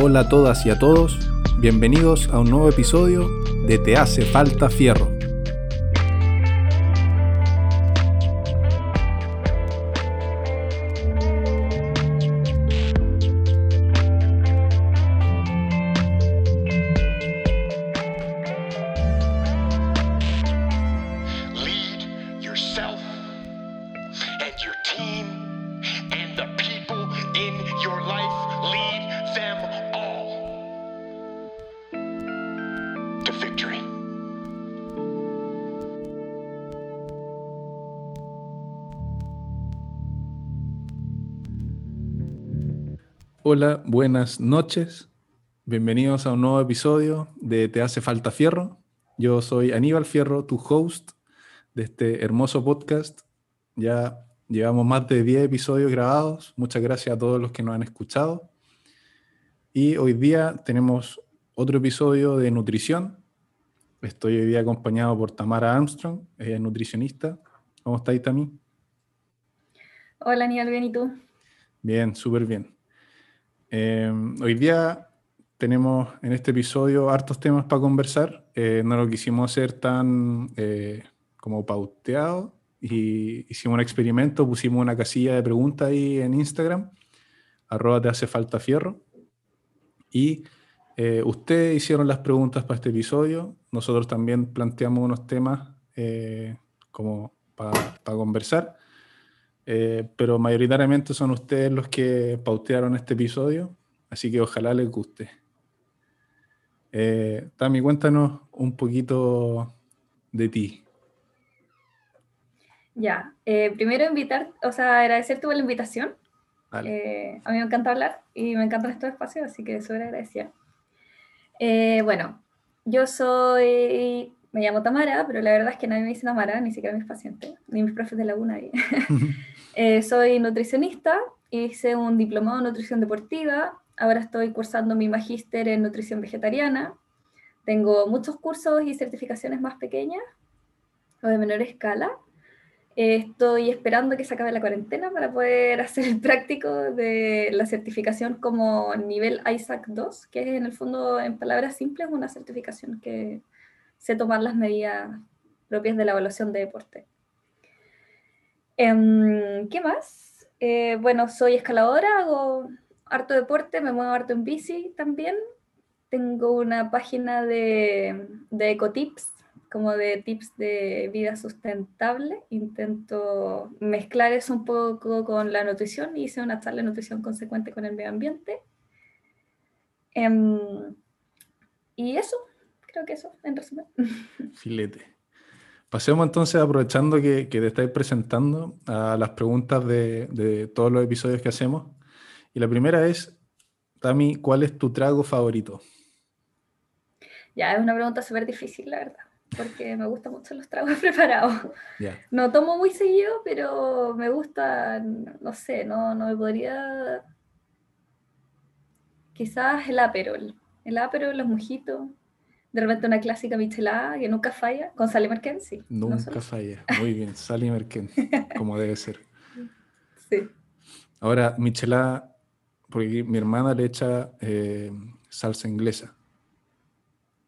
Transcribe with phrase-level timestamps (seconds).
[0.00, 1.16] Hola a todas y a todos,
[1.58, 3.30] bienvenidos a un nuevo episodio
[3.64, 5.13] de Te hace falta fierro.
[43.56, 45.08] Hola, buenas noches.
[45.64, 48.80] Bienvenidos a un nuevo episodio de Te hace falta fierro.
[49.16, 51.12] Yo soy Aníbal Fierro, tu host
[51.72, 53.20] de este hermoso podcast.
[53.76, 56.52] Ya llevamos más de 10 episodios grabados.
[56.56, 58.50] Muchas gracias a todos los que nos han escuchado.
[59.72, 61.20] Y hoy día tenemos
[61.54, 63.22] otro episodio de nutrición.
[64.02, 67.38] Estoy hoy día acompañado por Tamara Armstrong, ella es nutricionista.
[67.84, 68.50] ¿Cómo estáis, Tami?
[70.18, 71.12] Hola, Aníbal, bien, ¿y tú?
[71.82, 72.73] Bien, súper bien.
[73.76, 74.08] Eh,
[74.40, 75.08] hoy día
[75.58, 78.46] tenemos en este episodio hartos temas para conversar.
[78.54, 81.02] Eh, no lo quisimos hacer tan eh,
[81.36, 86.92] como pauteado y hicimos un experimento, pusimos una casilla de preguntas ahí en Instagram,
[87.66, 89.00] arroba te hace falta fierro.
[90.08, 90.44] Y
[90.96, 93.56] eh, ustedes hicieron las preguntas para este episodio.
[93.72, 95.74] Nosotros también planteamos unos temas
[96.92, 98.76] como para conversar.
[99.66, 103.74] Eh, pero mayoritariamente son ustedes los que pautearon este episodio,
[104.10, 105.30] así que ojalá les guste.
[106.92, 109.74] Eh, Tami, cuéntanos un poquito
[110.30, 110.84] de ti.
[112.94, 116.14] Ya, eh, primero invitar, o sea, agradecerte por la invitación.
[116.70, 116.90] Dale.
[116.96, 120.52] Eh, a mí me encanta hablar y me encantan estos espacios, así que súper agradecida.
[121.58, 122.40] Eh, bueno,
[122.84, 126.72] yo soy, me llamo Tamara, pero la verdad es que nadie me dice Tamara, ni
[126.72, 128.58] siquiera mis pacientes, ni mis profes de la UNA.
[129.76, 131.18] Eh, soy nutricionista,
[131.50, 136.94] hice un diplomado en nutrición deportiva, ahora estoy cursando mi magíster en nutrición vegetariana.
[137.64, 140.22] Tengo muchos cursos y certificaciones más pequeñas
[141.22, 142.12] o de menor escala.
[142.94, 147.66] Eh, Estoy esperando que se acabe la cuarentena para poder hacer el práctico de la
[147.66, 153.00] certificación como nivel ISAC 2, que es en el fondo, en palabras simples, una certificación
[153.00, 153.40] que
[153.98, 155.10] sé tomar las medidas
[155.68, 157.06] propias de la evaluación de deporte.
[158.76, 160.46] Em, ¿Qué más?
[160.60, 162.68] Eh, bueno, soy escaladora, hago
[163.06, 165.36] harto deporte, me muevo harto en bici también.
[166.08, 169.28] Tengo una página de, de ecotips,
[169.70, 172.42] como de tips de vida sustentable.
[172.50, 177.72] Intento mezclar eso un poco con la nutrición y hice una charla de nutrición consecuente
[177.72, 178.60] con el medio ambiente.
[180.14, 180.94] Em,
[181.96, 182.36] y eso,
[182.86, 183.86] creo que eso, en resumen.
[184.54, 185.14] Filete.
[185.94, 191.04] Pasemos entonces, aprovechando que, que te estáis presentando, a las preguntas de, de todos los
[191.04, 191.86] episodios que hacemos.
[192.52, 193.38] Y la primera es,
[194.00, 195.80] Tami, ¿cuál es tu trago favorito?
[197.54, 199.24] Ya, es una pregunta súper difícil, la verdad,
[199.56, 201.70] porque me gustan mucho los tragos preparados.
[202.00, 202.18] Ya.
[202.28, 207.22] No tomo muy seguido, pero me gusta, no sé, no, no me podría...
[209.32, 210.56] Quizás el Aperol.
[210.84, 212.08] El Aperol, los mojitos.
[212.74, 215.84] De repente una clásica michelada que nunca falla, con sal y merquén, sí.
[215.88, 216.84] no Nunca falla.
[216.98, 218.10] Muy bien, Sally Merken,
[218.58, 219.20] como debe ser.
[220.28, 220.48] Sí.
[221.20, 222.34] Ahora, michelada,
[222.90, 224.90] porque mi hermana le echa eh,
[225.28, 226.16] salsa inglesa.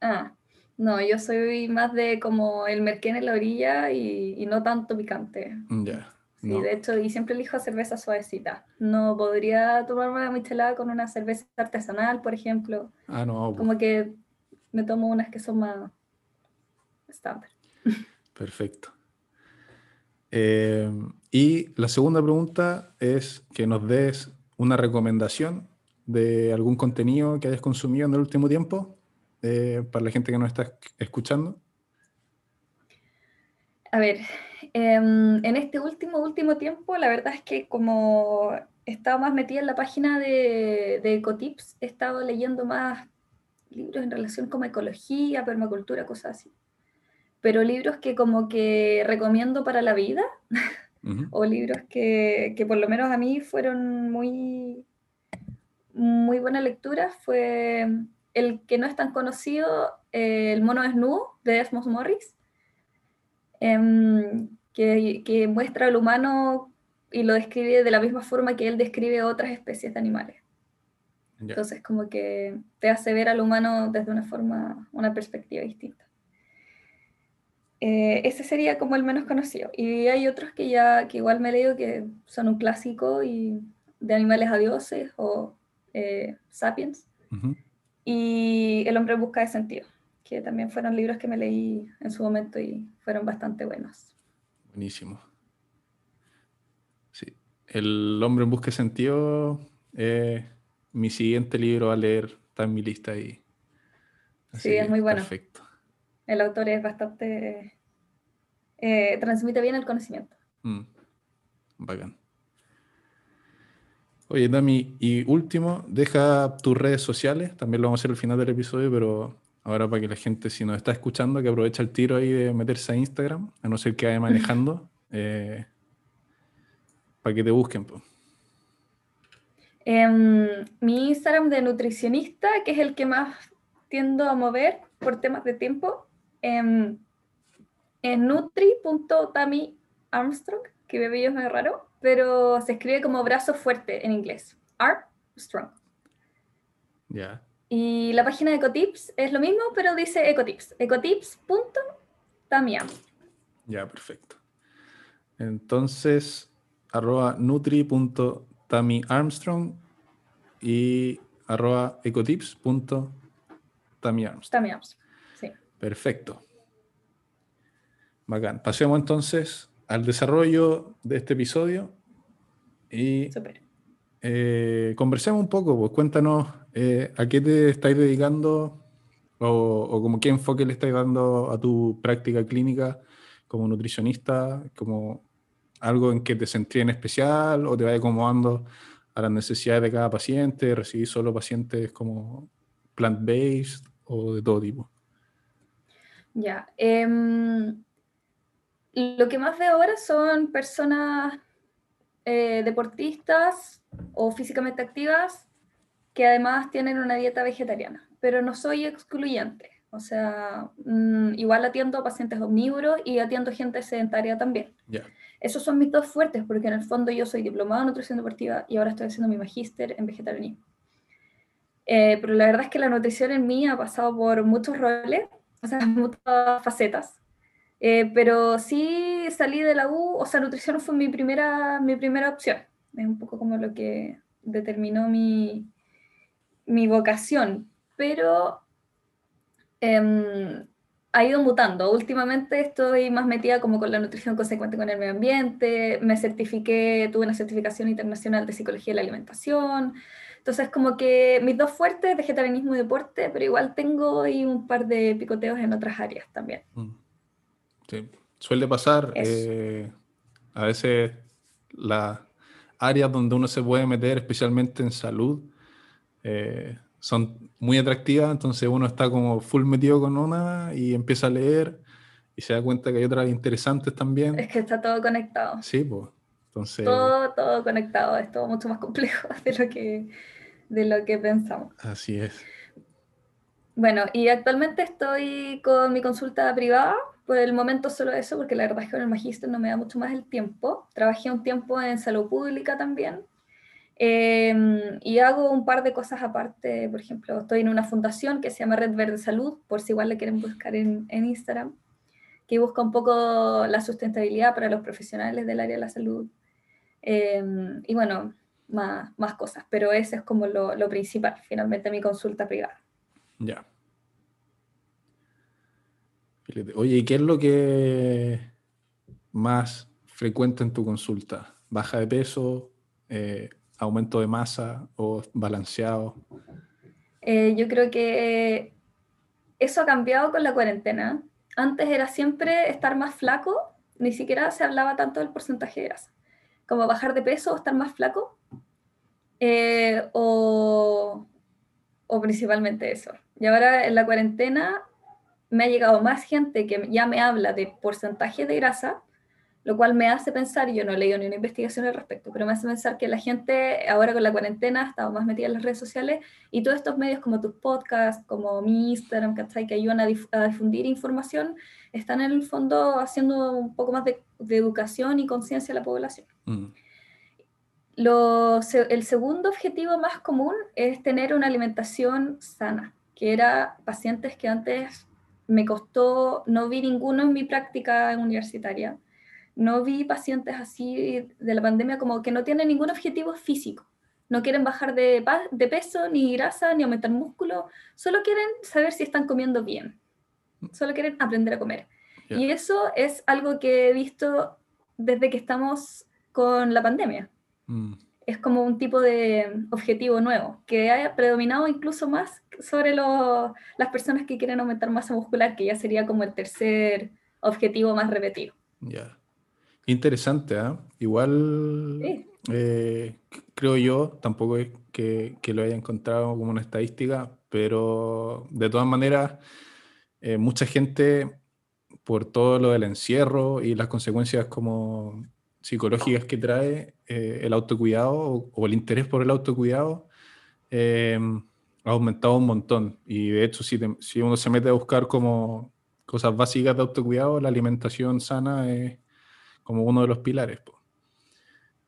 [0.01, 0.33] Ah,
[0.77, 4.97] no, yo soy más de como el merquén en la orilla y, y no tanto
[4.97, 5.57] picante.
[5.69, 6.09] Ya.
[6.41, 6.61] Sí, no.
[6.61, 8.65] de hecho, y siempre elijo cerveza suavecita.
[8.79, 12.93] No podría tomarme una michelada con una cerveza artesanal, por ejemplo.
[13.09, 14.15] Ah, no, Como que
[14.72, 15.91] me tomo unas que son más
[17.09, 17.50] estándar.
[18.34, 18.93] perfecto.
[20.31, 20.91] Eh,
[21.31, 25.68] y la segunda pregunta es que nos des una recomendación
[26.04, 28.98] de algún contenido que hayas consumido en el último tiempo
[29.42, 31.60] eh, para la gente que nos está esc- escuchando.
[33.92, 34.21] A ver,
[34.72, 38.53] em, en este último, último tiempo, la verdad es que como
[38.84, 43.09] he estado más metida en la página de, de Ecotips, he estado leyendo más
[43.71, 46.53] libros en relación como ecología, permacultura, cosas así.
[47.41, 50.22] Pero libros que como que recomiendo para la vida,
[51.30, 54.84] o libros que, que por lo menos a mí fueron muy,
[55.92, 57.86] muy buena lectura, fue
[58.34, 62.34] el que no es tan conocido, eh, El mono desnudo, de Desmond Morris
[63.60, 66.72] em, que, que muestra al humano
[67.12, 70.46] y lo describe de la misma forma que él describe otras especies de animales.
[71.41, 76.06] Entonces como que te hace ver al humano desde una forma, una perspectiva distinta.
[77.80, 79.71] Eh, ese sería como el menos conocido.
[79.77, 83.60] Y hay otros que ya, que igual me he leído que son un clásico y
[84.00, 85.54] de animales a dioses o
[85.92, 87.06] eh, Sapiens.
[88.04, 89.86] Y El hombre en busca de sentido,
[90.24, 94.16] que también fueron libros que me leí en su momento y fueron bastante buenos.
[94.71, 95.21] Buenísimo.
[97.10, 97.36] Sí.
[97.66, 99.60] El hombre en busca de sentido
[99.92, 100.44] es
[100.97, 102.39] mi siguiente libro a leer.
[102.48, 103.43] Está en mi lista ahí.
[104.54, 105.19] Sí, es muy bueno.
[105.19, 105.60] Perfecto.
[106.27, 107.75] El autor es bastante...
[108.78, 110.34] eh, transmite bien el conocimiento.
[110.63, 110.81] Mm,
[111.78, 112.16] Bacán.
[114.28, 118.39] Oye, Dami, y último, deja tus redes sociales, también lo vamos a hacer al final
[118.39, 121.91] del episodio, pero ahora para que la gente, si nos está escuchando, que aprovecha el
[121.91, 125.66] tiro ahí de meterse a Instagram, a no ser que vaya manejando, eh,
[127.21, 127.84] para que te busquen.
[127.84, 128.03] po.
[129.88, 133.36] Em, mi Instagram de nutricionista, que es el que más
[133.88, 136.09] tiendo a mover por temas de tiempo,
[136.42, 136.98] em,
[138.03, 144.59] es nutri.tammyarmstrong, que bebé es muy raro, pero se escribe como brazo fuerte en inglés.
[144.77, 145.71] Armstrong.
[147.09, 150.74] Ya, Y la página de Ecotips es lo mismo, pero dice Ecotips.
[150.80, 152.88] Ecotips.tamiam.
[153.66, 154.34] ya, perfecto.
[155.38, 156.50] Entonces,
[156.91, 157.36] arroba
[158.68, 159.74] nutri.tammyarmstrong
[160.60, 164.51] y arroba ecotips.tammyarmstrong.
[164.51, 164.80] Tamiam.
[165.39, 165.51] Sí.
[165.78, 166.42] Perfecto.
[168.27, 168.63] Bacán.
[168.63, 171.92] Pasemos entonces al desarrollo de este episodio
[172.91, 173.30] y
[174.22, 175.78] eh, conversemos un poco.
[175.78, 178.83] Pues cuéntanos eh, a qué te estáis dedicando
[179.39, 182.98] o, o como qué enfoque le estáis dando a tu práctica clínica
[183.47, 185.26] como nutricionista, como
[185.86, 188.65] algo en que te sentís en especial o te vas acomodando
[189.15, 192.50] a las necesidades de cada paciente, recibís solo pacientes como
[192.94, 194.91] plant-based o de todo tipo.
[196.34, 196.68] Ya.
[196.77, 197.83] em,
[198.92, 201.38] lo que más veo ahora son personas
[202.24, 205.47] eh, deportistas o físicamente activas
[206.12, 209.71] que además tienen una dieta vegetariana, pero no soy excluyente.
[209.91, 214.74] O sea, mm, igual atiendo a pacientes omnívoros y atiendo gente sedentaria también.
[214.88, 215.04] Ya.
[215.47, 218.65] Esos son mis dos fuertes, porque en el fondo yo soy diplomada en nutrición deportiva
[218.69, 220.66] y ahora estoy haciendo mi magíster en vegetarianismo.
[221.87, 225.28] Eh, pero la verdad es que la nutrición en mí ha pasado por muchos roles,
[225.63, 226.21] o sea, muchas
[226.65, 227.21] facetas.
[227.78, 232.31] Eh, pero sí salí de la U, o sea, nutrición fue mi primera, mi primera
[232.31, 232.57] opción.
[232.97, 235.71] Es un poco como lo que determinó mi,
[236.65, 237.71] mi vocación.
[237.95, 238.63] Pero
[239.81, 240.66] em,
[241.13, 241.91] ha ido mutando.
[241.93, 247.09] Últimamente estoy más metida como con la nutrición consecuente con el medio ambiente, me certifiqué,
[247.13, 249.95] tuve una certificación internacional de psicología de la alimentación.
[250.39, 254.87] Entonces, como que mis dos fuertes, vegetarianismo y deporte, pero igual tengo ahí un par
[254.87, 256.62] de picoteos en otras áreas también.
[256.75, 256.91] Mm.
[257.88, 258.09] Sí.
[258.38, 259.91] Suele pasar, eh,
[260.53, 261.12] a veces
[261.71, 262.21] las
[262.79, 265.41] áreas donde uno se puede meter, especialmente en salud,
[266.23, 271.31] eh, son muy atractivas, entonces uno está como full metido con una y empieza a
[271.31, 271.81] leer
[272.35, 274.38] y se da cuenta que hay otras interesantes también.
[274.38, 275.62] Es que está todo conectado.
[275.62, 276.09] Sí, pues.
[276.49, 278.17] Entonces, Todo, todo conectado.
[278.17, 280.09] Es todo mucho más complejo de lo que,
[280.69, 281.75] de lo que pensamos.
[281.79, 282.45] así es.
[283.75, 286.95] Bueno, y actualmente estoy con mi consulta privada,
[287.27, 289.69] por el momento solo eso, porque la verdad es que con el magíster no me
[289.69, 290.89] da mucho más el tiempo.
[290.95, 293.21] Trabajé un tiempo en salud pública también,
[293.97, 298.50] eh, y hago un par de cosas aparte, por ejemplo, estoy en una fundación que
[298.50, 301.75] se llama Red Verde Salud, por si igual le quieren buscar en, en Instagram,
[302.47, 306.29] que busca un poco la sustentabilidad para los profesionales del área de la salud.
[307.03, 307.43] Eh,
[307.87, 308.35] y bueno,
[308.69, 312.81] más, más cosas, pero ese es como lo, lo principal, finalmente mi consulta privada.
[313.38, 313.67] Ya.
[316.75, 318.41] Oye, ¿y qué es lo que
[319.33, 321.57] más frecuente en tu consulta?
[321.71, 322.73] ¿Baja de peso?
[323.09, 326.14] eh, ¿Aumento de masa o balanceado?
[327.21, 328.75] Eh, yo creo que
[329.59, 331.23] eso ha cambiado con la cuarentena.
[331.56, 336.12] Antes era siempre estar más flaco, ni siquiera se hablaba tanto del porcentaje de grasa.
[336.68, 338.38] Como bajar de peso o estar más flaco,
[339.40, 341.26] eh, o,
[342.06, 343.12] o principalmente eso.
[343.38, 344.83] Y ahora en la cuarentena
[345.50, 349.02] me ha llegado más gente que ya me habla de porcentaje de grasa,
[349.67, 352.47] lo cual me hace pensar, yo no he leído ni una investigación al respecto, pero
[352.47, 355.55] me hace pensar que la gente ahora con la cuarentena ha estado más metida en
[355.55, 359.67] las redes sociales y todos estos medios como tus podcasts, como mi Instagram, ¿cachai?
[359.67, 361.57] que ayudan a, dif- a difundir información,
[361.93, 365.83] están en el fondo haciendo un poco más de, de educación y conciencia a la
[365.83, 366.27] población.
[366.45, 366.67] Mm,
[367.97, 374.37] Lo se- el segundo objetivo más común es tener una alimentación sana, que era pacientes
[374.37, 375.07] que antes
[375.49, 378.99] me costó, no vi ninguno en mi práctica universitaria,
[379.57, 383.85] no vi pacientes así de la pandemia como que no tienen ningún objetivo físico,
[384.29, 385.25] no quieren bajar de,
[385.69, 389.99] peso, ni grasa, ni aumentar músculo, solo quieren saber si están comiendo bien,
[390.73, 391.89] solo quieren aprender a comer.
[392.29, 394.57] Y eso es algo que he visto
[394.97, 397.29] desde que estamos con la pandemia
[397.69, 397.95] Mm,
[398.27, 403.89] es como un tipo de objetivo nuevo, que haya predominado incluso más sobre lo- las
[403.89, 407.11] personas que quieren aumentar masa muscular, que ya sería como el tercer
[407.41, 408.55] objetivo más repetido.
[408.81, 409.19] ya.
[409.87, 410.78] Interesante, ¿ah?
[410.99, 412.26] Igual Sí.
[412.52, 413.16] eh,
[413.55, 418.87] creo yo, tampoco es que, que lo haya encontrado como una estadística, pero de todas
[418.87, 419.37] maneras,
[420.21, 421.38] eh, mucha gente,
[422.05, 425.25] por todo lo del encierro y las consecuencias como
[425.61, 430.09] psicológicas que trae eh, el autocuidado o, o el interés por el autocuidado,
[430.71, 431.19] eh,
[431.85, 432.99] ha aumentado un montón.
[433.07, 435.73] Y de hecho, si, te- si uno se mete a buscar como
[436.05, 438.99] cosas básicas de autocuidado, la alimentación sana es
[439.67, 440.61] como uno de los pilares.
[440.61, 440.81] po.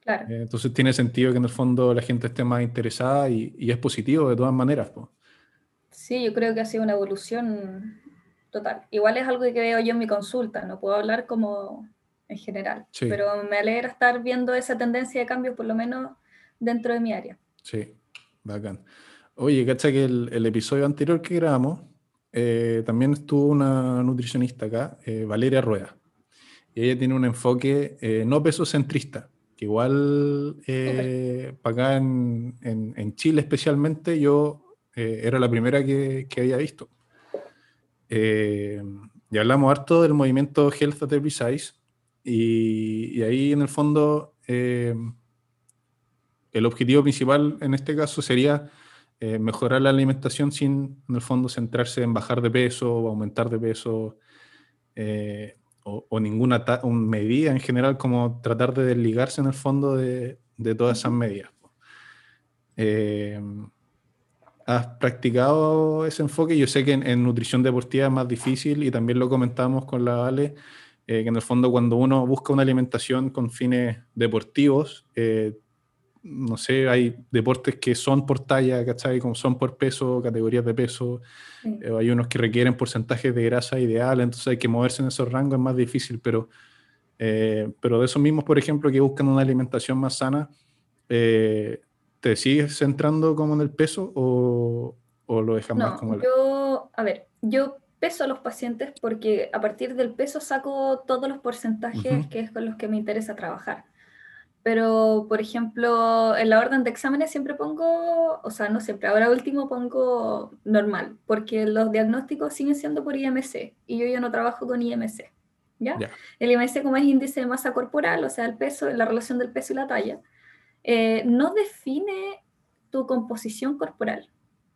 [0.00, 0.26] Claro.
[0.28, 3.70] Eh, Entonces tiene sentido que en el fondo la gente esté más interesada y, y
[3.70, 4.90] es positivo de todas maneras.
[4.90, 5.10] po.
[5.90, 8.00] Sí, yo creo que ha sido una evolución
[8.50, 8.82] total.
[8.90, 11.88] Igual es algo que veo yo en mi consulta, no puedo hablar como
[12.28, 13.06] en general, Sí.
[13.08, 16.10] pero me alegra estar viendo esa tendencia de cambio, por lo menos
[16.58, 17.38] dentro de mi área.
[17.62, 17.94] Sí,
[18.44, 18.84] bacán.
[19.36, 21.80] Oye, cacha que el, el episodio anterior que grabamos
[22.32, 25.96] eh, también estuvo una nutricionista acá, eh, Valeria Rueda.
[26.78, 32.54] Y ella tiene un enfoque eh, no peso centrista, que igual eh, para acá en,
[32.62, 36.88] en- en Chile especialmente yo eh, era la primera que, que había visto.
[38.08, 38.80] Eh,
[39.30, 41.72] y hablamos harto del movimiento Health at Every Size
[42.22, 44.94] y, y ahí en el fondo eh,
[46.52, 48.70] el objetivo principal en este caso sería
[49.18, 53.50] eh, mejorar la alimentación sin en el fondo centrarse en bajar de peso o aumentar
[53.50, 54.16] de peso
[54.94, 55.56] eh,
[55.88, 60.38] o, o ninguna un medida en general como tratar de desligarse en el fondo de,
[60.56, 61.50] de todas esas medidas.
[62.76, 63.40] Eh,
[64.66, 66.58] ¿Has practicado ese enfoque?
[66.58, 70.04] Yo sé que en, en nutrición deportiva es más difícil y también lo comentamos con
[70.04, 70.54] la Vale,
[71.06, 75.56] eh, que en el fondo cuando uno busca una alimentación con fines deportivos, eh,
[76.22, 79.18] no sé, hay deportes que son por talla, ¿cachai?
[79.18, 81.20] Como son por peso, categorías de peso,
[81.62, 81.78] Sí.
[81.82, 85.30] eh, hay unos que requieren porcentajes de grasa ideal, entonces hay que moverse en esos
[85.30, 86.48] rangos, es más difícil, pero,
[87.18, 90.48] eh, pero de esos mismos, por ejemplo, que buscan una alimentación más sana,
[91.08, 91.80] eh,
[92.20, 94.96] ¿te sigues centrando como en el peso o,
[95.26, 96.22] o lo dejas más como el...
[96.22, 101.28] yo, a ver, yo peso a los pacientes porque a partir del peso saco todos
[101.28, 103.84] los porcentajes que es con los que me interesa trabajar.
[104.70, 109.30] Pero, por ejemplo, en la orden de exámenes siempre pongo, o sea, no siempre, ahora
[109.30, 114.66] último pongo normal, porque los diagnósticos siguen siendo por IMC y yo ya no trabajo
[114.66, 115.32] con IMC.
[115.78, 115.96] ¿Ya?
[115.98, 116.10] Ya.
[116.38, 119.52] El IMC como es índice de masa corporal, o sea, el peso, la relación del
[119.52, 120.20] peso y la talla,
[120.84, 122.44] eh, no define
[122.90, 124.28] tu composición corporal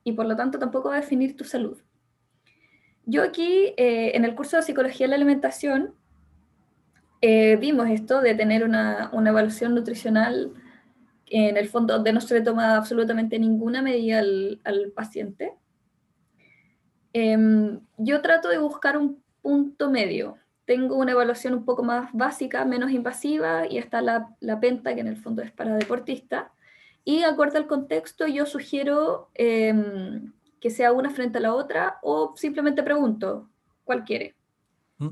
[0.05, 1.83] y por lo tanto tampoco va a definir tu salud.
[3.05, 5.95] Yo aquí, eh, en el curso de Psicología de la Alimentación,
[7.23, 10.53] eh, vimos esto de tener una, una evaluación nutricional
[11.27, 15.55] en el fondo donde no se le toma absolutamente ninguna medida al, al paciente.
[17.13, 20.37] Em, yo trato de buscar un punto medio.
[20.65, 25.01] Tengo una evaluación un poco más básica, menos invasiva, y está la, la penta, que
[25.01, 26.47] en el fondo es para deportistas.
[27.05, 32.35] Y acorde al contexto, yo sugiero em, que sea una frente a la otra o
[32.37, 33.49] simplemente pregunto,
[33.85, 34.35] ¿cuál quiere?
[34.99, 35.09] ¿Mm?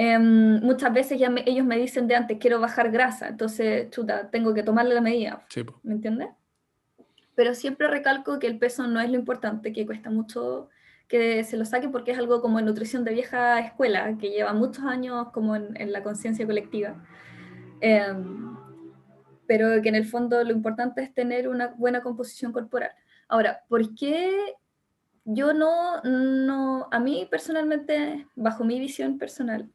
[0.00, 4.30] Em, muchas veces ya me- ellos me dicen de antes, quiero bajar grasa, entonces, chuta,
[4.30, 5.64] tengo que tomarle la medida, Sí.
[5.82, 6.28] ¿me entiendes?
[7.34, 10.68] Pero siempre recalco que el peso no es lo importante, que cuesta mucho
[11.08, 14.52] que se lo saque porque es algo como en nutrición de vieja escuela, que lleva
[14.52, 17.02] muchos años como en, en la conciencia colectiva.
[17.80, 18.56] Em,
[19.48, 22.92] pero que en el fondo lo importante es tener una buena composición corporal.
[23.26, 24.54] Ahora, ¿por qué
[25.24, 29.68] yo no, no, a mí personalmente, bajo mi visión personal,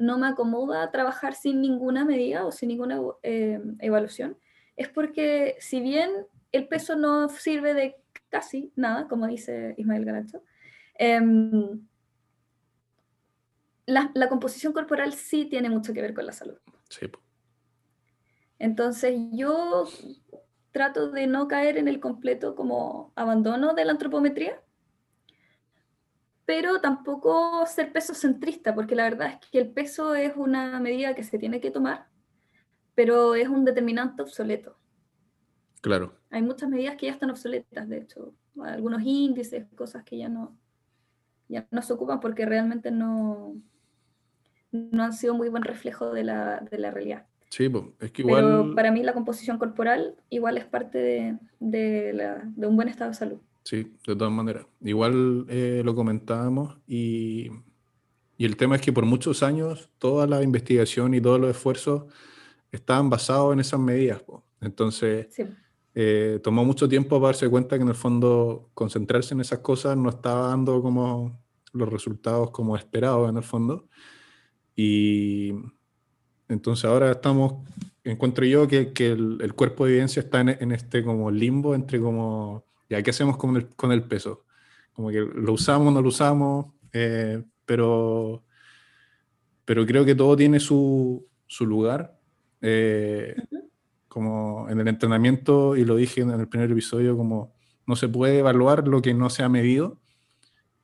[0.00, 4.38] no me acomoda trabajar sin ninguna medida o sin ninguna eh, evaluación?
[4.76, 6.10] Es porque si bien
[6.52, 7.96] el peso no sirve de
[8.28, 10.42] casi nada, como dice Ismael Garacho,
[10.94, 11.86] em,
[13.86, 16.58] la, la composición corporal sí tiene mucho que ver con la salud.
[16.88, 17.06] Sí.
[18.58, 19.86] Entonces yo
[20.70, 24.60] trato de no caer en el completo como abandono de la antropometría,
[26.44, 31.14] pero tampoco ser peso centrista, porque la verdad es que el peso es una medida
[31.14, 32.06] que se tiene que tomar,
[32.94, 34.76] pero es un determinante obsoleto.
[35.80, 36.14] Claro.
[36.30, 40.56] Hay muchas medidas que ya están obsoletas, de hecho, algunos índices, cosas que ya no,
[41.48, 43.54] ya no se ocupan porque realmente no,
[44.70, 47.26] no han sido muy buen reflejo de la, de la realidad.
[47.48, 48.44] Sí, pues, es que igual...
[48.44, 52.88] Pero para mí la composición corporal igual es parte de, de, la, de un buen
[52.88, 53.40] estado de salud.
[53.64, 54.66] Sí, de todas maneras.
[54.80, 57.50] Igual eh, lo comentábamos y,
[58.38, 62.04] y, el tema es que por muchos años toda la investigación y todos los esfuerzos
[62.72, 64.22] estaban basados en esas medidas.
[64.22, 64.44] Po.
[64.60, 65.44] Entonces, Sí.
[65.94, 69.96] eh, tomó mucho tiempo para darse cuenta que en el fondo concentrarse en esas cosas
[69.96, 71.38] no estaba dando como
[71.72, 73.88] los resultados como esperados en el fondo.
[74.74, 75.52] Y
[76.48, 77.54] entonces ahora estamos,
[78.04, 81.74] encuentro yo que, que el, el cuerpo de evidencia está en, en este como limbo
[81.74, 84.44] entre como, ya, ¿qué hacemos con el, con el peso?
[84.92, 88.44] Como que lo usamos, no lo usamos, eh, pero,
[89.64, 92.18] pero creo que todo tiene su, su lugar.
[92.60, 93.34] Eh,
[94.08, 97.54] como en el entrenamiento, y lo dije en el primer episodio, como
[97.86, 100.00] no se puede evaluar lo que no se ha medido.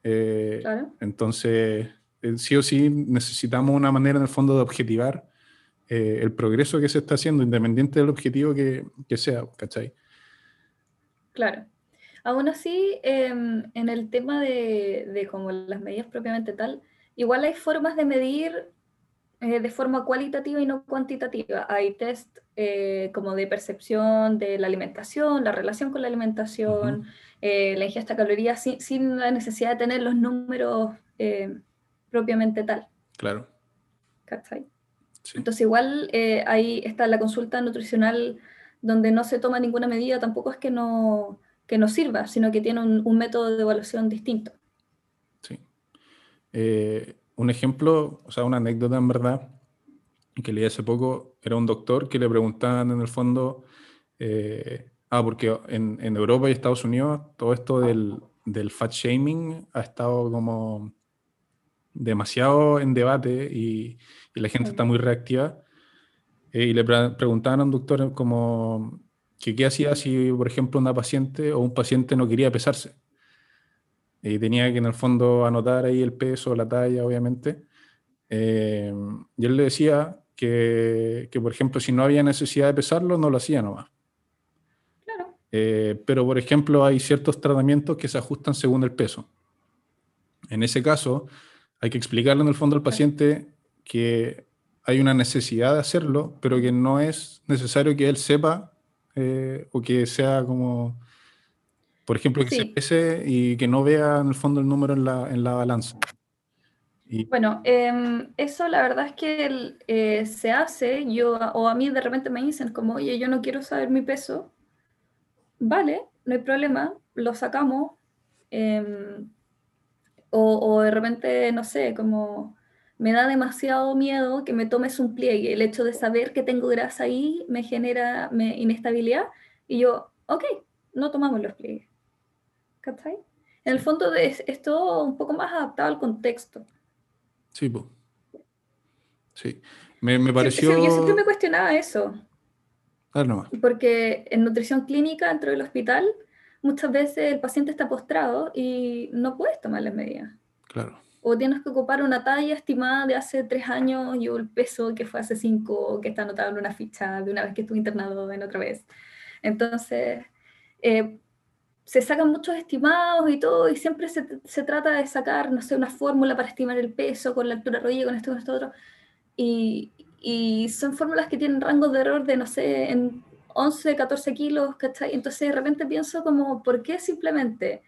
[0.05, 0.93] Eh, Claro.
[1.01, 1.89] entonces,
[2.23, 5.29] eh, sí o sí necesitamos una manera en el fondo de objetivar
[5.89, 9.93] eh, el progreso que se está haciendo, independiente del objetivo que, que sea, ¿cachai?
[11.33, 11.67] Claro.
[12.27, 16.83] Aún así, em, en el tema de, de como las medidas propiamente tal,
[17.15, 18.73] igual hay formas de medir
[19.41, 21.67] eh, de forma cualitativa y no cuantitativa.
[21.69, 27.05] Hay test eh, como de percepción de la alimentación, la relación con la alimentación,
[27.43, 30.97] eh, la ingesta de calorías, sin, sin la necesidad de tener los números
[32.11, 32.89] propiamente tal.
[33.19, 33.47] Claro.
[34.25, 34.67] ¿cachai?
[35.23, 35.39] Sí.
[35.39, 36.11] Entonces igual
[36.45, 38.41] ahí está la consulta nutricional
[38.83, 42.61] donde no se toma ninguna medida, tampoco es que no, que no sirva, sino que
[42.61, 44.53] tiene un, un método de evaluación distinto.
[45.43, 45.59] Sí.
[46.53, 49.49] Eh, un ejemplo, o sea, una anécdota en verdad,
[50.43, 53.65] que leí hace poco, era un doctor que le preguntaban en el fondo,
[54.19, 59.67] eh, ah, porque en, en Europa y Estados Unidos todo esto del, del fat shaming
[59.73, 60.93] ha estado como
[61.95, 63.99] demasiado en debate y,
[64.35, 65.59] y la gente está muy reactiva.
[66.53, 69.01] Eh, y le pre- preguntaban a un doctor como
[69.39, 72.95] que qué hacía si, por ejemplo, una paciente o un paciente no quería pesarse.
[74.23, 77.63] Y tenía que en el fondo anotar ahí el peso, la talla, obviamente.
[78.29, 78.93] Eh,
[79.37, 83.31] y él le decía que, que, por ejemplo, si no había necesidad de pesarlo, no
[83.31, 83.87] lo hacía nomás.
[85.05, 89.29] Claro, Eh, pero, por ejemplo, hay ciertos tratamientos que se ajustan según el peso.
[90.51, 91.27] En ese caso,
[91.81, 93.47] hay que explicarle en el fondo al paciente
[93.85, 94.47] que
[94.83, 98.73] hay una necesidad de hacerlo, pero que no es necesario que él sepa
[99.17, 101.01] eh, o que sea como,
[102.05, 105.05] por ejemplo, que se pese y que no vea en el fondo el número en
[105.05, 105.99] la, en la balanza.
[107.09, 111.89] Y, bueno, em, eso la verdad es que eh, se hace, yo, o a mí
[111.89, 114.53] de repente me dicen como, oye, yo no quiero saber mi peso,
[115.59, 117.93] vale, no hay problema, lo sacamos,
[118.51, 119.31] em,
[120.31, 122.56] o, o de repente, no sé, como
[122.99, 126.69] me da demasiado miedo que me tomes un pliegue, el hecho de saber que tengo
[126.69, 129.27] grasa ahí me genera me- inestabilidad,
[129.69, 130.45] y yo, ok,
[130.95, 131.89] no tomamos los pliegues,
[132.81, 133.19] ¿cachai?
[133.65, 136.65] En el fondo es, es todo un poco más adaptado al contexto.
[137.51, 137.91] sí, po.
[139.35, 139.61] Sí.
[140.01, 140.75] Me, me pareció...
[140.75, 142.15] sí, yo siempre me cuestionaba eso,
[143.15, 143.49] nomás.
[143.61, 146.07] porque en nutrición clínica dentro del hospital
[146.63, 150.31] muchas veces el paciente está postrado y no puedes tomar las medidas.
[150.69, 150.99] Claro.
[151.23, 155.07] O tienes que ocupar una talla estimada de hace tres años y el peso que
[155.07, 158.31] fue hace cinco, que está anotado en una ficha de una vez que estuve internado
[158.31, 158.87] en otra vez.
[159.43, 160.25] Entonces,
[160.83, 161.19] eh,
[161.85, 165.77] se sacan muchos estimados y todo, y siempre se, se trata de sacar, no sé,
[165.77, 168.73] una fórmula para estimar el peso con la altura rodilla, con esto, con esto otro.
[169.37, 173.23] Y, y son fórmulas que tienen rangos de error de, no sé, en
[173.55, 175.15] 11, 14 kilos, ¿cachai?
[175.15, 177.83] Entonces de repente pienso como, ¿por qué simplemente?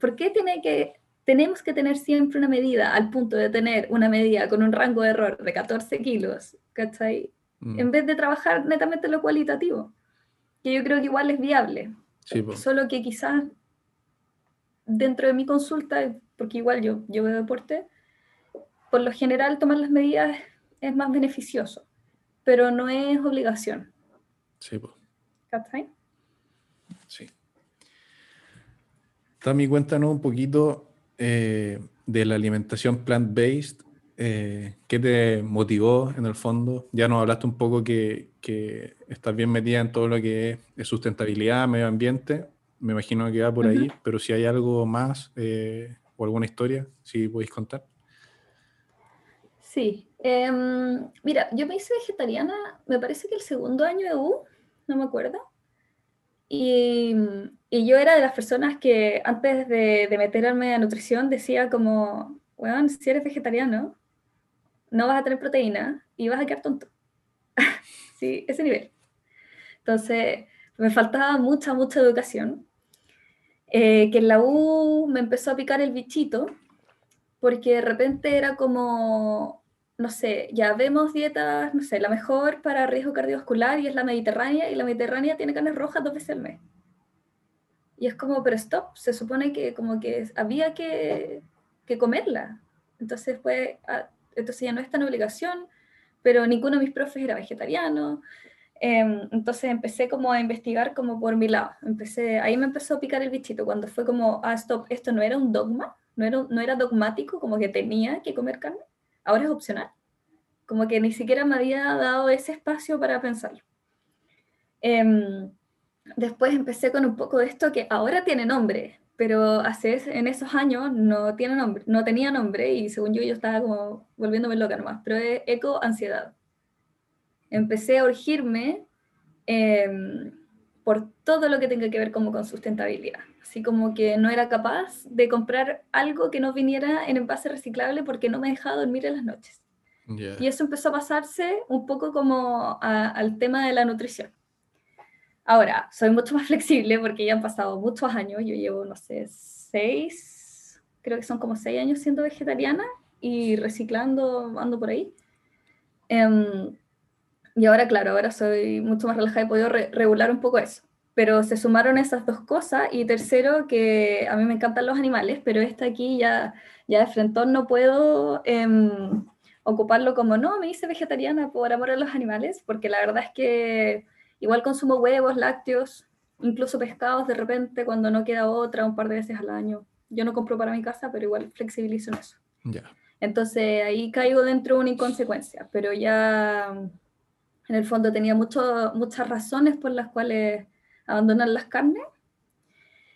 [0.00, 0.94] ¿Por qué tiene que,
[1.26, 5.02] tenemos que tener siempre una medida al punto de tener una medida con un rango
[5.02, 7.32] de error de 14 kilos, ¿cachai?
[7.58, 9.92] Mm, En vez de trabajar netamente lo cualitativo,
[10.62, 11.92] que yo creo que igual es viable.
[12.24, 12.44] sí.
[12.54, 13.42] Solo que quizás
[14.86, 17.86] dentro de mi consulta, porque igual yo, yo veo deporte,
[18.92, 20.38] por lo general tomar las medidas
[20.80, 21.86] es más beneficioso,
[22.44, 23.92] pero no es obligación.
[24.60, 24.96] Sí, po.
[25.50, 25.88] ¿cachai?
[27.08, 27.28] Sí.
[29.40, 33.82] Tami, cuéntanos un poquito eh, de la alimentación plant-based.
[34.16, 36.88] eh, ¿Qué te motivó en el fondo?
[36.92, 40.88] Ya nos hablaste un poco que, que estás bien metida en todo lo que es
[40.88, 42.46] sustentabilidad, medio ambiente.
[42.78, 46.86] Me imagino que va por ahí, pero si hay algo más eh, o alguna historia,
[47.02, 47.84] si podéis contar.
[49.60, 50.08] Sí.
[50.18, 52.54] Em, mira, yo me hice vegetariana,
[52.86, 54.44] me parece que el segundo año de U,
[54.86, 55.38] no me acuerdo.
[56.48, 57.14] Y,
[57.70, 62.40] y yo era de las personas que antes de, de meterme a nutrición decía como,
[62.56, 63.96] bueno, si eres vegetariano,
[64.90, 66.88] no vas a tener proteína y vas a quedar tonto.
[68.18, 68.90] sí, ese nivel.
[69.78, 70.46] Entonces,
[70.78, 72.66] me faltaba mucha, mucha educación.
[73.68, 76.46] Eh, que en la U me empezó a picar el bichito,
[77.40, 79.64] porque de repente era como,
[79.98, 84.04] no sé, ya vemos dietas, no sé, la mejor para riesgo cardiovascular y es la
[84.04, 86.60] mediterránea, y la mediterránea tiene carnes rojas dos veces al mes.
[87.96, 91.42] Y es como, pero stop, se supone que como que había que,
[91.86, 92.60] que comerla.
[92.98, 95.66] Entonces, fue, ah, entonces ya no es tan obligación,
[96.22, 98.22] pero ninguno de mis profes era vegetariano.
[98.80, 101.70] Em, entonces empecé como a investigar como por mi lado.
[101.82, 105.22] Empecé, ahí me empezó a picar el bichito cuando fue como, ah, stop, esto no
[105.22, 108.80] era un dogma, no era, no era dogmático, como que tenía que comer carne,
[109.24, 109.90] ahora es opcional.
[110.66, 113.60] Como que ni siquiera me había dado ese espacio para pensarlo.
[114.80, 115.50] Em,
[116.16, 120.54] después empecé con un poco de esto que ahora tiene nombre, pero hace en esos
[120.54, 124.76] años no, tiene nombre, no tenía nombre y según yo yo estaba como volviéndome loca
[124.76, 126.36] nomás, pero es eco-ansiedad
[127.50, 128.86] empecé a urgirme
[129.46, 130.32] em,
[130.84, 133.20] por todo lo que tenga que ver como con sustentabilidad.
[133.42, 138.02] Así como que no era capaz de comprar algo que no viniera en envase reciclable
[138.02, 139.62] porque no me dejaba dormir en las noches.
[140.08, 144.30] Y eso empezó a pasarse un poco como al tema de la nutrición.
[145.46, 148.42] Ahora, soy mucho más flexible porque ya han pasado muchos años.
[148.44, 152.84] Yo llevo, no sé, seis, creo que son como seis años siendo vegetariana
[153.20, 155.14] y reciclando, ando por ahí.
[156.10, 156.76] Um,
[157.54, 160.82] y ahora, claro, ahora soy mucho más relajada y he podido regular un poco eso.
[161.14, 162.88] Pero se sumaron esas dos cosas.
[162.92, 166.54] Y tercero, que a mí me encantan los animales, pero esta aquí ya,
[166.88, 169.24] ya de frente no puedo em,
[169.62, 173.30] ocuparlo como, no, me hice vegetariana por amor a los animales, porque la verdad es
[173.34, 174.06] que
[174.40, 176.06] igual consumo huevos, lácteos,
[176.40, 179.86] incluso pescados de repente cuando no queda otra, un par de veces al año.
[180.08, 182.36] Yo no compro para mi casa, pero igual flexibilizo en eso.
[182.64, 182.84] Ya.
[183.20, 186.68] Entonces ahí caigo dentro de una inconsecuencia, pero ya
[187.68, 190.66] en el fondo tenía mucho, muchas razones por las cuales
[191.06, 192.02] abandonar las carnes.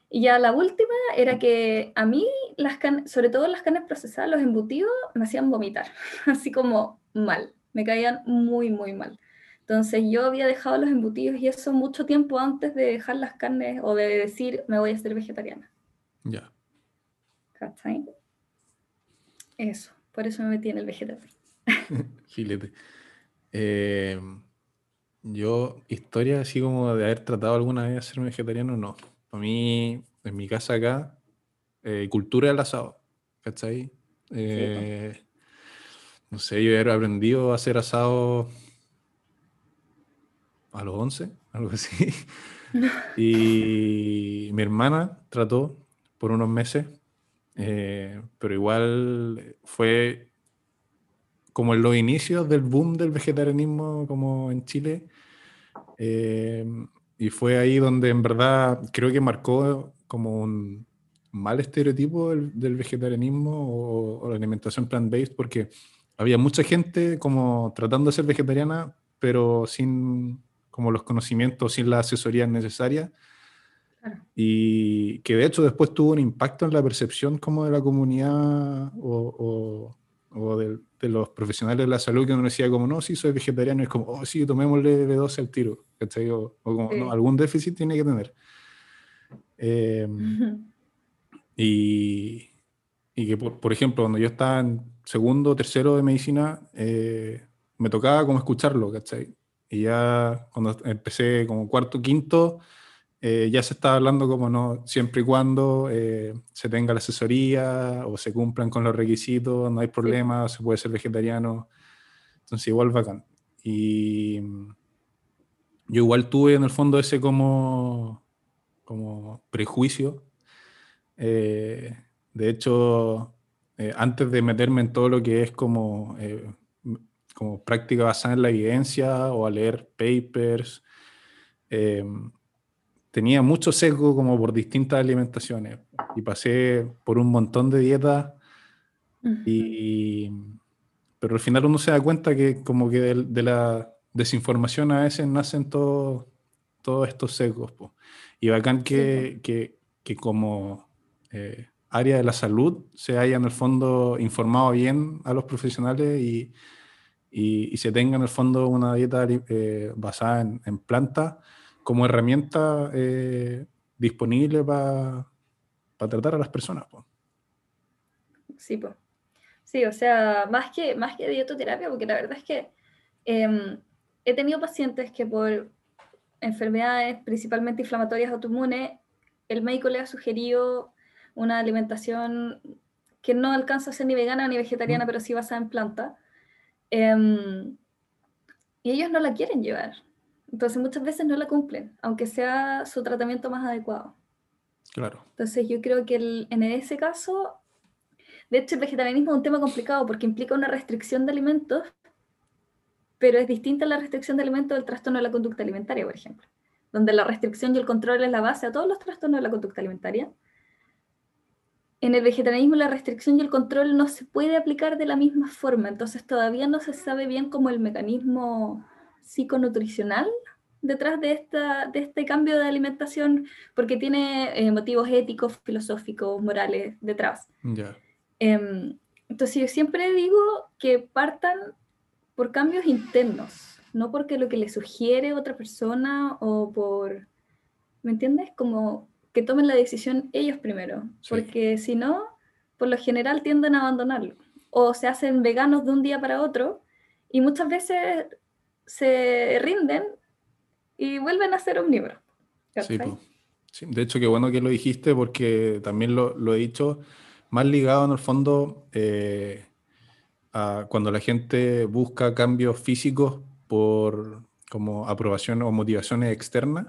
[0.09, 4.41] Y ya la última era que a mí, las sobre todo las carnes procesadas, los
[4.41, 5.87] embutidos, me hacían vomitar,
[6.27, 9.21] así como mal, me caían muy, muy mal.
[9.71, 13.81] Entonces yo había dejado los embutidos y eso mucho tiempo antes de dejar las carnes
[13.85, 15.71] o de decir me voy a ser vegetariana.
[16.25, 16.53] Ya.
[17.85, 18.05] Yeah.
[19.59, 21.25] Eso, por eso me metí en el vegetariano.
[22.27, 22.73] Gilete.
[23.53, 24.21] Eh,
[25.23, 28.97] yo, historia así como de haber tratado alguna vez de ser vegetariano, no.
[29.31, 31.17] Para mí, en mi casa acá,
[31.85, 32.99] eh, cultura del asado,
[33.41, 33.93] ¿cachai?
[34.35, 35.23] Eh,
[36.29, 38.49] no sé, yo he aprendido a hacer asado
[40.73, 42.13] a los 11, algo así.
[43.17, 45.77] y mi hermana trató
[46.19, 46.87] por unos meses,
[47.55, 50.31] pero igual fue
[51.53, 55.05] como en los inicios del boom del vegetarianismo como en Chile.
[55.99, 56.65] Eh,
[57.19, 60.87] y fue ahí donde en verdad creo que marcó como un
[61.33, 65.69] mal estereotipo del, vegetarianismo o, la alimentación plant-based porque
[66.17, 72.01] había mucha gente como tratando de ser vegetariana pero sin como los conocimientos, sin la
[72.01, 73.13] asesoría necesaria.
[74.35, 78.93] Y que de hecho después tuvo un impacto en la percepción como de la comunidad
[78.99, 79.95] o,
[80.33, 83.83] o de, los profesionales de la salud que uno decía como, no, sí, soy vegetariano,
[83.83, 88.05] es como, oh, sí, tomémosle B12 al tiro, O, como, no, algún déficit tiene que
[88.05, 88.35] tener.
[89.57, 90.65] Em,
[91.57, 92.49] y,
[93.15, 97.47] y, que, por, ejemplo, cuando yo estaba en segundo o tercero de medicina, eh,
[97.79, 99.35] me tocaba como escucharlo, ¿cachai?
[99.71, 102.59] Y ya cuando empecé como cuarto, quinto,
[103.21, 108.05] eh, ya se está hablando como no, siempre y cuando eh, se tenga la asesoría
[108.07, 111.69] o se cumplan con los requisitos, no hay problema, se puede ser vegetariano.
[112.41, 113.25] Entonces, igual bacán.
[113.63, 114.75] Y mm,
[115.89, 118.25] yo igual tuve en el fondo ese como,
[118.85, 120.25] como prejuicio.
[121.17, 121.97] Eh,
[122.35, 123.35] de hecho,
[123.97, 126.17] antes de meterme en todo lo que es como,
[127.41, 130.85] como práctica basada en la evidencia o a leer papers,
[133.11, 135.79] tenía mucho sesgo como por distintas alimentaciones
[136.17, 138.35] y pasé por un montón de dietas
[139.47, 140.31] y,
[141.19, 145.27] pero al final uno se da cuenta que como que de, la desinformación a veces
[145.27, 146.27] nacen todos
[147.09, 147.73] estos sesgos
[148.39, 150.91] y bacán que, que, que como
[151.33, 156.21] eh, área de la salud se haya en el fondo informado bien a los profesionales
[156.21, 156.53] y,
[157.31, 161.37] y, se tenga en el fondo una dieta eh, basada en, en plantas
[161.83, 163.67] como herramienta eh,
[163.97, 165.27] disponible para
[165.97, 166.87] tratar a las personas.
[168.57, 168.95] Sí, pues.
[169.65, 172.71] Sí, o sea, más que, más que dietoterapia, porque la verdad es que
[173.25, 173.79] em,
[174.25, 175.71] he tenido pacientes que por
[176.41, 178.93] enfermedades principalmente inflamatorias autoinmunes,
[179.49, 180.93] el médico le ha sugerido
[181.35, 182.61] una alimentación
[183.23, 186.17] que no alcanza a ser ni vegana ni vegetariana, pero sí basada en planta.
[186.91, 187.77] Em,
[188.83, 189.93] y ellos no la quieren llevar.
[190.53, 194.17] Entonces muchas veces no la cumplen, aunque sea su tratamiento más adecuado.
[194.93, 195.25] Claro.
[195.31, 197.61] Entonces yo creo que en ese caso,
[198.51, 201.85] de hecho el vegetarianismo es un tema complicado porque implica una restricción de alimentos,
[203.19, 206.49] pero es distinta la restricción de alimentos del trastorno de la conducta alimentaria, por ejemplo,
[206.91, 209.51] donde la restricción y el control es la base a todos los trastornos de la
[209.51, 210.33] conducta alimentaria.
[212.01, 215.49] En el vegetarianismo la restricción y el control no se puede aplicar de la misma
[215.49, 218.87] forma, entonces todavía no se sabe bien cómo el mecanismo
[219.21, 220.27] psiconutricional
[220.83, 226.97] detrás de, esta, de este cambio de alimentación, porque tiene eh, motivos éticos, filosóficos, morales
[227.03, 227.49] detrás.
[228.39, 230.39] Em, entonces yo siempre digo
[230.79, 231.59] que partan
[232.35, 237.29] por cambios internos, no porque lo que le sugiere otra persona o por,
[238.03, 238.51] ¿me entiendes?
[238.57, 242.27] Como que tomen la decisión ellos primero, porque si no,
[242.77, 244.37] por lo general tienden a abandonarlo
[244.71, 246.83] o se hacen veganos de un día para otro
[247.29, 248.27] y muchas veces
[248.87, 250.05] se rinden
[250.97, 252.19] y vuelven a ser omnívoros.
[253.73, 257.01] Sí, de hecho, qué bueno que lo dijiste porque también lo, lo he dicho,
[257.51, 259.65] más ligado en el fondo eh,
[260.53, 266.87] a cuando la gente busca cambios físicos por como aprobación o motivaciones externas.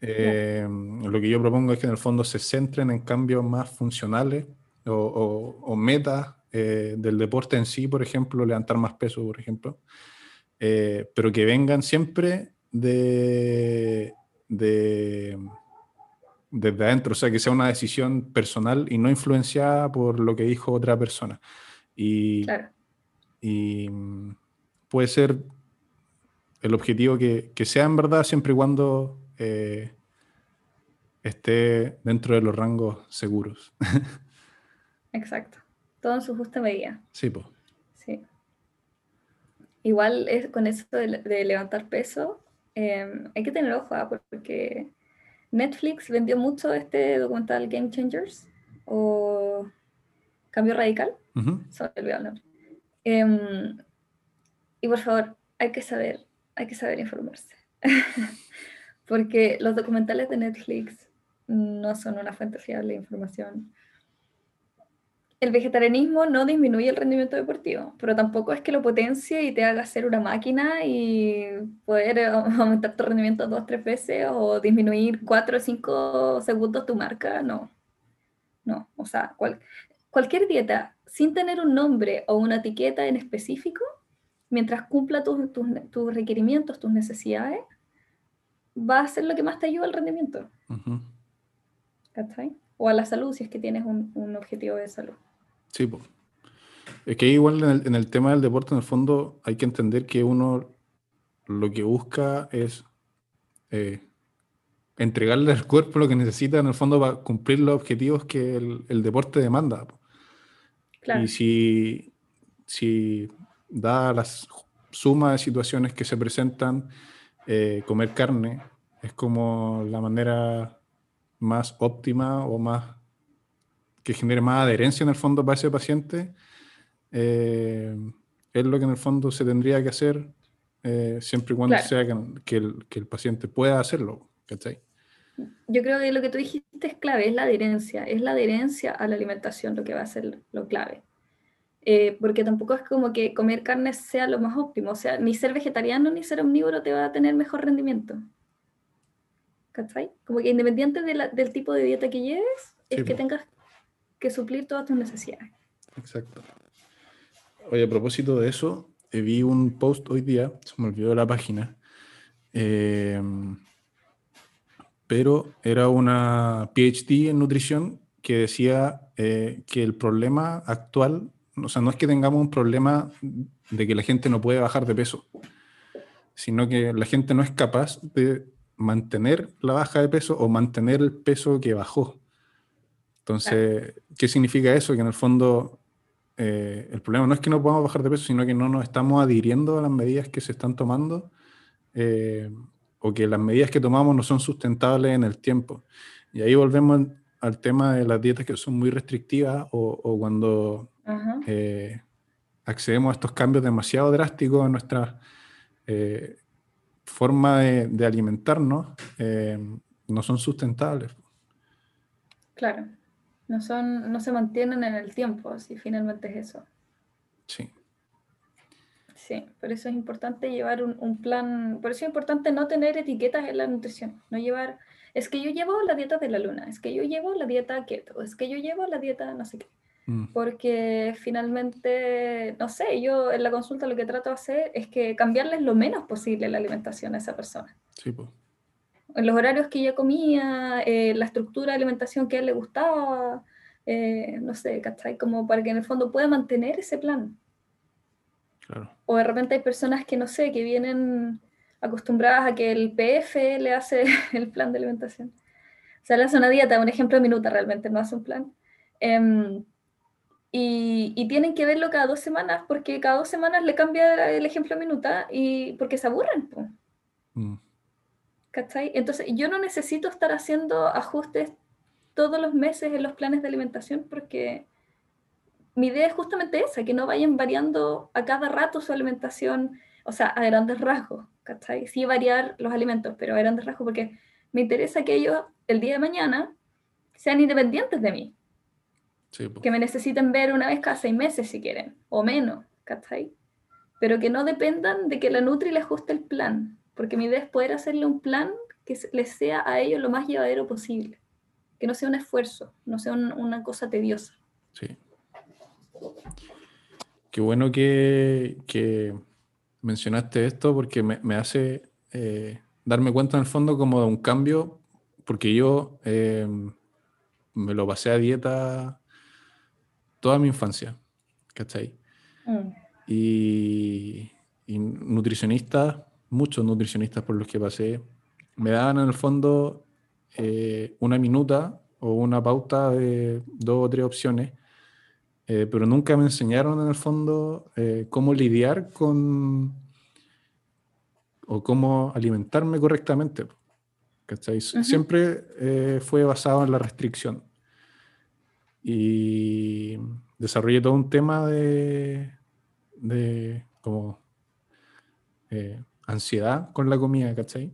[0.00, 3.70] Eh, lo que yo propongo es que en el fondo se centren en cambios más
[3.70, 4.46] funcionales
[4.84, 9.80] o, o, metas eh, del deporte en sí, por ejemplo, levantar más peso, por ejemplo,
[10.60, 14.12] eh, pero que vengan siempre de,
[14.48, 15.38] de,
[16.50, 20.44] desde adentro, o sea, que sea una decisión personal y no influenciada por lo que
[20.44, 21.40] dijo otra persona.
[21.94, 22.46] Y,
[23.40, 24.36] y mm,
[24.88, 25.38] puede ser
[26.62, 29.94] el objetivo que, que, sea en verdad siempre y cuando eh,
[31.22, 33.72] esté dentro de los rangos seguros.
[35.12, 35.58] Exacto.
[36.00, 37.02] Todo en su justa medida.
[37.12, 37.46] Sí, pues.
[39.86, 42.44] Igual es, con eso de, levantar peso,
[42.74, 44.08] em, hay que tener ojo, ¿ah?
[44.08, 44.92] porque
[45.52, 48.48] Netflix vendió mucho este documental Game Changers
[48.84, 49.70] o
[50.50, 51.14] Cambio Radical.
[53.04, 53.78] Em,
[54.80, 57.54] y por favor, hay que saber, hay que saber informarse.
[59.06, 61.08] porque los documentales de Netflix
[61.46, 63.72] no son una fuente fiable de información
[65.40, 69.64] el vegetarianismo no disminuye el rendimiento deportivo, pero tampoco es que lo potencie y te
[69.64, 71.46] haga ser una máquina y
[71.84, 77.42] poder aumentar tu rendimiento dos tres veces o disminuir cuatro o cinco segundos tu marca,
[77.42, 77.70] no.
[78.64, 79.36] No, o sea,
[80.10, 83.84] cualquier dieta sin tener un nombre o una etiqueta en específico,
[84.50, 85.38] mientras cumpla tus,
[86.12, 87.60] requerimientos, tus necesidades,
[88.76, 90.50] va a ser lo que más te ayuda al rendimiento.
[92.76, 95.14] O a la salud, si es que tienes un, un objetivo de salud.
[95.72, 96.02] Sí, pues.
[97.04, 100.24] Es que igual en el, tema del deporte, en el fondo, hay que entender que
[100.24, 100.74] uno
[101.46, 102.84] lo que busca es
[103.70, 104.08] eh,
[104.96, 109.02] entregarle al cuerpo lo que necesita, en el fondo, para cumplir los objetivos que el,
[109.02, 109.86] deporte demanda.
[111.22, 112.12] Y si,
[112.66, 113.28] si
[113.68, 114.48] da las
[114.90, 116.88] suma de situaciones que se presentan,
[117.46, 118.62] eh, comer carne
[119.02, 120.80] es como la manera
[121.38, 122.96] más óptima o más
[124.02, 126.32] que genere más adherencia en el fondo para ese paciente,
[127.10, 127.96] eh,
[128.52, 130.28] es lo que en el fondo se tendría que hacer
[130.82, 132.06] eh, siempre y cuando sea
[132.44, 134.28] que, el, paciente pueda hacerlo.
[135.66, 138.92] Yo creo que lo que tú dijiste es clave, es la adherencia, es la adherencia
[138.92, 141.02] a la alimentación lo que va a ser lo clave.
[141.88, 145.34] Eh, porque tampoco es como que comer carne sea lo más óptimo, o sea, ni
[145.34, 148.16] ser vegetariano ni ser omnívoro te va a tener mejor rendimiento.
[149.70, 150.10] ¿Cachai?
[150.24, 153.46] Como que independiente del tipo de dieta que lleves, es que tengas
[154.18, 155.52] que suplir todas tus necesidades.
[155.96, 156.42] Exacto.
[157.70, 161.26] Oye, a propósito de eso, eh, vi un post hoy día, se me olvidó la
[161.26, 161.76] página,
[162.52, 163.22] eh,
[165.06, 171.30] pero era una PhD en nutrición que decía eh, que el problema actual,
[171.62, 173.10] o sea, no es que tengamos un problema
[173.70, 175.26] de que la gente no puede bajar de peso,
[176.34, 181.00] sino que la gente no es capaz de mantener la baja de peso o mantener
[181.00, 182.18] el peso que bajó.
[183.20, 184.94] Entonces, ¿qué significa eso?
[184.94, 185.80] Que en el fondo
[186.36, 188.84] eh, el problema no es que no podamos bajar de peso, sino que no nos
[188.84, 191.30] estamos adhiriendo a las medidas que se están tomando
[191.94, 192.50] eh,
[192.98, 195.84] o que las medidas que tomamos no son sustentables en el tiempo.
[196.32, 197.06] Y ahí volvemos
[197.40, 200.90] al tema de las dietas que son muy restrictivas o, cuando
[201.46, 202.02] eh,
[202.64, 205.20] accedemos a estos cambios demasiado drásticos en nuestra
[207.04, 208.88] forma de, alimentarnos,
[210.08, 211.14] no son sustentables.
[212.54, 212.86] Claro
[213.48, 216.64] no, son, no se mantienen en el tiempo, si finalmente es eso.
[217.46, 217.70] Sí.
[219.14, 223.48] Sí, por eso es importante llevar un, plan, por eso es importante no tener etiquetas
[223.48, 224.78] en la nutrición, no llevar,
[225.14, 227.86] es que yo llevo la dieta de la luna, es que yo llevo la dieta
[227.86, 229.66] keto, es que yo llevo la dieta no sé qué.
[230.06, 230.26] Mm.
[230.32, 235.16] Porque finalmente, no sé, yo en la consulta lo que trato de hacer es que
[235.16, 237.76] cambiarles lo menos posible la alimentación a esa persona.
[237.92, 238.28] Sí, pues
[239.16, 242.52] en los horarios que ella comía, eh, la estructura de alimentación que a él le
[242.52, 243.42] gustaba,
[243.86, 245.16] eh, no sé, ¿cachai?
[245.16, 247.38] Como para que en el fondo pueda mantener ese plan.
[248.66, 248.90] Claro.
[249.06, 251.40] O de repente hay personas que, no sé, que vienen
[251.80, 255.32] acostumbradas a que el PF le hace el plan de alimentación.
[256.02, 258.52] O sea, le hace una dieta, un ejemplo de minuta realmente, no hace un plan.
[259.00, 259.64] Em,
[260.52, 264.46] y, y, tienen que verlo cada dos semanas porque cada dos semanas le cambia el
[264.46, 266.48] ejemplo de minuta y porque se aburren.
[266.48, 266.66] Pues.
[268.56, 268.90] ¿cachai?
[268.94, 271.52] Entonces yo no necesito estar haciendo ajustes
[272.14, 274.66] todos los meses en los planes de alimentación porque
[275.74, 280.12] mi idea es justamente esa, que no vayan variando a cada rato su alimentación, o
[280.12, 281.86] sea, a grandes rasgos, ¿cachai?
[281.86, 284.18] Sí variar los alimentos, pero a grandes rasgos porque
[284.52, 286.56] me interesa que ellos el día de mañana
[287.14, 288.35] sean independientes de mí.
[289.30, 293.32] Que me necesiten ver una vez cada seis meses si quieren, o menos, ¿cachai?
[294.00, 297.40] Pero que no dependan de que la Nutri les ajuste el plan, porque mi idea
[297.40, 298.50] es poder hacerle un plan
[298.84, 301.18] que les sea a ellos lo más llevadero posible,
[301.78, 304.34] que no sea un esfuerzo, no sea una cosa tediosa.
[304.72, 304.96] Sí.
[307.30, 309.14] Qué bueno que,
[309.82, 314.80] mencionaste esto porque me, hace eh, darme cuenta en el fondo como de un cambio,
[315.24, 316.72] porque yo em,
[317.54, 319.00] me lo pasé a dieta
[320.26, 320.96] toda mi infancia,
[321.54, 321.94] ¿cachai?
[322.46, 322.68] Mm.
[323.06, 324.32] Y,
[324.66, 328.00] y nutricionista muchos nutricionistas por los que pasé,
[328.56, 329.84] me daban en el fondo
[330.36, 334.52] eh, una minuta o una pauta de dos o tres opciones,
[335.46, 339.74] eh, pero nunca me enseñaron en el fondo eh, cómo lidiar con
[341.46, 343.46] o cómo alimentarme correctamente.
[344.82, 347.44] Siempre fue basado en la restricción.
[348.88, 349.98] Y
[350.38, 352.30] desarrollé todo un tema de,
[352.94, 354.20] de como
[356.06, 357.72] ansiedad con la comida, ¿cachai?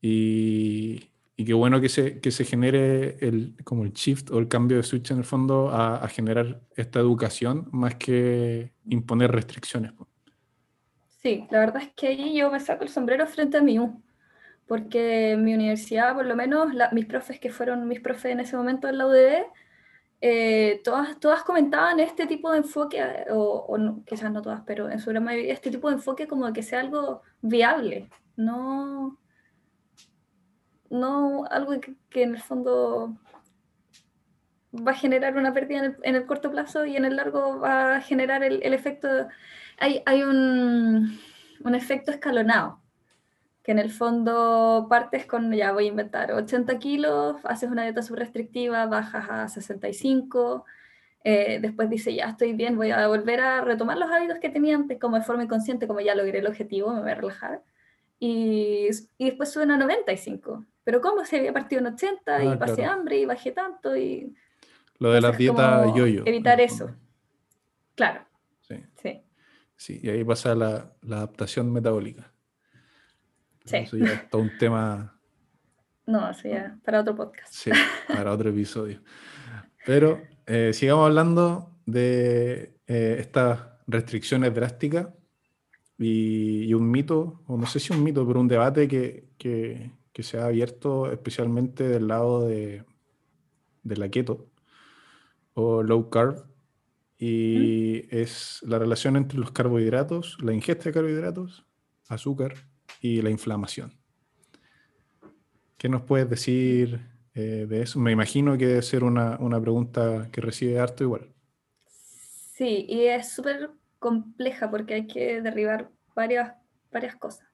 [0.00, 4.48] Y, y qué bueno que se, que se genere el, como el shift o el
[4.48, 9.92] cambio de switch en el fondo a, generar esta educación más que imponer restricciones.
[11.08, 13.78] Sí, la verdad es que ahí yo me saco el sombrero frente a mí,
[14.66, 18.88] porque mi universidad, por lo menos, mis profes que fueron mis profes en ese momento
[18.88, 19.44] en la UDD,
[20.20, 25.10] eh, todas, todas comentaban este tipo de enfoque, o, quizás no todas, pero en su
[25.10, 29.18] gran mayoría, este tipo de enfoque como que sea algo viable, no,
[30.90, 33.16] no algo que, en el fondo
[34.74, 38.00] va a generar una pérdida en el, corto plazo y en el largo va a
[38.00, 39.08] generar el, efecto,
[39.78, 41.18] hay, hay un,
[41.64, 42.80] un efecto escalonado
[43.68, 48.00] que en el fondo partes con, ya voy a inventar, 80 kilos, haces una dieta
[48.00, 50.64] subrestrictiva, bajas a 65,
[51.22, 54.74] eh, después dice, ya estoy bien, voy a volver a retomar los hábitos que tenía
[54.74, 57.62] antes como de forma inconsciente, como ya logré el objetivo, me voy a relajar.
[58.18, 60.64] Y, y después suben a 95.
[60.82, 61.26] Pero ¿cómo?
[61.26, 64.34] Se había partido en 80 y ah, pasé hambre y bajé tanto y...
[64.98, 66.22] Lo de la dieta yo-yo.
[66.24, 66.96] Evitar eso.
[67.94, 68.24] Claro.
[68.62, 68.82] Sí.
[69.02, 69.20] sí.
[69.76, 72.32] Sí, y ahí pasa la, la adaptación metabólica.
[73.72, 75.18] Eso ya es todo un tema.
[76.06, 77.52] No, eso ya para otro podcast.
[77.52, 77.70] Sí,
[78.08, 79.00] para otro episodio.
[79.84, 85.08] Pero eh, sigamos hablando de eh, estas restricciones drásticas
[85.98, 90.22] y, un mito, o no sé si un mito, pero un debate que, que, que
[90.22, 92.84] se ha abierto especialmente del lado de,
[93.82, 94.50] de la keto
[95.54, 96.44] o low carb
[97.18, 101.66] y es la relación entre los carbohidratos, la ingesta de carbohidratos,
[102.08, 102.54] azúcar
[103.00, 103.98] y la inflamación.
[105.76, 107.00] ¿Qué nos puedes decir
[107.34, 108.00] eh, de eso?
[108.00, 111.32] Me imagino que debe ser una, una pregunta que recibe harto igual.
[111.86, 113.70] Sí, y es súper
[114.00, 116.54] compleja porque hay que derribar varias,
[116.90, 117.48] varias cosas.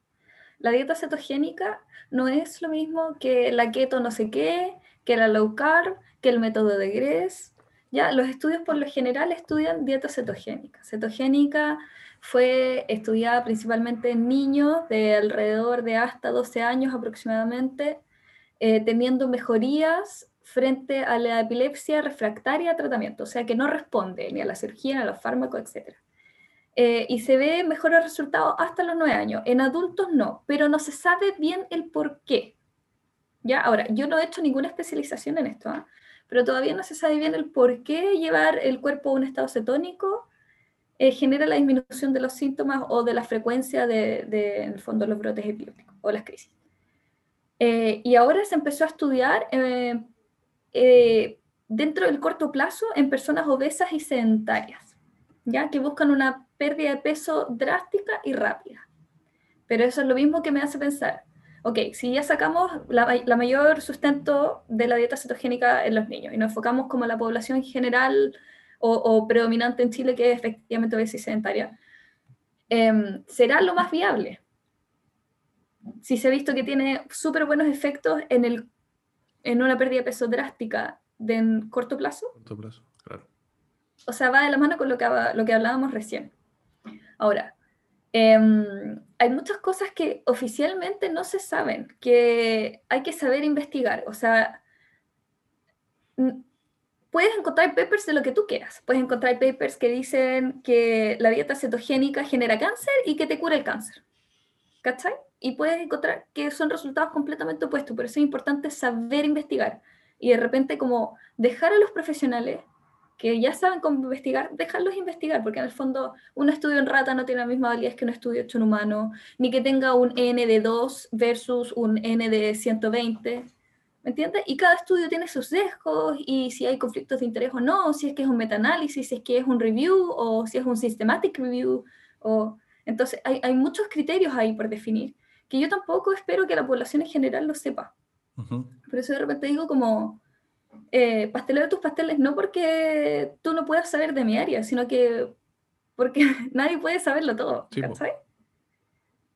[0.58, 4.74] La dieta cetogénica no es lo mismo que la keto no sé qué,
[5.04, 7.54] que la low carb, que el método de Gress.
[7.90, 10.82] Ya, los estudios por lo general estudian dieta cetogénica.
[10.82, 11.78] Cetogénica
[12.26, 18.00] fue estudiada principalmente en niños de alrededor de hasta 12 años aproximadamente,
[18.60, 24.32] eh, teniendo mejorías frente a la epilepsia refractaria a tratamiento, o sea que no responde
[24.32, 25.96] ni a la cirugía, ni a los fármacos, etc.
[26.76, 29.42] Eh, y se ve mejores resultados hasta los 9 años.
[29.44, 32.56] En adultos no, pero no se sabe bien el por qué.
[33.42, 33.60] ¿Ya?
[33.60, 35.86] Ahora, yo no he hecho ninguna especialización en esto, ¿ah?
[36.26, 39.48] pero todavía no se sabe bien el por qué llevar el cuerpo a un estado
[39.48, 40.26] cetónico
[40.98, 45.18] eh, genera la disminución de los síntomas o de la frecuencia de, en fondo, los
[45.18, 46.50] brotes epilépticos o las crisis.
[47.58, 51.38] Eh, y ahora se empezó a estudiar eh,
[51.68, 54.96] dentro del corto plazo en personas obesas y sedentarias,
[55.44, 58.88] ya que buscan una pérdida de peso drástica y rápida.
[59.66, 61.24] Pero eso es lo mismo que me hace pensar,
[61.64, 66.36] ok, si ya sacamos la, mayor sustento de la dieta cetogénica en los niños y
[66.36, 68.36] nos enfocamos como la población general
[68.78, 71.78] o, predominante en Chile, que es efectivamente obesidad sedentaria,
[72.68, 74.40] em, será lo más viable.
[76.02, 78.68] Si se ha visto que tiene súper buenos efectos en, el,
[79.42, 82.26] en una pérdida de peso drástica de en corto plazo.
[82.32, 83.26] Corto plazo, claro.
[84.06, 86.32] O sea, va de la mano con lo que, lo que hablábamos recién.
[87.18, 87.54] Ahora,
[88.12, 94.04] em, hay muchas cosas que oficialmente no se saben, que hay que saber investigar.
[94.06, 94.62] O sea,
[97.14, 98.82] puedes encontrar papers de lo que tú quieras.
[98.84, 103.54] Puedes encontrar papers que dicen que la dieta cetogénica genera cáncer y que te cura
[103.54, 104.02] el cáncer.
[104.82, 105.12] ¿Cachai?
[105.38, 107.94] Y puedes encontrar que son resultados completamente opuestos.
[107.94, 109.80] Por eso es importante saber investigar.
[110.18, 112.58] Y de repente como dejar a los profesionales
[113.16, 117.14] que ya saben cómo investigar, dejarlos investigar, porque en el fondo un estudio en rata
[117.14, 120.18] no tiene la misma validez que un estudio hecho en humano, ni que tenga un
[120.18, 123.44] N de 2 versus un N de 120.
[124.04, 124.42] ¿Me entiendes?
[124.46, 128.10] Y cada estudio tiene sus sesgos y si hay conflictos de interés o no, si
[128.10, 130.76] es que es un metaanálisis, si es que es un review o si es un
[130.76, 131.84] systematic review.
[132.20, 132.58] O...
[132.84, 135.16] Entonces, hay, hay muchos criterios ahí por definir
[135.48, 137.94] que yo tampoco espero que la población en general lo sepa.
[138.34, 140.20] Por eso de repente digo como,
[140.90, 144.88] eh, pastelero de tus pasteles, no porque tú no puedas saber de mi área, sino
[144.88, 145.32] que
[145.94, 147.68] porque nadie puede saberlo todo.
[147.94, 148.14] ¿sabes?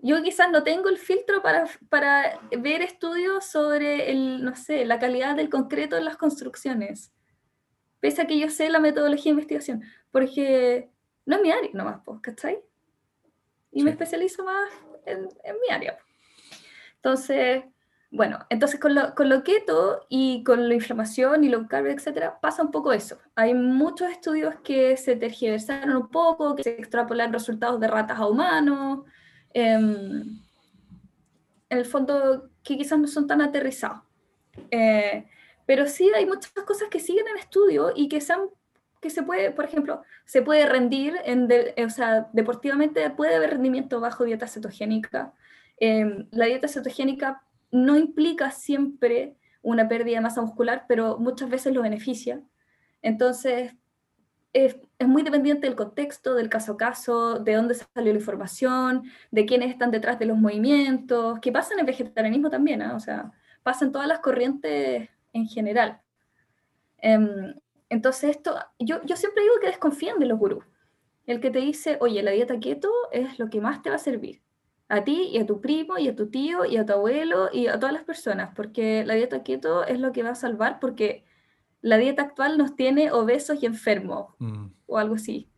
[0.08, 4.98] Yo quizás no tengo el filtro para, para ver estudios sobre el, no sé, la
[4.98, 7.12] calidad del concreto en las construcciones,
[8.00, 10.90] pese a que yo sé la metodología de investigación, porque
[11.26, 12.58] no es mi área nomás, ¿cachai?
[13.70, 14.70] Y me especializo más
[15.04, 15.98] en, en, mi área.
[16.96, 17.64] Entonces,
[18.10, 22.40] bueno, entonces con lo, con lo keto y con la inflamación y low carb, etcétera,
[22.40, 23.18] pasa un poco eso.
[23.34, 28.26] Hay muchos estudios que se tergiversaron un poco, que se extrapolan resultados de ratas a
[28.26, 29.00] humanos,
[29.54, 30.40] Em,
[31.70, 34.02] en el fondo que quizás no son tan aterrizados.
[34.70, 35.26] Eh,
[35.66, 38.40] pero sí hay muchas cosas que siguen en estudio y que, sean,
[39.00, 41.48] que se puede, por ejemplo, se puede rendir, en
[41.84, 45.34] o sea, deportivamente puede haber rendimiento bajo dieta cetogénica.
[45.78, 51.74] Em, la dieta cetogénica no implica siempre una pérdida de masa muscular, pero muchas veces
[51.74, 52.40] lo beneficia.
[53.02, 53.74] Entonces,
[54.66, 59.46] es, muy dependiente del contexto, del caso a caso, de dónde salió la información, de
[59.46, 62.96] quiénes están detrás de los movimientos, que pasan en vegetarianismo también, ¿ah?
[62.96, 63.32] o sea,
[63.62, 66.00] pasan todas las corrientes en general.
[66.98, 67.54] Em,
[67.88, 70.64] entonces, esto, yo, yo siempre digo que desconfían de los gurús.
[71.26, 73.98] El que te dice, oye, la dieta keto es lo que más te va a
[73.98, 74.42] servir.
[74.88, 77.66] A ti y a tu primo y a tu tío y a tu abuelo y
[77.66, 81.24] a todas las personas, porque la dieta keto es lo que va a salvar, porque
[81.88, 84.66] la dieta actual nos tiene obesos y enfermos, mm.
[84.86, 85.50] o algo así.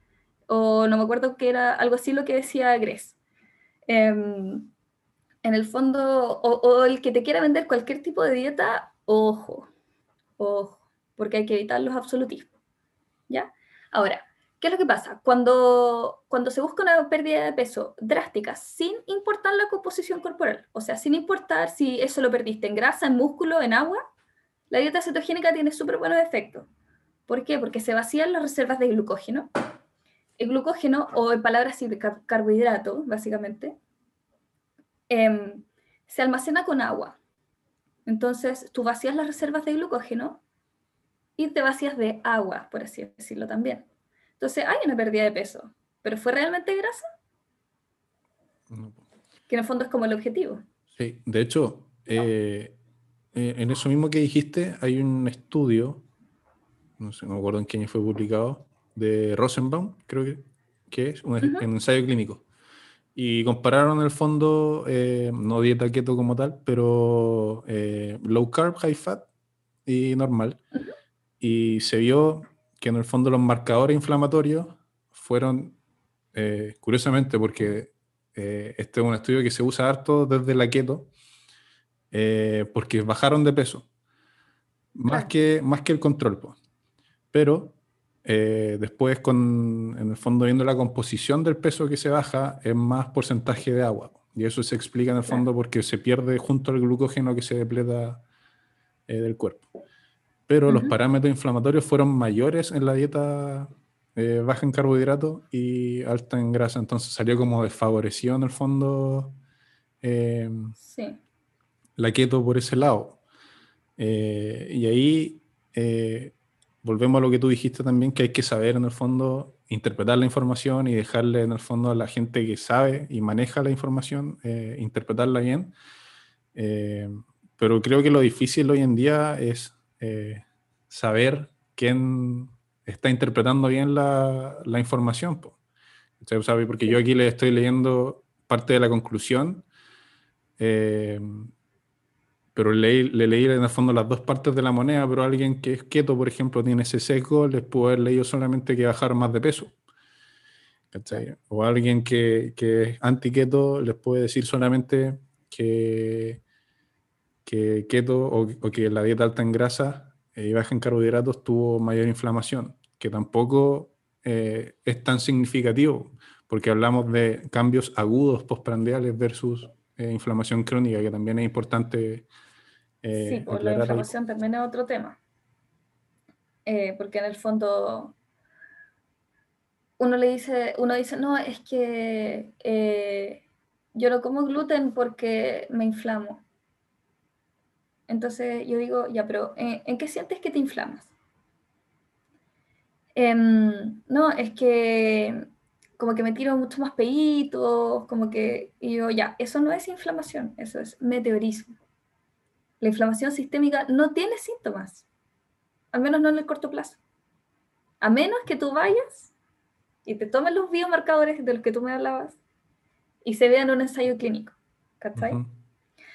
[0.47, 3.17] O no me acuerdo que era algo así lo que decía Gres.
[3.89, 4.71] Em,
[5.43, 9.69] en el fondo, o, el que te quiera vender cualquier tipo de dieta, ojo,
[10.37, 10.79] ojo,
[11.17, 12.61] porque hay que evitar los absolutismos.
[13.29, 13.53] ¿Ya?
[13.91, 14.23] Ahora,
[14.61, 15.21] ¿qué es lo que pasa?
[15.25, 20.81] Cuando, cuando se busca una pérdida de peso drástica, sin importar la composición corporal, o
[20.81, 23.99] sea, sin importar si eso lo perdiste en grasa, en músculo, en agua,
[24.71, 26.67] la dieta cetogénica tiene súper buenos efectos.
[27.27, 27.59] ¿Por qué?
[27.59, 29.51] Porque se vacían las reservas de glucógeno.
[30.39, 31.89] El glucógeno, o en palabras así,
[32.27, 33.77] carbohidrato, básicamente,
[35.09, 35.63] em,
[36.07, 37.19] se almacena con agua.
[38.07, 40.41] Entonces, tú vacías las reservas de glucógeno
[41.37, 43.85] y te vacías de agua, por así decirlo también.
[44.35, 45.73] Entonces, hay una pérdida de peso.
[46.03, 47.07] ¿Pero fue realmente grasa?
[49.47, 50.63] Que en el fondo es como el objetivo.
[50.97, 52.77] Sí, de hecho, eh,
[53.35, 56.03] eh, en eso mismo que dijiste, hay un estudio,
[56.99, 58.67] no sé, no me acuerdo en qué año fue publicado,
[58.97, 60.43] de Rosenbaum, creo que,
[60.91, 62.45] que es, un, ensayo clínico.
[63.15, 68.77] Y compararon en el fondo, eh, no dieta keto como tal, pero eh, low carb,
[68.77, 69.25] high fat
[69.87, 70.59] y normal.
[71.39, 72.43] Y se vio
[72.81, 74.67] que en el fondo los marcadores inflamatorios
[75.11, 75.75] fueron,
[76.81, 77.93] curiosamente, porque
[78.35, 81.10] este es un estudio que se usa harto desde la keto,
[82.11, 83.87] eh, porque bajaron de peso,
[84.95, 86.41] más, que, más que el control.
[87.31, 87.75] Pero
[88.25, 93.07] después, con, en el fondo, viendo la composición del peso que se baja, es más
[93.07, 94.13] porcentaje de agua.
[94.37, 97.57] Y eso se explica en el fondo porque se pierde junto al glucógeno que se
[97.57, 98.23] depleta
[99.07, 99.85] del cuerpo.
[100.47, 103.69] Pero los parámetros inflamatorios fueron mayores en la dieta
[104.17, 109.33] eh, baja en carbohidratos y alta en grasa, entonces salió como desfavorecido en el fondo
[110.03, 110.73] em,
[112.01, 113.21] la keto por ese lado.
[113.97, 115.43] Eh, y ahí
[115.75, 116.33] eh,
[116.83, 120.19] volvemos a lo que tú dijiste también, que hay que saber en el fondo interpretar
[120.19, 123.71] la información y dejarle en el fondo a la gente que sabe y maneja la
[123.71, 124.39] información,
[124.79, 125.73] interpretarla bien.
[127.57, 130.45] pero creo que lo difícil hoy en día es eh,
[130.89, 132.49] saber quién
[132.87, 135.41] está interpretando bien la, información.
[136.43, 136.67] ¿Sabe?
[136.67, 139.65] Porque yo aquí le estoy leyendo parte de la conclusión,
[140.59, 141.21] eh,
[142.61, 145.73] pero le, leí en el fondo las dos partes de la moneda, pero alguien que
[145.73, 149.33] es quieto, por ejemplo, tiene ese sesgo, les puedo haber leído solamente que bajar más
[149.33, 149.73] de peso.
[151.49, 156.43] O alguien que, que es anti-keto les puede decir solamente que
[157.51, 161.81] que keto o, que la dieta alta en grasa eh, y baja en carbohidratos tuvo
[161.81, 163.93] mayor inflamación, que tampoco
[164.23, 166.13] eh, es tan significativo,
[166.47, 172.27] porque hablamos de cambios agudos postprandiales versus eh, inflamación crónica, que también es importante.
[173.03, 175.19] Sí, pues la inflamación también es otro tema,
[176.99, 178.15] porque en el fondo
[179.99, 182.53] uno le dice, uno dice, no, es que
[183.95, 186.43] yo no como gluten porque me inflamo.
[188.09, 191.09] Entonces yo digo, ya, pero eh, ¿en, qué sientes que te inflamas?
[193.15, 195.47] Em, no, es que
[195.97, 199.87] como que me tiro mucho más peitos, como que, y yo, ya, eso no es
[199.87, 201.77] inflamación, eso es meteorismo.
[202.81, 205.07] La inflamación sistémica no tiene síntomas,
[205.93, 206.97] al menos no en el corto plazo.
[208.01, 209.33] A menos que tú vayas
[210.05, 212.35] y te tomes los biomarcadores de los que tú me hablabas
[213.25, 214.55] y se vean en un ensayo clínico.
[214.99, 215.45] ¿Cachai?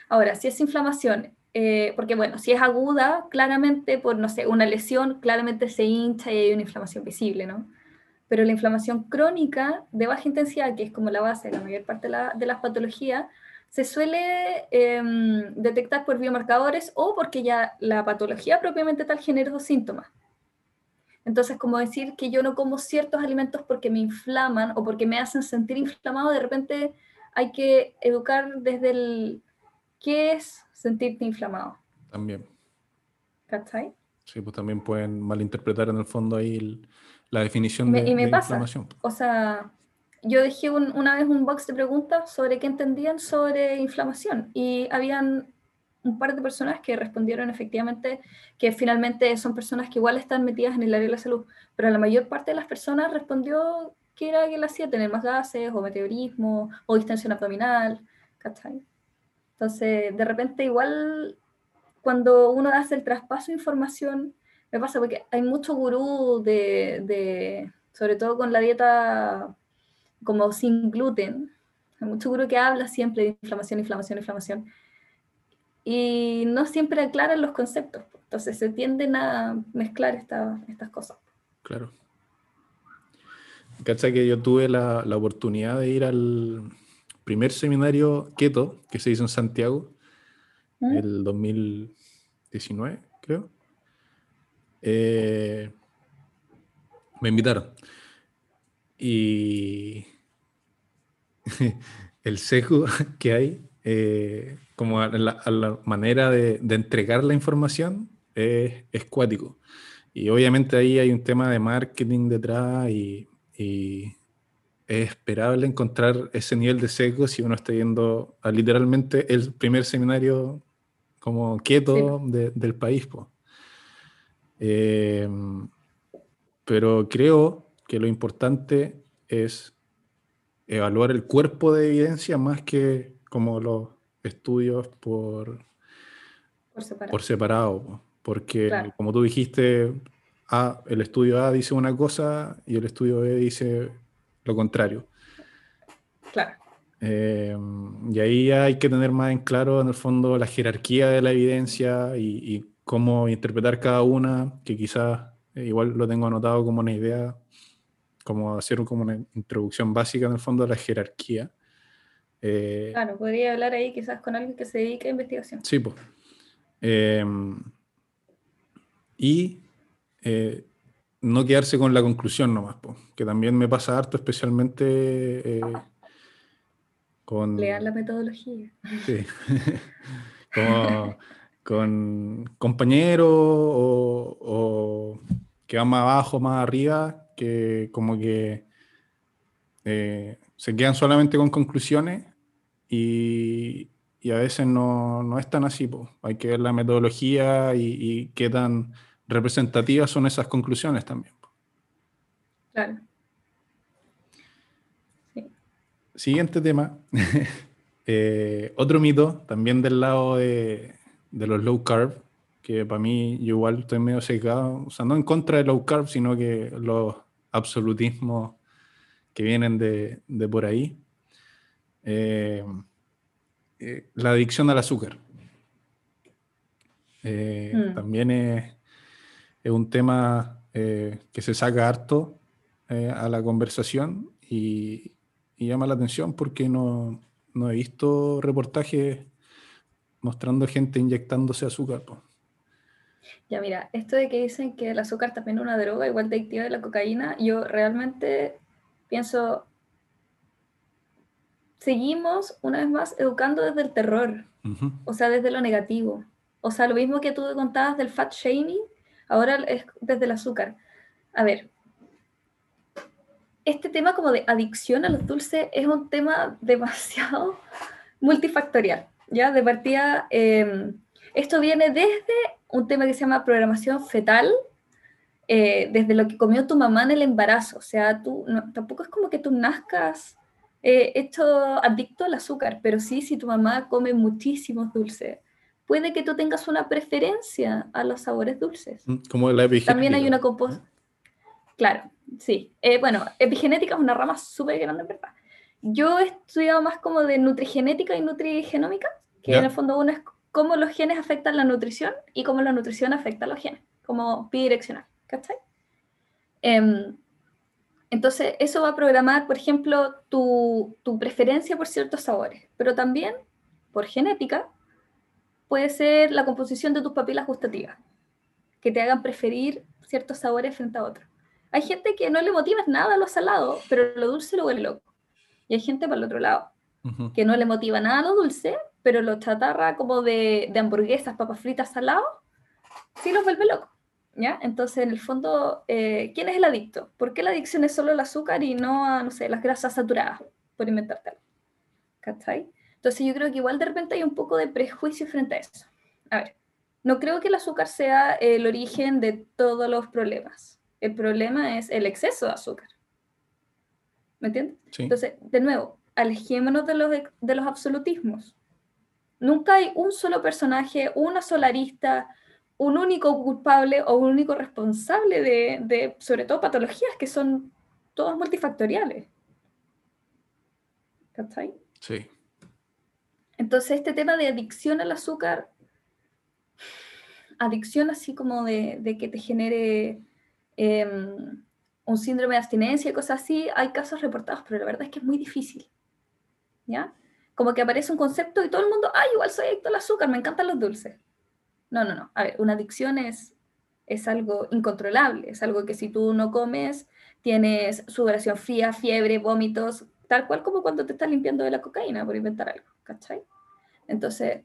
[0.09, 4.65] Ahora, si es inflamación eh, porque bueno, si es aguda, claramente por, no sé, una
[4.65, 7.65] lesión, claramente se hincha y hay una inflamación visible, ¿no?
[8.27, 11.85] Pero la inflamación crónica de baja intensidad, que es como la base de la mayor
[11.85, 13.27] parte de, las patologías,
[13.69, 20.07] se suele em, detectar por biomarcadores o porque ya la patología propiamente tal genera síntomas.
[21.25, 25.19] Entonces, como decir que yo no como ciertos alimentos porque me inflaman o porque me
[25.19, 26.93] hacen sentir inflamado, de repente
[27.33, 29.43] hay que educar desde el
[29.99, 31.77] qué es sentirte inflamado.
[32.11, 32.45] También.
[33.47, 33.93] ¿Cachai?
[34.23, 36.81] Sí, pues también pueden malinterpretar en el fondo ahí
[37.29, 38.63] la definición de, y me pasa.
[39.01, 39.71] O sea,
[40.27, 45.53] yo dejé una vez un box de preguntas sobre qué entendían sobre inflamación y habían
[46.03, 48.21] un par de personas que respondieron efectivamente
[48.57, 51.45] que finalmente son personas que igual están metidas en el área de la salud,
[51.75, 55.23] pero la mayor parte de las personas respondió que era que le hacía tener más
[55.23, 58.01] gases o meteorismo o distensión abdominal,
[58.37, 58.81] ¿cachai?
[59.53, 61.37] Entonces, de repente igual
[62.01, 64.35] cuando uno hace el traspaso de información,
[64.71, 69.55] me pasa porque hay mucho gurú de, sobre todo con la dieta
[70.25, 71.53] como sin gluten,
[72.01, 74.65] hay mucho gurú que habla siempre de inflamación, inflamación, inflamación,
[75.85, 81.17] y no siempre aclaran los conceptos, entonces se tienden a mezclar estas cosas.
[81.63, 81.93] Claro.
[83.85, 86.69] Cacha que yo tuve la, la oportunidad de ir al,
[87.25, 89.91] primer seminario keto que se hizo en Santiago,
[90.79, 90.97] ¿Mm?
[90.97, 93.49] el 2019, creo.
[94.81, 95.73] Eh,
[97.19, 97.71] me invitaron.
[98.97, 100.05] Y
[102.23, 102.85] el sesgo
[103.19, 109.57] que hay, eh, como a la, manera de, entregar la información, es, es, cuático.
[110.13, 113.27] Y obviamente ahí hay un tema de marketing detrás y
[114.87, 119.85] es esperable encontrar ese nivel de sesgo si uno está yendo a literalmente el primer
[119.85, 120.61] seminario
[121.19, 123.07] como quieto del país.
[124.59, 125.27] Eh,
[126.63, 129.74] pero creo que lo importante es
[130.67, 133.89] evaluar el cuerpo de evidencia más que como los
[134.23, 135.59] estudios por,
[137.11, 138.01] por separado.
[138.21, 139.93] porque como tú dijiste,
[140.47, 143.91] A, el estudio A dice una cosa y el estudio B dice
[144.43, 145.05] lo contrario.
[146.31, 146.55] Claro.
[147.01, 147.55] Eh,
[148.11, 151.31] y ahí hay que tener más en claro, en el fondo, la jerarquía de la
[151.31, 155.21] evidencia y, cómo interpretar cada una, que quizás
[155.55, 157.35] eh, igual lo tengo anotado como una idea,
[158.25, 161.51] como hacer como una introducción básica en el fondo de la jerarquía.
[162.41, 165.63] Eh, claro, podría hablar ahí quizás con alguien que se dedique a investigación.
[165.63, 165.95] Sí, pues.
[169.17, 169.61] y
[170.21, 170.65] eh,
[171.21, 175.61] no quedarse con la conclusión nomás, pues, que también me pasa harto, especialmente
[177.23, 177.57] con...
[177.57, 178.73] Leer la metodología.
[179.05, 179.25] Sí.
[180.53, 181.17] como
[181.65, 185.19] con compañeros o,
[185.65, 188.65] que van más abajo, más arriba, que como que
[189.83, 192.25] eh, se quedan solamente con conclusiones
[192.89, 193.89] y,
[194.31, 195.87] a veces no, no, es tan así.
[196.23, 198.93] Hay que ver la metodología y, qué tan
[199.27, 201.35] representativas son esas conclusiones también.
[202.73, 202.99] Claro.
[206.15, 206.97] Siguiente tema.
[208.07, 210.93] Eh, otro mito, también del lado de,
[211.31, 212.21] de los low carb,
[212.61, 215.85] que para mí yo igual estoy medio secado, o sea, no en contra de low
[215.85, 217.15] carb, sino que los
[217.55, 218.55] absolutismos
[219.33, 220.97] que vienen de, de por ahí.
[222.03, 222.63] Eh,
[223.79, 225.17] eh, la adicción al azúcar.
[227.23, 227.95] Eh, hmm.
[227.95, 228.73] También es,
[229.63, 232.37] es, un tema que se saca harto
[232.89, 235.13] a la conversación y,
[235.55, 237.21] y, llama la atención porque no,
[237.53, 239.19] no he visto reportajes
[240.19, 242.03] mostrando gente inyectándose azúcar.
[243.49, 246.37] Ya mira, esto de que dicen que el azúcar también es una droga igual de
[246.37, 248.59] adictiva de la cocaína, yo realmente
[249.07, 249.65] pienso,
[251.79, 254.45] seguimos una vez más educando desde el terror,
[255.05, 256.23] o sea, desde lo negativo.
[256.61, 258.81] O sea, lo mismo que tú contabas del fat shaming,
[259.27, 260.75] ahora es desde el azúcar.
[261.33, 261.69] A ver,
[263.65, 267.59] este tema como de adicción a los dulces es un tema demasiado
[268.19, 269.07] multifactorial.
[269.27, 269.51] ¿ya?
[269.51, 270.99] De partida, em,
[271.33, 272.33] esto viene desde
[272.75, 274.51] un tema que se llama programación fetal,
[275.47, 277.77] eh, desde lo que comió tu mamá en el embarazo.
[277.77, 280.37] O sea, tú, tampoco es como que tú nazcas
[280.81, 285.39] eh, esto adicto al azúcar, pero sí si tu mamá come muchísimos dulces.
[285.85, 289.07] Puede que tú tengas una preferencia a los sabores dulces.
[289.07, 289.93] Mm, como la epigenética.
[289.93, 290.89] También hay una composición.
[291.77, 292.09] Claro,
[292.39, 292.73] sí.
[292.81, 295.29] Eh, bueno, epigenética es una rama súper grande, ¿verdad?
[295.81, 299.07] Yo he estudiado más como de nutrigenética y nutrigenómica,
[299.43, 300.19] que en el fondo uno es
[300.55, 304.47] cómo los genes afectan la nutrición y cómo la nutrición afecta a los genes, como
[304.49, 305.57] bidireccional, ¿cachai?
[306.61, 307.17] Em,
[308.09, 313.35] entonces, eso va a programar, por ejemplo, tu, tu, preferencia por ciertos sabores, pero también,
[313.91, 314.69] por genética,
[315.67, 317.97] puede ser la composición de tus papilas gustativas,
[318.79, 321.27] que te hagan preferir ciertos sabores frente a otros.
[321.69, 324.83] Hay gente que no le motiva nada a lo salado, pero lo dulce lo vuelve
[324.83, 325.13] loco.
[325.67, 326.71] Y hay gente para el otro lado,
[327.33, 331.59] que no le motiva nada lo dulce, pero los chatarra como de, de hamburguesas, papas
[331.59, 332.25] fritas, salados,
[333.21, 333.87] sí los vuelve locos.
[334.33, 334.57] ¿Ya?
[334.63, 337.11] Entonces, en el fondo, eh, ¿quién es el adicto?
[337.15, 339.93] ¿Por qué la adicción es solo el azúcar y no a, no sé, las grasas
[339.93, 340.43] saturadas,
[340.75, 341.41] por inventarte algo?
[342.19, 342.67] ¿Cachai?
[342.95, 345.85] Entonces, yo creo que igual de repente hay un poco de prejuicio frente a eso.
[346.31, 346.55] A ver,
[347.03, 350.79] no creo que el azúcar sea el origen de todos los problemas.
[350.99, 352.89] El problema es el exceso de azúcar.
[354.39, 354.77] ¿Me entiendes?
[354.97, 358.54] Entonces, de nuevo, alejémonos de los, de los absolutismos.
[359.39, 362.27] Nunca hay un solo personaje, una sola arista,
[362.77, 367.71] un único culpable o un único responsable de, de sobre todo, patologías que son
[368.13, 369.27] todas multifactoriales.
[371.33, 371.73] ¿Cachai?
[371.99, 372.27] Sí.
[373.57, 375.69] Entonces, este tema de adicción al azúcar,
[377.59, 380.21] adicción así como de, de que te genere
[380.77, 381.63] em,
[382.05, 385.19] un síndrome de abstinencia y cosas así, hay casos reportados, pero la verdad es que
[385.19, 385.89] es muy difícil.
[386.85, 387.13] ¿Ya?
[387.55, 390.29] Como que aparece un concepto y todo el mundo, ay, igual soy adicto al azúcar,
[390.29, 391.19] me encantan los dulces.
[391.89, 392.31] No, no, no.
[392.33, 393.53] A ver, una adicción es,
[394.05, 397.07] es algo incontrolable, es algo que si tú no comes,
[397.41, 402.25] tienes sudoración fría, fiebre, vómitos, tal cual como cuando te estás limpiando de la cocaína,
[402.25, 403.43] por inventar algo, ¿cachai?
[404.07, 404.63] Entonces,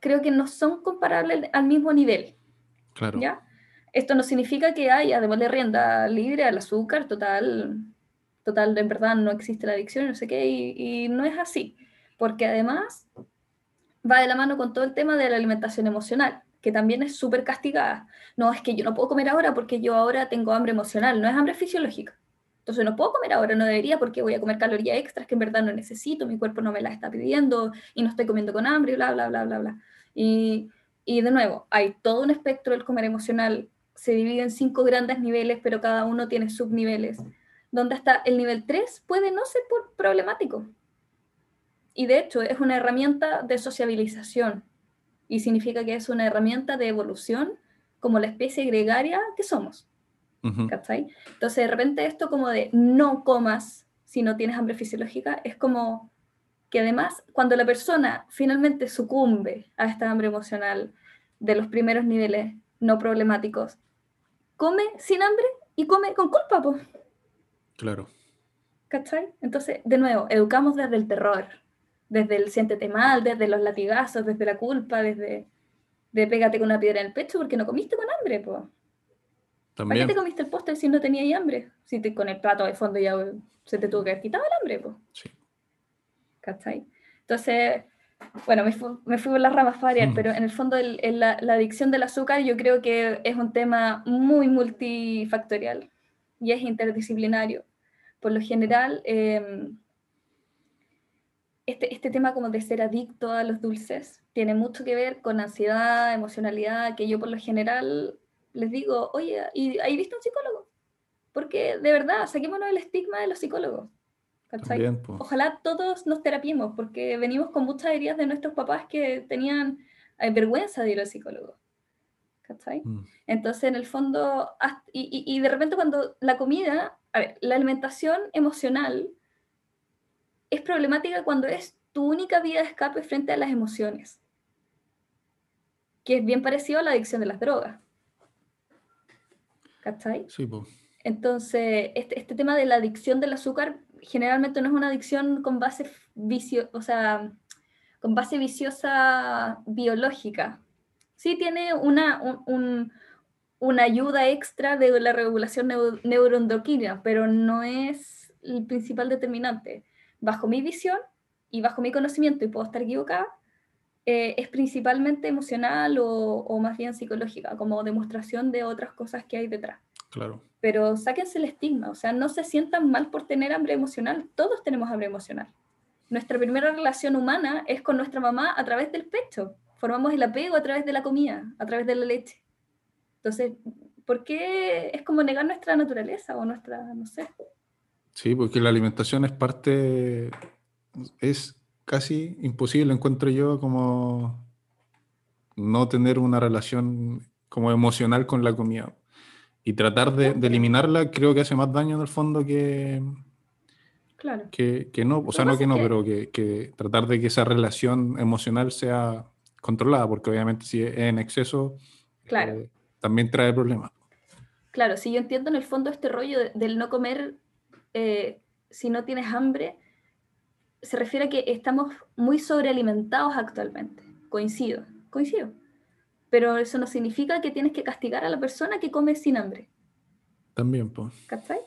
[0.00, 2.36] creo que no son comparables al mismo nivel.
[2.94, 3.18] Claro.
[3.20, 3.42] ¿Ya?
[3.92, 7.78] Esto no significa que haya de rienda libre al azúcar, total,
[8.42, 11.76] total, en verdad no existe la adicción, no sé qué, y, no es así,
[12.22, 13.08] porque además
[14.08, 17.16] va de la mano con todo el tema de la alimentación emocional, que también es
[17.16, 18.06] súper castigada.
[18.36, 21.28] No, es que yo no puedo comer ahora porque yo ahora tengo hambre emocional, no
[21.28, 22.16] es hambre fisiológica.
[22.60, 25.40] Entonces no puedo comer ahora, no debería porque voy a comer calorías extras que en
[25.40, 28.68] verdad no necesito, mi cuerpo no me las está pidiendo y no estoy comiendo con
[28.68, 29.80] hambre, bla, bla, bla, bla, bla.
[30.14, 30.70] Y,
[31.04, 35.18] y de nuevo, hay todo un espectro del comer emocional se divide en cinco grandes
[35.18, 37.18] niveles, pero cada uno tiene subniveles,
[37.72, 39.62] donde hasta el nivel 3 puede no ser
[39.96, 40.64] problemático.
[41.94, 44.64] Y de hecho es una herramienta de sociabilización
[45.28, 47.52] y significa que es una herramienta de evolución
[48.00, 49.88] como la especie gregaria que somos.
[50.42, 50.66] Ujú.
[50.68, 51.08] ¿cachai?
[51.34, 56.10] Entonces, de repente esto como de no comas si no tienes hambre fisiológica, es como
[56.68, 60.92] que además cuando la persona finalmente sucumbe a esta hambre emocional
[61.38, 63.78] de los primeros niveles no problemáticos,
[64.56, 65.44] come sin hambre
[65.76, 66.76] y come con culpa, po,
[67.76, 68.08] Claro.
[68.88, 69.28] ¿cachai?
[69.40, 71.46] Entonces, de nuevo, educamos desde el terror,
[72.12, 75.46] desde el siéntete mal, desde los latigazos, desde la culpa, desde
[76.12, 78.68] de pégate con una piedra en el pecho porque no comiste con hambre, po.
[79.74, 81.70] ¿Para qué te comiste el postre si no tenías hambre?
[81.86, 83.32] Si te, con el plato de fondo ya eh,
[83.64, 84.94] se te tuvo que haber quitado el hambre, pues.
[85.12, 85.30] Sí.
[86.40, 86.84] ¿Cachai?
[87.20, 87.84] Entonces,
[88.46, 90.14] bueno, me, fu- me fui por las ramas para variar, Mm.
[90.14, 93.36] pero en el fondo el- el- la, la adicción del azúcar yo creo que es
[93.36, 95.88] un tema muy multifactorial
[96.40, 97.64] y es interdisciplinario.
[98.20, 99.70] Por lo general, eh,
[101.66, 105.40] este, este tema como de ser adicto a los dulces tiene mucho que ver con
[105.40, 108.18] ansiedad, emocionalidad, que yo por lo general
[108.52, 110.68] les digo, oye, ¿y ahí viste un psicólogo?
[111.32, 113.88] Porque de verdad, saquémonos el estigma de los psicólogos.
[114.50, 115.18] También, pues.
[115.20, 119.78] Ojalá todos nos terapiemos, porque venimos con muchas heridas de nuestros papás que tenían
[120.18, 121.56] eh, vergüenza de ir al psicólogo.
[122.84, 123.04] Mm.
[123.28, 124.50] Entonces, en el fondo,
[124.92, 129.08] y, y- y de repente cuando la comida, a ver, la alimentación emocional
[130.52, 134.20] es problemática cuando es tu única vía de escape frente a las emociones,
[136.04, 137.80] que es bien parecido a la adicción de las drogas.
[139.82, 140.26] ¿Cachai?
[140.28, 140.68] Sí, pues.
[141.04, 145.58] Entonces, este, este tema de la adicción del azúcar generalmente no es una adicción con
[145.58, 147.32] base vicio, o sea,
[148.00, 150.60] con base viciosa biológica.
[151.16, 152.92] Sí tiene una, un- un-
[153.58, 159.84] una ayuda extra de la regulación neu- neuroendocrina, pero no es el principal determinante.
[160.22, 160.98] Bajo mi visión
[161.50, 163.26] y bajo mi conocimiento, y puedo estar equivocada,
[164.06, 169.36] eh, es principalmente emocional o, o más bien psicológica, como demostración de otras cosas que
[169.36, 169.78] hay detrás
[170.10, 170.42] Claro.
[170.60, 174.62] pero sáquense el estigma, o sea, no se sientan mal por tener hambre emocional, todos
[174.62, 175.48] tenemos hambre emocional.
[176.10, 180.54] Nuestra primera relación humana es con nuestra mamá a través del pecho, formamos el apego
[180.54, 182.42] a través de la comida, a través de la leche.
[183.16, 183.52] Entonces,
[184.04, 187.28] ¿por qué es como negar nuestra naturaleza o nuestra, no sé?
[188.14, 190.30] Sí, porque la alimentación es parte,
[191.20, 194.44] es casi imposible, encuentro yo, como
[195.56, 198.94] no tener una relación como emocional con la comida.
[199.64, 203.02] Y tratar de, de eliminarla creo que hace más daño en el fondo que,
[204.16, 204.44] Claro.
[204.50, 207.26] que, que no, o sea, no que no, que- pero que, que tratar de que
[207.28, 209.26] esa relación emocional sea
[209.60, 211.76] controlada, porque obviamente si es en exceso,
[212.24, 212.52] Claro.
[212.60, 212.68] eh,
[213.00, 213.90] también trae problemas.
[214.70, 217.34] Claro, si yo entiendo en el fondo este rollo de- del no comer
[217.94, 218.40] eh,
[218.70, 219.76] si no tienes hambre,
[220.80, 224.02] se refiere a que estamos muy sobrealimentados actualmente.
[224.28, 225.52] Coincido, coincido.
[226.30, 229.68] Pero eso no significa que tienes que castigar a la persona que come sin hambre.
[230.54, 231.60] También, pues, ¿Cachai?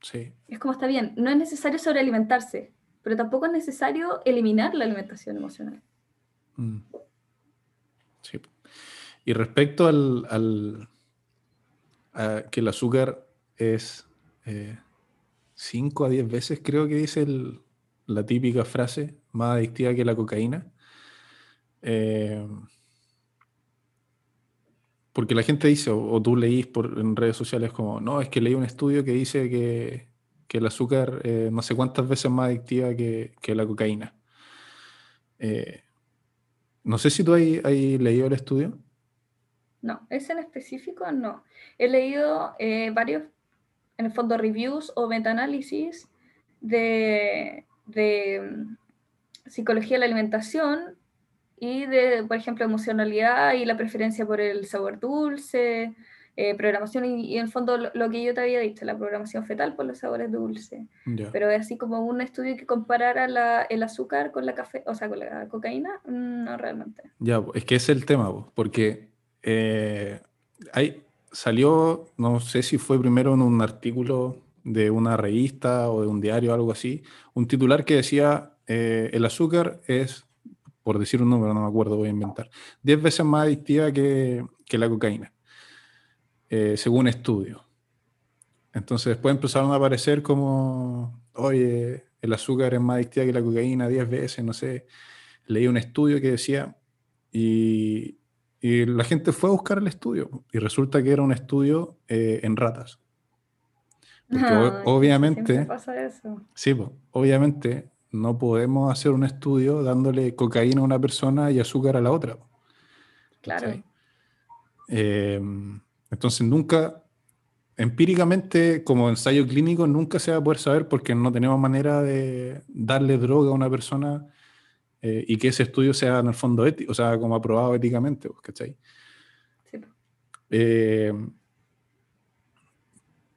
[0.00, 0.32] sí.
[0.48, 5.36] Es como está bien, no es necesario sobrealimentarse, pero tampoco es necesario eliminar la alimentación
[5.36, 5.82] emocional.
[6.56, 6.78] Mm.
[8.22, 8.40] Sí.
[9.24, 10.88] Y respecto al, al-
[12.12, 14.08] a que el azúcar es
[15.56, 17.26] 5 a 10 veces, creo que dice
[18.06, 20.72] la típica frase, más adictiva que la cocaína.
[21.82, 22.46] Eh,
[25.12, 28.54] porque la gente dice, o, tú leís en redes sociales como, no, es que leí
[28.54, 30.08] un estudio que dice que,
[30.46, 34.14] que el azúcar eh, no sé cuántas veces más adictiva que, que la cocaína.
[35.38, 35.82] Eh,
[36.84, 38.78] no sé si tú has leído el estudio.
[39.82, 41.44] No, ese en específico no.
[41.78, 43.22] He leído eh, varios,
[43.98, 46.08] en el fondo, reviews o metaanálisis
[46.60, 48.76] de, de mm,
[49.50, 50.96] psicología de la alimentación
[51.58, 55.94] y de, por ejemplo, emocionalidad y la preferencia por el sabor dulce,
[56.38, 58.98] eh, programación y, y en el fondo lo, lo que yo te había dicho, la
[58.98, 60.82] programación fetal por los sabores dulces.
[61.06, 61.30] Ya.
[61.32, 64.94] Pero es así como un estudio que comparara la- el azúcar con la café, o
[64.94, 67.04] sea, con la cocaína, mm, no realmente.
[67.20, 69.08] Ya, po, es que ese es el tema, po, porque
[69.42, 70.20] eh,
[70.74, 71.02] hay,
[71.32, 76.20] salió, no sé si fue primero en un artículo de una revista o de un
[76.20, 77.02] diario algo así,
[77.34, 80.24] un titular que decía, eh, el azúcar es,
[80.82, 82.50] por decir un número, no me acuerdo, voy a inventar,
[82.82, 85.32] 10 veces más adictiva que, que la cocaína,
[86.48, 87.62] eh, según estudios.
[88.72, 93.88] Entonces después empezaron a aparecer como, oye, el azúcar es más adictiva que la cocaína
[93.88, 94.86] 10 veces, no sé.
[95.46, 96.76] Leí un estudio que decía,
[97.32, 98.18] y,
[98.60, 102.40] y la gente fue a buscar el estudio, y resulta que era un estudio eh,
[102.42, 102.98] en ratas.
[104.28, 106.42] Porque obviamente- pasa eso.
[106.54, 111.96] Sí, pues, obviamente no podemos hacer un estudio dándole cocaína a una persona y azúcar
[111.96, 112.38] a la otra.
[113.40, 113.82] Claro.
[114.88, 115.40] Eh,
[116.10, 117.02] entonces nunca,
[117.76, 122.62] empíricamente, como ensayo clínico, nunca se va a poder saber porque no tenemos manera de
[122.68, 124.26] darle droga a una persona
[125.02, 128.28] eh, y que ese estudio sea en el fondo ético, o sea, como aprobado éticamente,
[128.28, 128.76] pues, ¿cachai?
[129.70, 129.80] Sí.
[130.50, 131.12] Eh,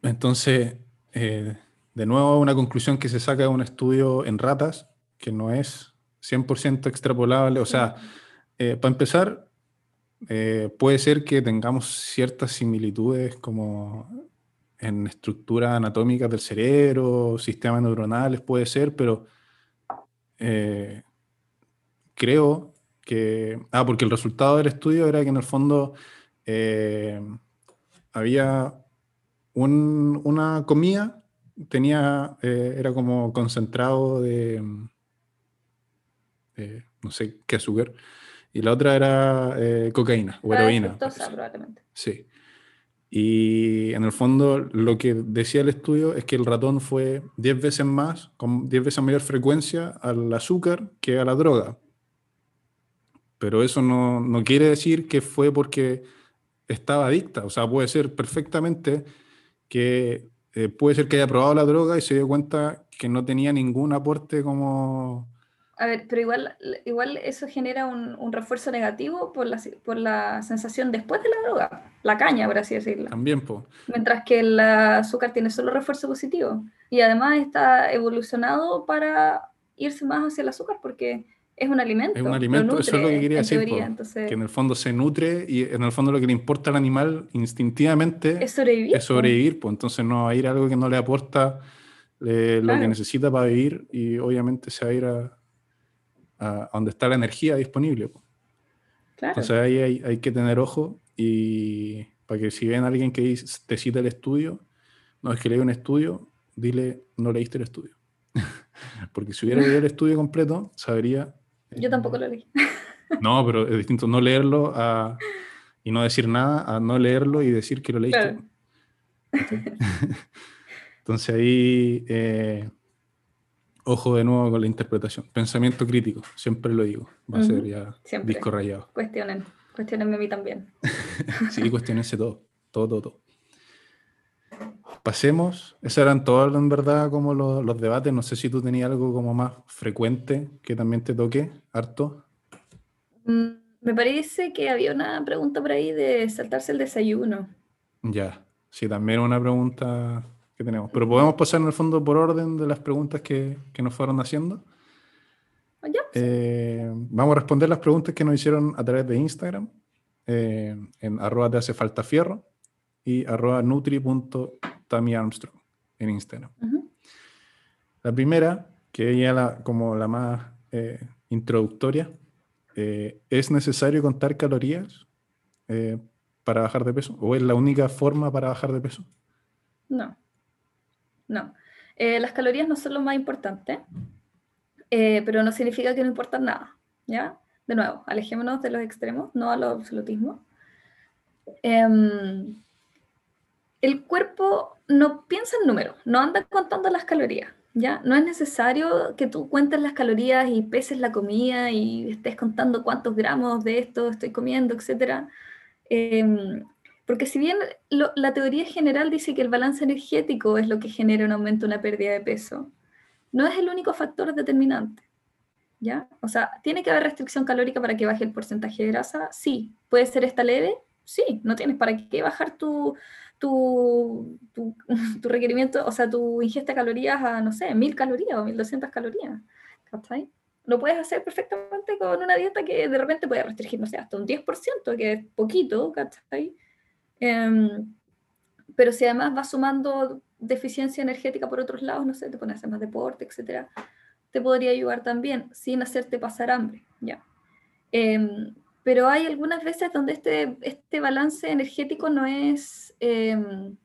[0.02, 0.78] entonces,
[1.12, 1.58] eh,
[1.94, 4.88] de nuevo, una conclusión que se saca de un estudio en ratas,
[5.18, 7.60] que no es 100% extrapolable.
[7.60, 7.96] O sea,
[8.58, 9.50] para empezar,
[10.78, 14.30] puede ser que tengamos ciertas similitudes como
[14.78, 19.26] en estructuras anatómicas del cerebro, sistemas neuronales, puede ser, pero
[22.20, 23.60] creo que...
[23.72, 25.94] Ah, porque el resultado del estudio era que en el fondo
[26.46, 27.20] eh,
[28.14, 28.76] había
[29.54, 31.24] una comida,
[31.70, 34.62] tenía, eh, era como concentrado de,
[37.02, 37.94] no sé qué azúcar,
[38.54, 40.98] y la otra era eh, cocaína o heroína.
[40.98, 41.84] probablemente.
[41.94, 42.26] Sí.
[43.12, 47.62] Y en el fondo lo que decía el estudio es que el ratón fue 10
[47.62, 51.78] veces más, con 10 veces mayor frecuencia al azúcar que a la droga.
[53.40, 56.04] Pero eso no, no, quiere decir que fue porque
[56.68, 57.46] estaba adicta.
[57.46, 59.06] O sea, puede ser perfectamente
[59.70, 63.24] que eh, puede ser que haya probado la droga y se dio cuenta que no
[63.26, 65.28] tenía ningún aporte como...
[65.78, 70.42] A ver, pero igual, igual eso genera un, un refuerzo negativo por la, por la
[70.42, 73.10] sensación después de la droga, la caña, por así decirlo.
[73.10, 73.64] También, pues.
[73.88, 76.66] Mientras que el azúcar tiene solo refuerzo positivo.
[76.90, 81.26] Y además está evolucionado para irse más hacia el azúcar porque
[81.60, 82.18] es un alimento.
[82.18, 83.66] Es un alimento, eso es lo que quería decir.
[83.66, 86.78] Que en el fondo se nutre y en el fondo lo que le importa al
[86.78, 88.96] animal instintivamente es sobrevivir.
[88.96, 91.60] Es sobrevivir, pues entonces no va a ir algo que no le aporta
[92.26, 97.10] eh, lo que necesita para vivir y obviamente se va a ir a, donde está
[97.10, 98.10] la energía disponible.
[99.18, 99.32] Claro.
[99.32, 103.38] Entonces ahí hay, hay, que tener ojo y para que si ven a alguien que
[103.66, 104.66] te cita el estudio,
[105.22, 107.98] no es que lea un estudio, dile no leíste el estudio.
[109.14, 111.36] Porque si hubiera leído el estudio completo, sabería
[111.76, 112.46] yo tampoco lo leí.
[113.22, 114.72] No, pero es distinto no leerlo
[115.84, 118.38] y no decir nada a no leerlo y decir que lo leíste.
[121.00, 122.70] Entonces ahí, eh,
[123.84, 125.28] ojo de nuevo con la interpretación.
[125.34, 127.10] Pensamiento crítico, siempre lo digo.
[127.34, 128.90] Va a ser ya disco rayado.
[128.94, 129.44] Cuestionen,
[129.74, 130.72] cuestionenme a mí también.
[131.50, 133.22] sí, cuestionense todo, todo, todo, todo.
[135.04, 139.14] Pasemos, esos eran todos en verdad como los, debates, no sé si tú tenías algo
[139.14, 142.26] como más frecuente que también te toque, harto.
[143.24, 143.50] Mm,
[143.82, 147.48] me parece que había una pregunta por ahí de saltarse el desayuno.
[148.02, 150.24] Ya, sí, también una pregunta
[150.56, 153.94] que tenemos, pero podemos pasar en el fondo por orden de las preguntas que, nos
[153.94, 154.64] fueron haciendo.
[155.82, 159.70] Ah, eh, vamos a responder las preguntas que nos hicieron a través de Instagram,
[160.28, 162.44] eh, en arroba te hace falta fierro
[163.04, 165.56] y arroba nutri.tammy Armstrong
[166.00, 166.52] en Instagram.
[168.02, 172.10] La primera, que es la, como la más eh, introductoria,
[172.76, 175.06] eh, ¿es necesario contar calorías
[175.68, 175.98] eh,
[176.44, 177.18] para bajar de peso?
[177.20, 179.04] ¿O es la única forma para bajar de peso?
[179.90, 180.16] No,
[181.28, 181.54] no.
[181.98, 183.80] las calorías no son lo más importante,
[184.90, 186.78] pero no significa que no importan nada,
[187.08, 187.40] ¿ya?
[187.68, 190.40] De nuevo, alejémonos de los extremos, no a los absolutismos.
[191.64, 192.56] Em,
[193.82, 197.52] el cuerpo no piensa en números, no anda contando las calorías.
[197.74, 198.02] ¿ya?
[198.04, 202.84] No es necesario que tú cuentes las calorías y peses la comida y estés contando
[202.84, 205.28] cuántos gramos de esto estoy comiendo, etc.
[205.90, 206.64] Em,
[207.06, 207.58] porque si bien
[207.90, 211.82] la teoría general dice que el balance energético es lo que genera un aumento una
[211.82, 212.72] pérdida de peso,
[213.32, 215.04] no es el único factor determinante.
[215.82, 216.10] ¿Ya?
[216.22, 219.30] O sea, ¿tiene que haber restricción calórica para que baje el porcentaje de grasa?
[219.32, 219.74] Sí.
[219.88, 220.76] ¿Puede ser esta leve?
[221.06, 221.40] Sí.
[221.44, 222.98] No tienes para qué bajar tu,
[223.40, 224.38] tu,
[225.22, 228.90] tu, requerimiento, o sea, tu ingesta de calorías a, no sé, mil calorías o 1200
[228.90, 229.42] calorías.
[229.86, 230.30] ¿Cachai?
[230.66, 234.18] Lo puedes hacer perfectamente con una dieta que de repente puede restringir, no sé, hasta
[234.18, 236.56] un 10%, que es poquito, ¿cachai?
[237.20, 237.96] Em,
[238.76, 242.58] pero si además vas sumando deficiencia energética por otros lados, no sé, te pones a
[242.58, 243.68] hacer más deporte, etcétera,
[244.32, 247.24] te podría ayudar también sin hacerte pasar hambre, ¿ya?
[247.92, 248.54] Eh,
[248.90, 253.78] pero hay algunas veces donde este, este balance energético no es em,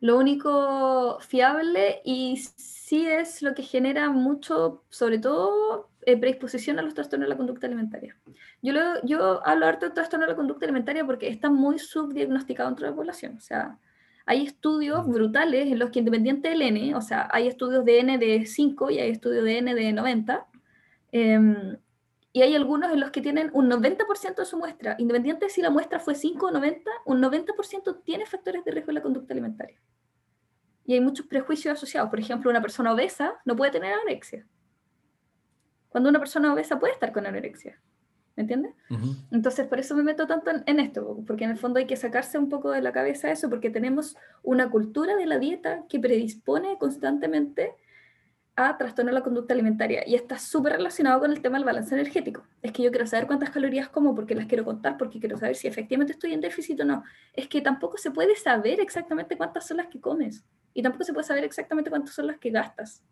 [0.00, 6.82] lo único fiable y sí es lo que genera mucho, sobre todo, eh, predisposición a
[6.82, 8.16] los trastornos de la conducta alimentaria.
[8.62, 8.72] Yo,
[9.04, 12.94] yo hablo harto de trastorno de la conducta alimentaria porque está muy subdiagnosticado entre la
[12.94, 13.36] población.
[13.36, 13.78] O sea,
[14.24, 18.16] hay estudios brutales en los que independiente del N, o sea, hay estudios de N
[18.16, 20.46] de 5 y hay estudios de N de 90,
[22.36, 25.70] y hay algunos en los que tienen un 90% de su muestra, independiente si la
[25.70, 29.80] muestra fue 5 o 90, un 90% tiene factores de riesgo en la conducta alimentaria.
[30.84, 32.10] Y hay muchos prejuicios asociados.
[32.10, 34.46] Por ejemplo, una persona obesa no puede tener anorexia.
[35.88, 37.80] Cuando una persona obesa puede estar con anorexia.
[38.36, 38.74] ¿Me entiendes?
[39.30, 42.36] Entonces, por eso me meto tanto en, esto, porque en el fondo hay que sacarse
[42.36, 46.76] un poco de la cabeza eso, porque tenemos una cultura de la dieta que predispone
[46.76, 47.72] constantemente
[48.56, 52.42] a trastornar la conducta alimentaria y está súper relacionado con el tema del balance energético.
[52.62, 55.56] Es que yo quiero saber cuántas calorías como porque las quiero contar, porque quiero saber
[55.56, 57.04] si efectivamente estoy en déficit o no.
[57.34, 60.42] Es que tampoco se puede saber exactamente cuántas son las que comes
[60.72, 63.04] y tampoco se puede saber exactamente cuántas son las que gastas.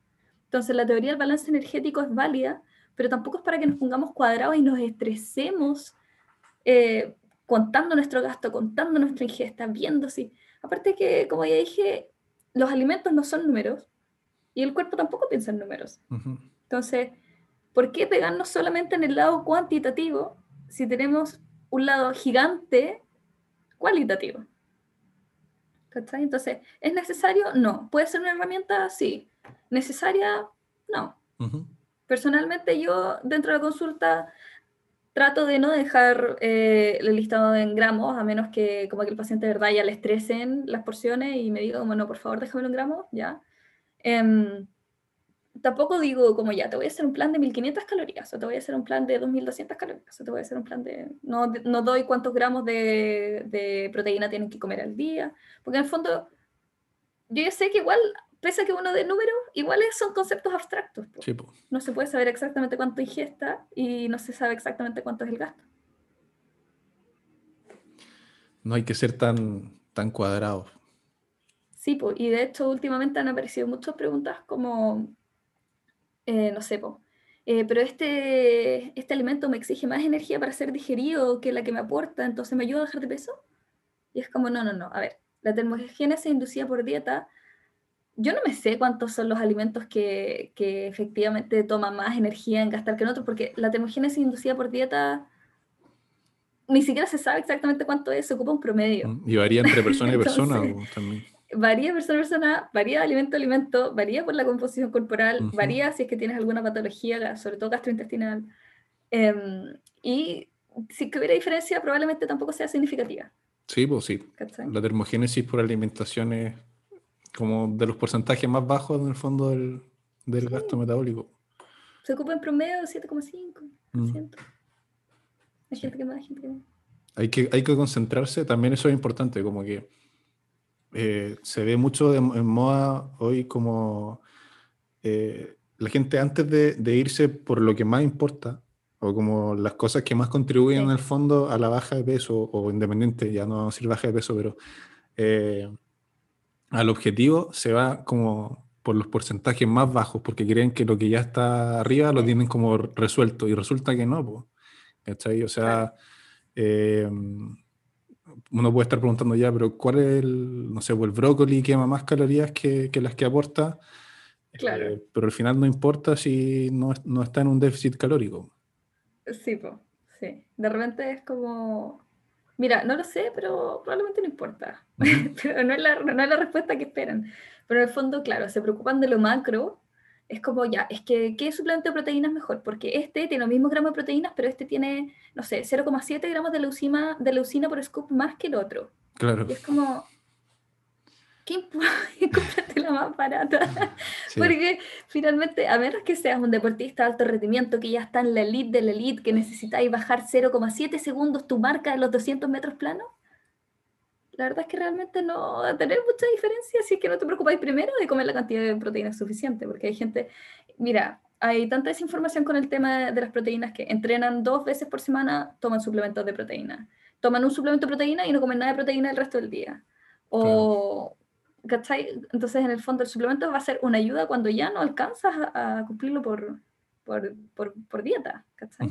[0.46, 2.62] Entonces, la teoría del balance energético es válida,
[2.94, 5.94] pero tampoco es para que nos pongamos cuadrados y nos estresemos
[6.64, 7.14] eh,
[7.44, 10.32] contando nuestro gasto, contando nuestra ingesta, viendo si...
[10.62, 12.08] Aparte que, como ya dije,
[12.54, 13.86] los alimentos no son números
[14.54, 16.00] y el cuerpo tampoco piensa en números.
[16.62, 17.10] Entonces,
[17.72, 20.36] ¿por qué pegarnos solamente en el lado cuantitativo
[20.68, 21.40] si tenemos
[21.70, 23.02] un lado gigante
[23.78, 24.44] cualitativo?
[25.88, 26.22] ¿Cachai?
[26.22, 27.54] Entonces, ¿es necesario?
[27.54, 27.88] No.
[27.90, 28.88] ¿Puede ser una herramienta?
[28.90, 29.30] Sí.
[29.70, 30.46] ¿Necesaria?
[30.88, 31.16] No.
[32.06, 34.32] Personalmente yo dentro de la consulta
[35.12, 39.16] trato de no dejar eh, el listado en gramos, a menos que como que el
[39.16, 42.66] paciente de verdad ya le estresen las porciones y me diga, bueno, por favor déjame
[42.66, 43.40] en gramos, ya.
[44.04, 44.68] Em,
[45.60, 48.46] tampoco digo como ya, te voy a hacer un plan de 1500 calorías, o te
[48.46, 50.84] voy a hacer un plan de 2200 calorías, o te voy a hacer un plan
[50.84, 51.10] de...
[51.22, 55.34] No, no doy cuántos gramos de, de proteína tienen que comer al día,
[55.64, 56.28] porque en el fondo
[57.28, 57.98] yo ya sé que igual
[58.44, 61.06] pese a que uno de números, iguales son conceptos abstractos.
[61.70, 65.38] No se puede saber exactamente cuánto ingesta y no se sabe exactamente cuánto es el
[65.38, 65.64] gasto.
[68.62, 70.70] No hay que ser tan, tan cuadrados.
[71.84, 75.06] Sí, y de hecho últimamente han aparecido muchas preguntas como,
[76.24, 76.80] eh, no sé,
[77.44, 81.72] eh, pero este, este alimento me exige más energía para ser digerido que la que
[81.72, 83.32] me aporta, entonces me ayuda a dejar de peso.
[84.14, 87.28] Y es como, no, no, no, a ver, la termogénesis inducida por dieta
[88.16, 92.70] yo no me sé cuántos son los alimentos que, que, efectivamente toman más energía en
[92.70, 95.28] gastar que en otros, porque la termogénesis inducida por dieta
[96.66, 99.06] ni siquiera se sabe exactamente cuánto es, se ocupa un promedio.
[99.06, 100.62] Mm, y varía entre persona y persona
[100.94, 101.33] también.
[101.56, 105.92] Varía persona a persona, varía de alimento a alimento, varía por la composición corporal, varía
[105.92, 108.44] si es que tienes alguna patología, sobre todo gastrointestinal.
[109.10, 110.48] Em, y
[110.90, 113.30] si que hubiera diferencia, probablemente tampoco sea significativa.
[113.66, 114.22] Sí, pues sí.
[114.70, 116.54] La termogénesis por alimentación es
[117.36, 119.82] como de los porcentajes más bajos en el fondo del,
[120.26, 121.28] del gasto metabólico.
[122.02, 123.54] Se ocupa en promedio 7,5%.
[123.92, 124.16] Mm.
[125.70, 126.52] Hay gente que más, hay gente que
[127.16, 129.88] Hay que, hay que concentrarse, también eso es importante, como que
[130.94, 134.22] eh, se ve mucho en moda hoy como
[135.02, 138.62] eh, la gente antes de, de, irse por lo que más importa,
[139.00, 142.48] o como las cosas que más contribuyen en el fondo a la baja de peso,
[142.52, 144.56] o independiente, ya no vamos a decir baja de peso, pero
[145.16, 145.68] eh,
[146.70, 151.08] al objetivo se va como por los porcentajes más bajos, porque creen que lo que
[151.08, 155.44] ya está arriba lo tienen como resuelto, y resulta que no, pues.
[155.44, 155.94] O sea,
[156.54, 157.10] eh,
[158.50, 161.86] uno puede estar preguntando ya, pero ¿cuál es el, no sé, pues el brócoli quema
[161.86, 163.78] más calorías que, que las que aporta?
[164.52, 164.90] Claro.
[164.90, 168.50] Eh, pero al final no importa si no, no, está en un déficit calórico.
[169.44, 169.74] Sí, pues,
[170.20, 170.44] sí.
[170.56, 172.04] De repente es como,
[172.56, 174.84] Mira, no lo sé, pero probablemente no importa.
[175.42, 177.32] pero no es, la, no es la respuesta que esperan.
[177.66, 179.80] Pero en el fondo, claro, se preocupan de lo macro.
[180.28, 182.62] Es como, ya, es que, ¿qué suplemento de proteínas mejor?
[182.62, 186.50] Porque este tiene los mismos gramos de proteínas, pero este tiene, no sé, 0,7 gramos
[186.50, 188.90] de leucina, de leucina por scoop más que el otro.
[189.14, 189.46] Claro.
[189.48, 190.06] Y es como,
[191.44, 191.88] ¿qué importa?
[192.34, 193.94] Cómprate la más barata.
[194.36, 198.34] Porque finalmente, a menos que seas un deportista de alto rendimiento, que ya está en
[198.34, 202.48] la elite de la elite, que necesitáis bajar 0,7 segundos tu marca de los 200
[202.48, 203.06] metros planos,
[204.36, 207.18] la verdad es que realmente no va a tener mucha diferencia si es que no
[207.18, 210.28] te preocupáis primero de comer la cantidad de proteínas suficiente, porque hay gente,
[210.78, 215.00] mira, hay tanta desinformación con el tema de las proteínas que entrenan dos veces por
[215.00, 216.88] semana, toman suplementos de proteína.
[217.20, 219.84] Toman un suplemento de proteína y no comen nada de proteína el resto del día.
[220.28, 221.16] O,
[221.66, 222.08] ¿cachai?
[222.32, 225.34] Entonces, en el fondo, el suplemento va a ser una ayuda cuando ya no alcanzas
[225.54, 226.60] a, cumplirlo por,
[227.04, 228.88] por, por, por, dieta, ¿cachai?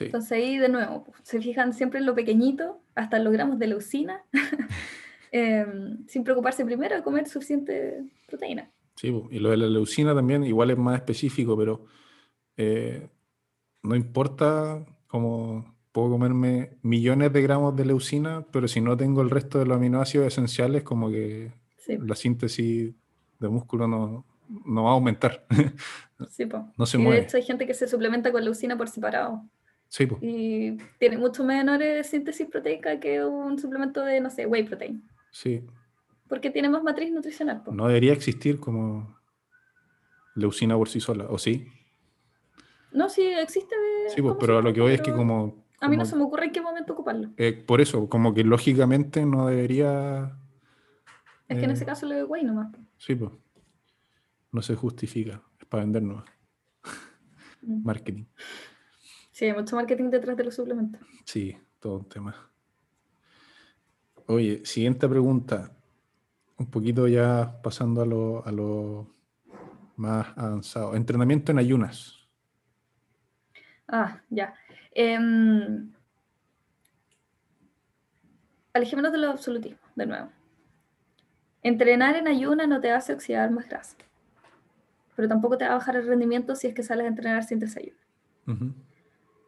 [0.00, 4.24] Entonces ahí de nuevo, se fijan siempre en lo pequeñito, hasta los gramos de leucina,
[5.32, 8.70] em, sin preocuparse primero de comer suficiente proteína.
[8.96, 11.86] Sí, y lo de la leucina también igual es más específico, pero
[12.56, 13.08] eh,
[13.82, 19.30] no importa como puedo comerme millones de gramos de leucina, pero si no tengo el
[19.30, 21.52] resto de los aminoácidos esenciales, como que
[21.86, 22.94] la síntesis
[23.38, 25.46] de músculo no, no va a aumentar.
[26.30, 26.48] Sí.
[26.78, 27.20] No se y mueve.
[27.20, 29.42] de hecho hay gente que se suplementa con leucina por separado.
[29.96, 30.20] Sí, pues.
[30.24, 35.08] Y tiene mucho menores síntesis proteica que un suplemento de, no sé, whey protein.
[35.30, 35.62] Sí.
[36.28, 37.62] Porque tiene más matriz nutricional.
[37.62, 37.70] po.
[37.72, 39.16] No debería existir como
[40.34, 41.68] leucina por sí sola, ¿o sí?
[42.90, 43.76] No, sí existe.
[44.12, 45.64] Sí, pues, pero a lo que voy es que como...
[45.80, 47.30] A mí no se me ocurre en qué momento ocuparlo.
[47.36, 50.36] eh, por eso, como que lógicamente no debería...
[51.46, 51.74] Es que en Eh.
[51.74, 52.72] ese caso lo de whey nomás.
[52.98, 53.30] Sí, pues.
[54.50, 55.40] No se justifica.
[55.60, 56.24] Es para vendernos.
[57.62, 57.82] Mm.
[57.84, 58.24] Marketing.
[59.34, 61.00] Sí, hay mucho marketing detrás de los suplementos.
[61.24, 62.52] Sí, todo un tema.
[64.28, 65.72] Oye, siguiente pregunta.
[66.56, 69.12] Un poquito ya pasando a lo, a lo
[69.96, 70.94] más avanzado.
[70.94, 72.28] Entrenamiento en ayunas.
[73.88, 74.54] Ah, ya.
[74.92, 75.92] Em,
[78.72, 80.28] alejémonos de los absolutismos, de nuevo.
[81.64, 83.96] Entrenar en ayuna no te hace oxidar más grasa,
[85.16, 87.58] pero tampoco te va a bajar el rendimiento si es que sales a entrenar sin
[87.58, 87.98] desayuno.
[88.46, 88.72] Ujú.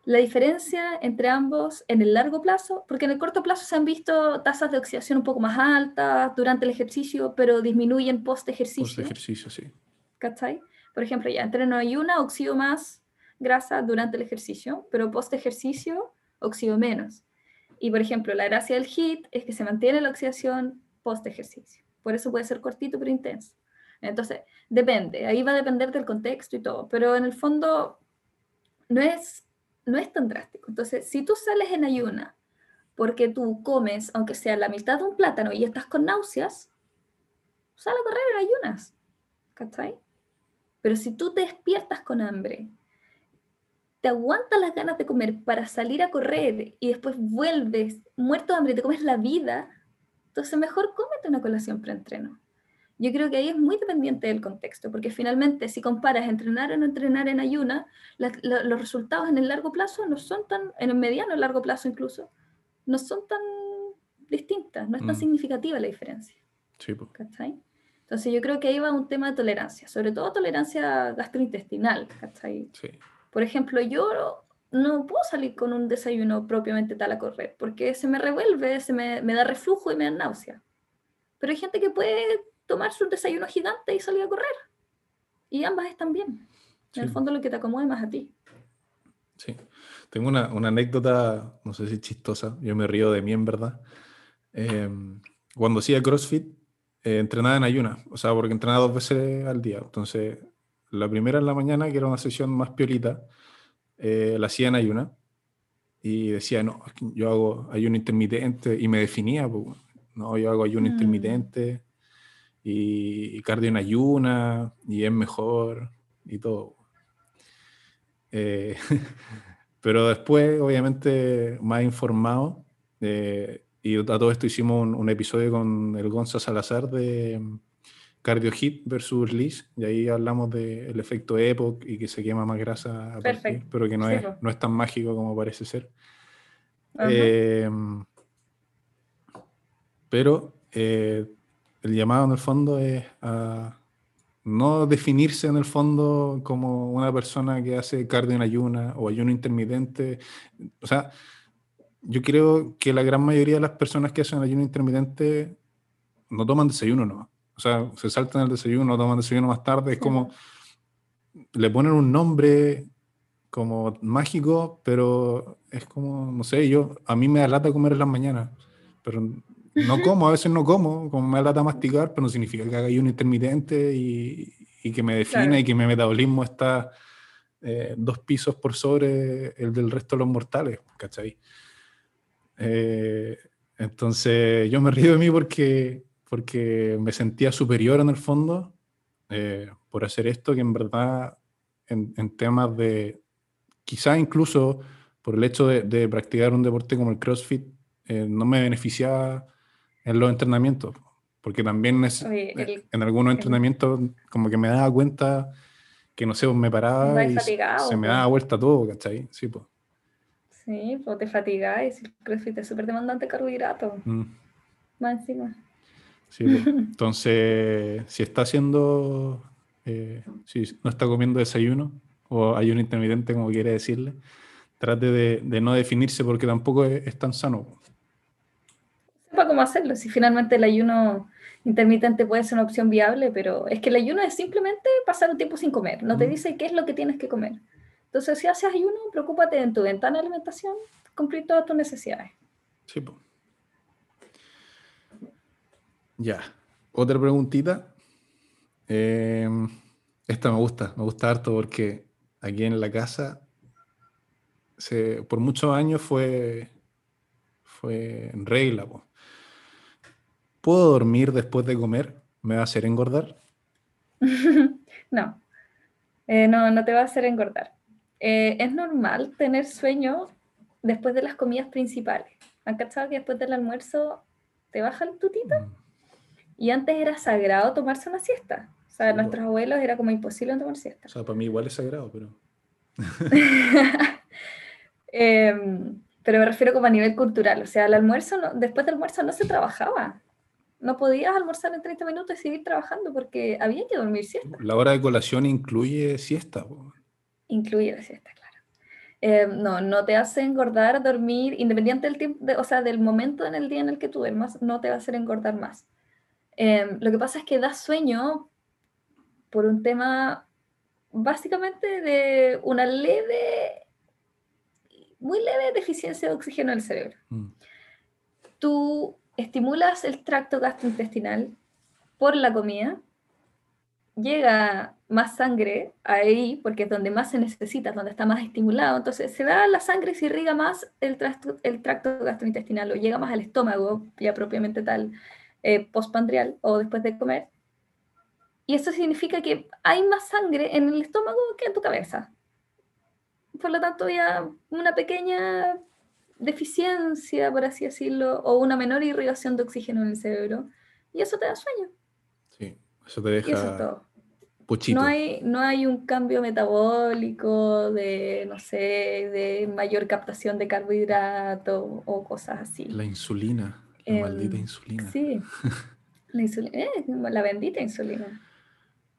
[0.07, 3.84] La diferencia entre ambos en el largo plazo, porque en el corto plazo se han
[3.84, 8.48] visto tasas de oxidación un poco más altas durante el ejercicio, pero disminuyen post Post
[8.48, 9.02] ejercicio.
[9.02, 9.64] ejercicio, sí.
[10.18, 10.61] ¿cachai?
[10.94, 13.02] Por ejemplo, ya entreno ayuna, oxido más
[13.40, 17.24] grasa durante el ejercicio, pero post ejercicio oxido menos.
[17.80, 21.82] Y por ejemplo, la gracia del HIIT es que se mantiene la oxidación post ejercicio.
[22.02, 23.54] Por eso puede ser cortito pero intenso.
[24.00, 27.98] Entonces, depende, ahí va a depender del contexto y todo, pero en el fondo
[28.88, 29.45] no es,
[29.87, 30.66] no es tan drástico.
[30.68, 32.37] Entonces, si tú sales en ayuna
[32.97, 36.70] porque tú comes, aunque sea la mitad de un plátano y estás con náuseas,
[37.74, 38.95] sal a correr en ayunas.
[39.55, 39.99] ¿Cachai?
[40.80, 42.70] Pero si tú te despiertas con hambre,
[44.01, 48.59] te aguantas las ganas de comer para salir a correr y después vuelves muerto de
[48.59, 49.68] hambre te comes la vida,
[50.28, 52.39] entonces mejor cómete una colación preentreno.
[52.99, 56.76] Yo creo que ahí es muy dependiente del contexto, porque finalmente si comparas entrenar o
[56.78, 57.86] no entrenar en ayuna,
[58.16, 61.36] la- la- los resultados en el largo plazo no son tan, en el mediano o
[61.36, 62.30] largo plazo incluso,
[62.86, 63.40] no son tan
[64.28, 65.18] distintas, no es tan Mm.
[65.18, 66.36] significativa la diferencia.
[66.78, 67.11] Sí, pues.
[67.12, 67.61] ¿cachai?
[68.01, 72.70] Entonces yo creo que ahí va un tema de tolerancia, sobre todo tolerancia gastrointestinal, ¿cachai?
[72.72, 72.88] Sí.
[73.30, 78.09] Por ejemplo, yo no puedo salir con un desayuno propiamente tal a correr, porque se
[78.09, 80.62] me revuelve, se me, me da reflujo y me da náusea.
[81.38, 82.24] Pero hay gente que puede
[82.67, 84.47] tomarse un desayuno gigante y salir a correr.
[85.51, 86.47] Y ambas están bien.
[86.93, 87.01] Sí.
[87.01, 88.31] En el fondo lo que te acomode más a ti.
[89.37, 89.55] Sí.
[90.11, 93.81] Tengo una, una anécdota, no sé si chistosa, yo me río de mí en verdad.
[94.53, 94.89] Eh,
[95.55, 96.47] cuando hacía CrossFit,
[97.03, 99.79] eh, entrenaba en ayunas, o sea, porque entrenaba dos veces al día.
[99.83, 100.39] Entonces,
[100.91, 103.23] la primera en la mañana, que era una sesión más piolita,
[103.99, 105.11] eh, la hacía en ayuna
[106.01, 106.83] y decía, no,
[107.14, 109.77] yo hago ayuno intermitente y me definía, pues,
[110.14, 110.93] no, yo hago ayuno Mm.
[110.93, 111.83] intermitente
[112.67, 115.93] y, y cardio en ayuna y es mejor
[116.25, 116.75] y todo.
[118.33, 118.77] Eh,
[119.81, 122.64] pero después, obviamente, más informado,
[123.01, 127.61] eh, y a todo esto hicimos un, un episodio con el Gonza Salazar de mm,
[128.21, 132.59] Cardio Hit versus Leash, y ahí hablamos del efecto EPOC y que se quema más
[132.59, 135.89] grasa, a partir, pero que no, es, no es tan mágico como parece ser.
[136.99, 137.71] Eh,
[140.09, 141.27] pero eh,
[141.87, 143.78] el llamado en el fondo es a
[144.45, 149.32] no definirse en el fondo como una persona que hace cardio en ayuna o ayuno
[149.32, 150.20] intermitente.
[150.80, 151.11] O sea,
[152.03, 155.57] yo creo que la gran mayoría de las personas que hacen ayuno intermitente
[156.30, 157.29] no toman desayuno, ¿no?
[157.57, 159.95] O sea, se saltan el desayuno, toman desayuno más tarde.
[159.95, 160.30] Es como,
[161.53, 162.87] le ponen un nombre
[163.50, 167.99] como mágico, pero es como, no sé, yo, a mí me da lata comer en
[167.99, 168.50] las mañanas,
[169.03, 169.26] pero
[169.76, 172.86] no como, a veces no como, como me lata masticar, pero no significa que haga
[172.86, 175.58] ayuno intermitente y, y que me defina Claro.
[175.58, 176.90] y que mi metabolismo está
[177.61, 181.36] eh, dos pisos por sobre el del resto de los mortales, ¿cachai?
[182.58, 183.36] Eh,
[183.78, 188.72] entonces yo me río de mí porque, porque me sentía superior en el fondo
[189.28, 191.36] eh, por hacer esto, que en verdad
[191.86, 193.20] en, en temas de,
[193.84, 194.80] quizás incluso
[195.22, 197.66] por el hecho de, de practicar un deporte como el CrossFit,
[198.07, 199.46] eh, no me beneficiaba
[200.07, 200.95] en los entrenamientos,
[201.42, 204.00] porque también es, Oye, eh, el- en algunos el- entrenamientos
[204.30, 205.53] como que me daba cuenta
[206.14, 209.28] que no sé, me paraba y se- fatigado, se me daba vuelta todo, ¿cachai?
[209.30, 209.64] Sí, pues.
[210.50, 213.95] Sí, pues te fatigas y el CrossFit es súper demandante de carbohidratos.
[214.04, 214.22] Mm.
[214.99, 215.54] Más encima.
[216.28, 216.66] Sí, pues.
[216.66, 219.42] Entonces, si está haciendo,
[219.84, 221.92] eh, si no está comiendo desayuno
[222.28, 224.14] o ayuno intermitente, como quiere decirle,
[224.78, 227.75] trate de, de no definirse porque tampoco es, es tan sano.
[229.37, 229.95] Sepa cómo hacerlo.
[229.96, 231.29] Si finalmente el ayuno
[231.64, 235.37] intermitente puede ser una opción viable, pero es que el ayuno es simplemente pasar un
[235.37, 236.03] tiempo sin comer.
[236.03, 237.61] No te dice qué es lo que tienes que comer.
[238.07, 240.75] Entonces, si haces ayuno, preocúpate en tu ventana de alimentación,
[241.14, 242.30] cumplir todas tus necesidades.
[242.87, 243.21] Sí, po.
[246.17, 246.41] Ya.
[246.92, 247.95] Otra preguntita.
[248.88, 249.49] Eh,
[250.26, 252.07] esta me gusta, me gusta harto porque
[252.41, 253.42] aquí en la casa
[254.79, 256.71] se, por muchos años fue,
[257.64, 258.87] fue en regla.
[258.87, 259.05] po.
[260.67, 262.17] ¿Puedo dormir después de comer?
[262.43, 263.37] ¿Me va a hacer engordar?
[265.13, 265.41] No,
[266.26, 267.72] Eh, no, no te va a hacer engordar.
[268.18, 270.26] Eh, es normal tener sueño
[270.83, 272.26] después de las comidas principales.
[272.64, 274.25] ¿Han cachado que después del almuerzo
[274.72, 275.55] te baja el tutito?
[275.61, 275.72] Mm,
[276.57, 278.68] Y antes era sagrado tomarse una siesta.
[278.88, 281.07] O sea, Sí, nuestros abuelos era como imposible tomar siesta.
[281.07, 282.29] O sea, para mí igual es sagrado, pero...
[285.13, 287.63] Em, pero me refiero como a nivel cultural.
[287.63, 290.21] O sea, el almuerzo, no- después del almuerzo no se trabajaba.
[290.87, 294.57] No podías almorzar en 30 minutos y seguir trabajando porque había que dormir siesta.
[294.61, 296.64] La hora de colación incluye siesta.
[296.67, 296.92] po.
[297.49, 298.57] Incluye la siesta, claro.
[299.21, 303.45] Eh, no, no te hace engordar dormir, independiente del tiempo, de- o sea, del momento
[303.45, 305.87] en el día en el que tú duermas, no te va a hacer engordar más.
[306.57, 308.49] Eh, lo que pasa es que da sueño
[309.50, 310.46] por un tema
[311.11, 313.87] básicamente de una leve,
[315.18, 317.17] muy leve deficiencia de oxígeno en el cerebro.
[317.30, 317.46] Mm,
[318.58, 321.50] Tú estimulas el tracto gastrointestinal
[322.18, 322.99] por la comida,
[324.17, 329.33] llega más sangre ahí, porque es donde más se necesita, donde está más estimulado, entonces
[329.34, 333.18] se da la sangre y se irriga más el tracto, el tracto gastrointestinal o llega
[333.18, 335.13] más al estómago, ya propiamente tal,
[335.63, 337.49] eh, postpandrial o después de comer.
[338.67, 342.33] Y eso significa que hay más sangre en el estómago que en tu cabeza.
[343.61, 345.79] Por lo tanto, ya una pequeña
[346.38, 350.68] deficiencia, por así decirlo, o una menor irrigación de oxígeno en el cerebro.
[351.13, 351.88] Y eso te da sueño.
[352.50, 352.76] sí,
[353.07, 354.07] eso te Y eso es deja todo.
[354.67, 355.00] pochito.
[355.00, 362.03] No hay, no hay un cambio metabólico de, no sé, de mayor captación de carbohidrato
[362.04, 362.84] o cosas así.
[362.87, 365.11] La insulina, la Em, maldita insulina.
[365.11, 365.41] Sí.
[366.33, 368.42] La, insulina, eh, la bendita insulina.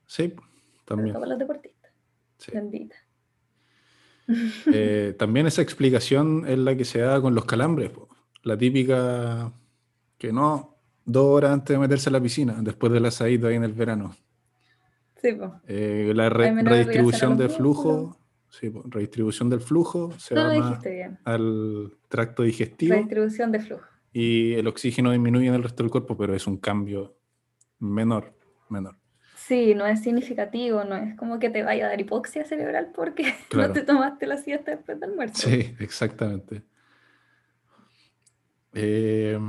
[0.06, 0.36] Sí,
[0.86, 1.14] también.
[1.14, 1.92] para los deportistas.
[2.38, 2.52] sí.
[2.54, 2.96] Bendita.
[4.74, 7.90] Eh, también esa explicación es la que se da con los calambres.
[7.92, 8.10] po.
[8.44, 9.52] La típica
[10.18, 10.76] que no,
[11.06, 14.16] dos horas antes de meterse a la piscina, después del asadito ahí en el verano.
[15.22, 15.30] Sí.
[15.68, 18.18] Eh, la re- redistribución de flujo, músculos.
[18.50, 20.80] sí, po, redistribución del flujo se Tú va
[21.24, 23.84] al tracto digestivo La distribución de flujo.
[24.14, 27.16] y el oxígeno disminuye en el resto del cuerpo, pero es un cambio
[27.80, 28.34] menor,
[28.70, 28.97] menor.
[29.48, 33.34] Sí, no es significativo, no es como que te vaya a dar hipoxia cerebral porque
[33.48, 33.68] Claro.
[33.70, 35.48] no te tomaste la siesta después del almuerzo.
[35.48, 36.64] Sí, exactamente.
[38.74, 39.40] Eh,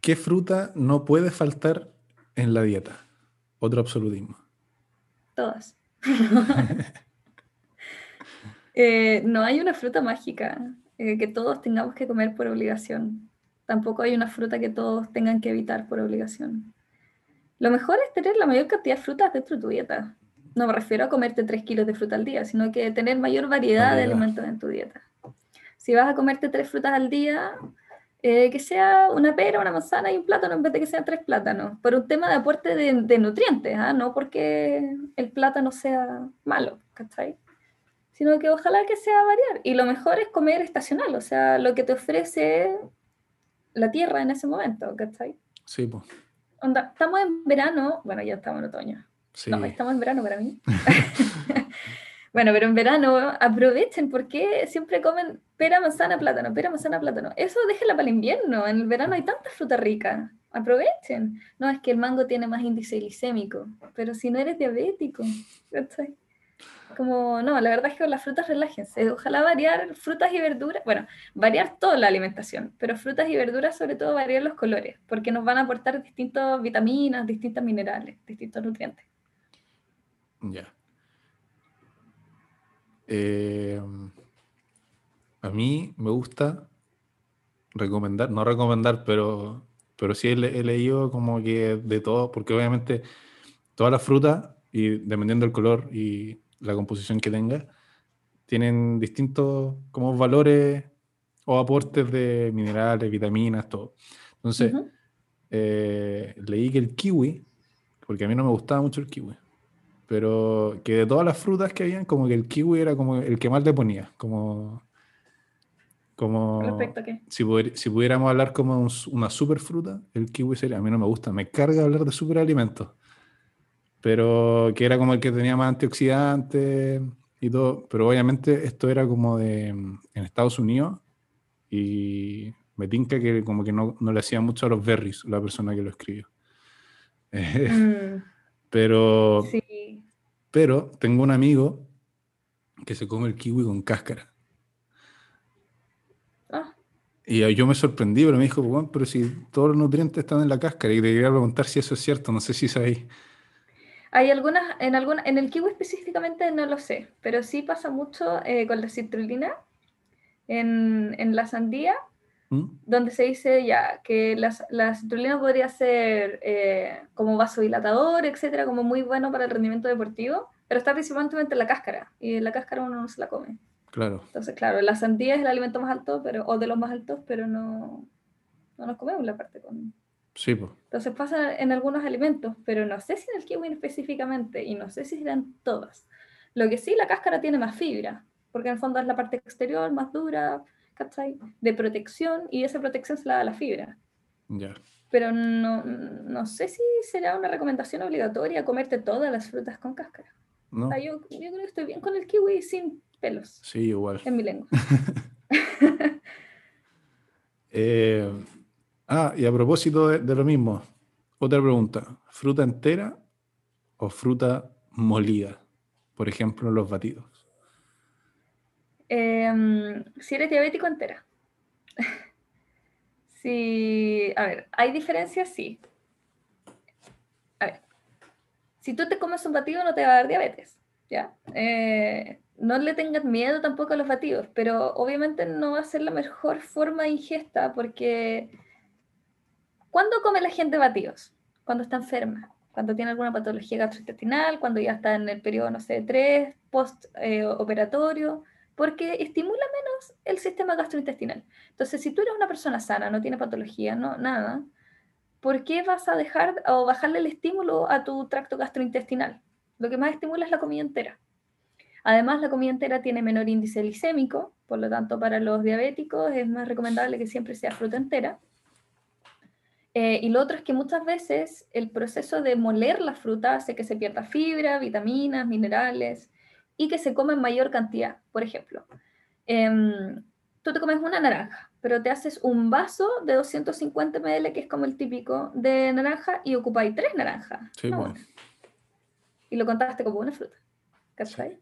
[0.00, 1.92] ¿Qué fruta no puede faltar
[2.36, 3.06] en la dieta?
[3.58, 4.38] Otro absolutismo.
[5.34, 5.76] Todas.
[8.74, 13.28] Eh, no hay una fruta mágica eh, que todos tengamos que comer por obligación.
[13.66, 16.74] Tampoco hay una fruta que todos tengan que evitar por obligación.
[17.58, 20.16] Lo mejor es tener la mayor cantidad de frutas dentro de tu dieta.
[20.54, 23.48] No me refiero a comerte 3 kilos de fruta al día, sino que tener mayor
[23.48, 25.02] variedad, de alimentos en tu dieta.
[25.76, 27.52] Si vas a comerte 3 frutas al día,
[28.24, 31.04] eh, que sea una pera, una manzana y un plátano en vez de que sean
[31.04, 33.92] tres plátanos, por un tema de aporte de, de nutrientes, ¿ah?
[33.92, 37.36] no porque el plátano sea malo, ¿cachai?
[38.12, 39.60] Sino que ojalá que sea variar.
[39.64, 42.78] Y lo mejor es comer estacional, o sea, lo que te ofrece
[43.74, 45.36] la tierra en ese momento, ¿cachai?
[45.64, 46.04] Sí, pues.
[46.60, 49.06] Onda, estamos en verano, bueno, ya estamos en otoño.
[49.32, 49.50] Sí.
[49.50, 50.60] No, estamos en verano para mí.
[52.32, 57.30] bueno, pero en verano aprovechen porque siempre comen pera, manzana, plátano, pera, manzana, plátano.
[57.36, 58.66] Eso déjenla para el invierno.
[58.66, 60.32] En el verano hay tanta fruta rica.
[60.50, 61.40] Aprovechen.
[61.58, 65.24] No, es que el mango tiene más índice glicémico, pero si no eres diabético,
[65.70, 66.14] ¿cachai?
[66.96, 69.10] Como, no, la verdad es que con las frutas relájense.
[69.10, 73.96] Ojalá variar frutas y verduras, bueno, variar toda la alimentación, pero frutas y verduras sobre
[73.96, 79.06] todo variar los colores, porque nos van a aportar distintas vitaminas, distintos minerales, distintos nutrientes.
[80.40, 80.72] Ya.
[83.06, 83.80] Eh,
[85.40, 86.68] a mí me gusta
[87.70, 89.66] recomendar, no recomendar, pero,
[89.96, 93.02] pero sí he, he leído como que de todo, porque obviamente
[93.74, 97.66] todas las frutas, y dependiendo del color y la composición que tenga,
[98.46, 100.84] tienen distintos como valores
[101.46, 103.94] o aportes de minerales, vitaminas, todo.
[104.36, 104.90] Entonces, Ujú.
[105.50, 107.44] eh, leí que el kiwi,
[108.06, 109.34] porque a mí no me gustaba mucho el kiwi,
[110.06, 113.38] pero que de todas las frutas que habían, como que el kiwi era como el
[113.38, 114.82] que más le ponía, como,
[116.14, 117.22] Como ¿Respecto a qué?
[117.28, 120.78] si, pudier- si pudiéramos hablar como un una superfruta, el kiwi sería.
[120.78, 122.88] A mí no me gusta, me carga hablar de superalimentos.
[124.02, 127.00] Pero que era como el que tenía más antioxidantes
[127.40, 127.86] y todo.
[127.88, 130.98] Pero obviamente esto era como de en Estados Unidos
[131.70, 135.40] y me tinca que como que no, no le hacía mucho a los berries la
[135.40, 136.28] persona que lo escribió.
[137.32, 138.22] Mm,
[138.70, 140.04] pero, sí.
[140.50, 141.86] pero tengo un amigo
[142.86, 144.32] que se come el kiwi con cáscara.
[146.50, 146.74] Ah,
[147.26, 150.48] Y yo me sorprendí, pero me dijo, "Bueno, pero si todos los nutrientes están en
[150.48, 153.00] la cáscara, y te quería preguntar si eso es cierto, no sé si sabéis.
[154.12, 158.44] Hay algunas, en alguna, en el kiwi específicamente no lo sé, pero sí pasa mucho
[158.44, 159.54] eh, con la citrulina
[160.48, 161.94] en, en la sandía,
[162.50, 162.64] ¿Mm?
[162.84, 168.84] donde se dice ya que la, la citrulina podría ser eh, como vasodilatador, etcétera, como
[168.84, 172.52] muy bueno para el rendimiento deportivo, pero está principalmente en la cáscara, y en la
[172.52, 173.56] cáscara uno no se la come.
[173.90, 176.90] Claro, Entonces, claro, la sandía es el alimento más alto, pero, o de los más
[176.90, 178.06] altos, pero no,
[178.76, 179.94] no nos comemos la parte con...
[180.34, 180.70] sí, pues.
[180.84, 184.90] Entonces pasa en algunos alimentos, pero no sé si en el kiwi específicamente, y no
[184.90, 186.06] sé si serán todas.
[186.54, 189.36] Lo que sí, la cáscara tiene más fibra, porque en el fondo es la parte
[189.36, 190.62] exterior más dura,
[190.94, 191.38] ¿cachai?
[191.60, 193.96] De protección, y esa protección se la da la fibra.
[194.48, 194.74] Ya.
[195.10, 200.34] Pero no, no sé si será una recomendación obligatoria comerte todas las frutas con cáscara.
[200.70, 200.86] ¿No?
[200.86, 204.22] O sea, yo, yo creo que estoy bien con el kiwi sin pelos Sí, igual.
[204.24, 204.68] en mi lengua.
[207.74, 208.30] Eh,
[209.12, 210.82] ah, y a propósito de, de lo mismo,
[211.38, 212.18] otra pregunta.
[212.30, 213.18] ¿Fruta entera
[213.96, 215.60] o fruta molida?
[216.14, 217.32] Por ejemplo, los batidos.
[219.08, 221.26] Em, si eres diabético entera.
[223.42, 225.50] si, a ver, ¿hay diferencias?
[225.50, 225.78] Sí.
[227.58, 227.80] A ver,
[228.80, 230.78] si tú te comes un batido no te va a dar diabetes,
[231.10, 231.34] ¿ya?
[231.54, 236.00] Eh, no le tengas miedo tampoco a los batidos, pero obviamente no va a ser
[236.00, 238.48] la mejor forma de ingesta porque
[239.92, 241.32] ¿cuándo come la gente batidos?
[241.64, 245.78] Cuando está enferma, cuando tiene alguna patología gastrointestinal, cuando ya está en el periodo, no
[245.78, 248.42] sé, 3, post-operatorio,
[248.74, 251.44] porque estimula menos el sistema gastrointestinal.
[251.70, 254.64] Entonces, si tú eres una persona sana, no tiene patología, no, nada,
[255.40, 259.42] ¿por qué vas a dejar o bajarle el estímulo a tu tracto gastrointestinal?
[259.78, 261.18] Lo que más estimula es la comida entera.
[262.02, 266.48] Además, la comida entera tiene menor índice glicémico, por lo tanto, para los diabéticos es
[266.48, 268.38] más recomendable que siempre sea fruta entera.
[269.94, 273.74] Eh, y lo otro es que muchas veces el proceso de moler la fruta hace
[273.74, 276.30] que se pierda fibra, vitaminas, minerales
[276.78, 278.16] y que se coma en mayor cantidad.
[278.32, 278.86] Por ejemplo,
[279.46, 280.24] em,
[280.62, 284.68] tú te comes una naranja, pero te haces un vaso de 250 ml, que es
[284.68, 287.60] como el típico de naranja, y ocupáis tres naranjas.
[287.76, 288.14] Sí, no bueno.
[288.14, 288.26] una.
[289.50, 290.56] Y lo contaste como una fruta.
[291.14, 291.58] ¿Cachai?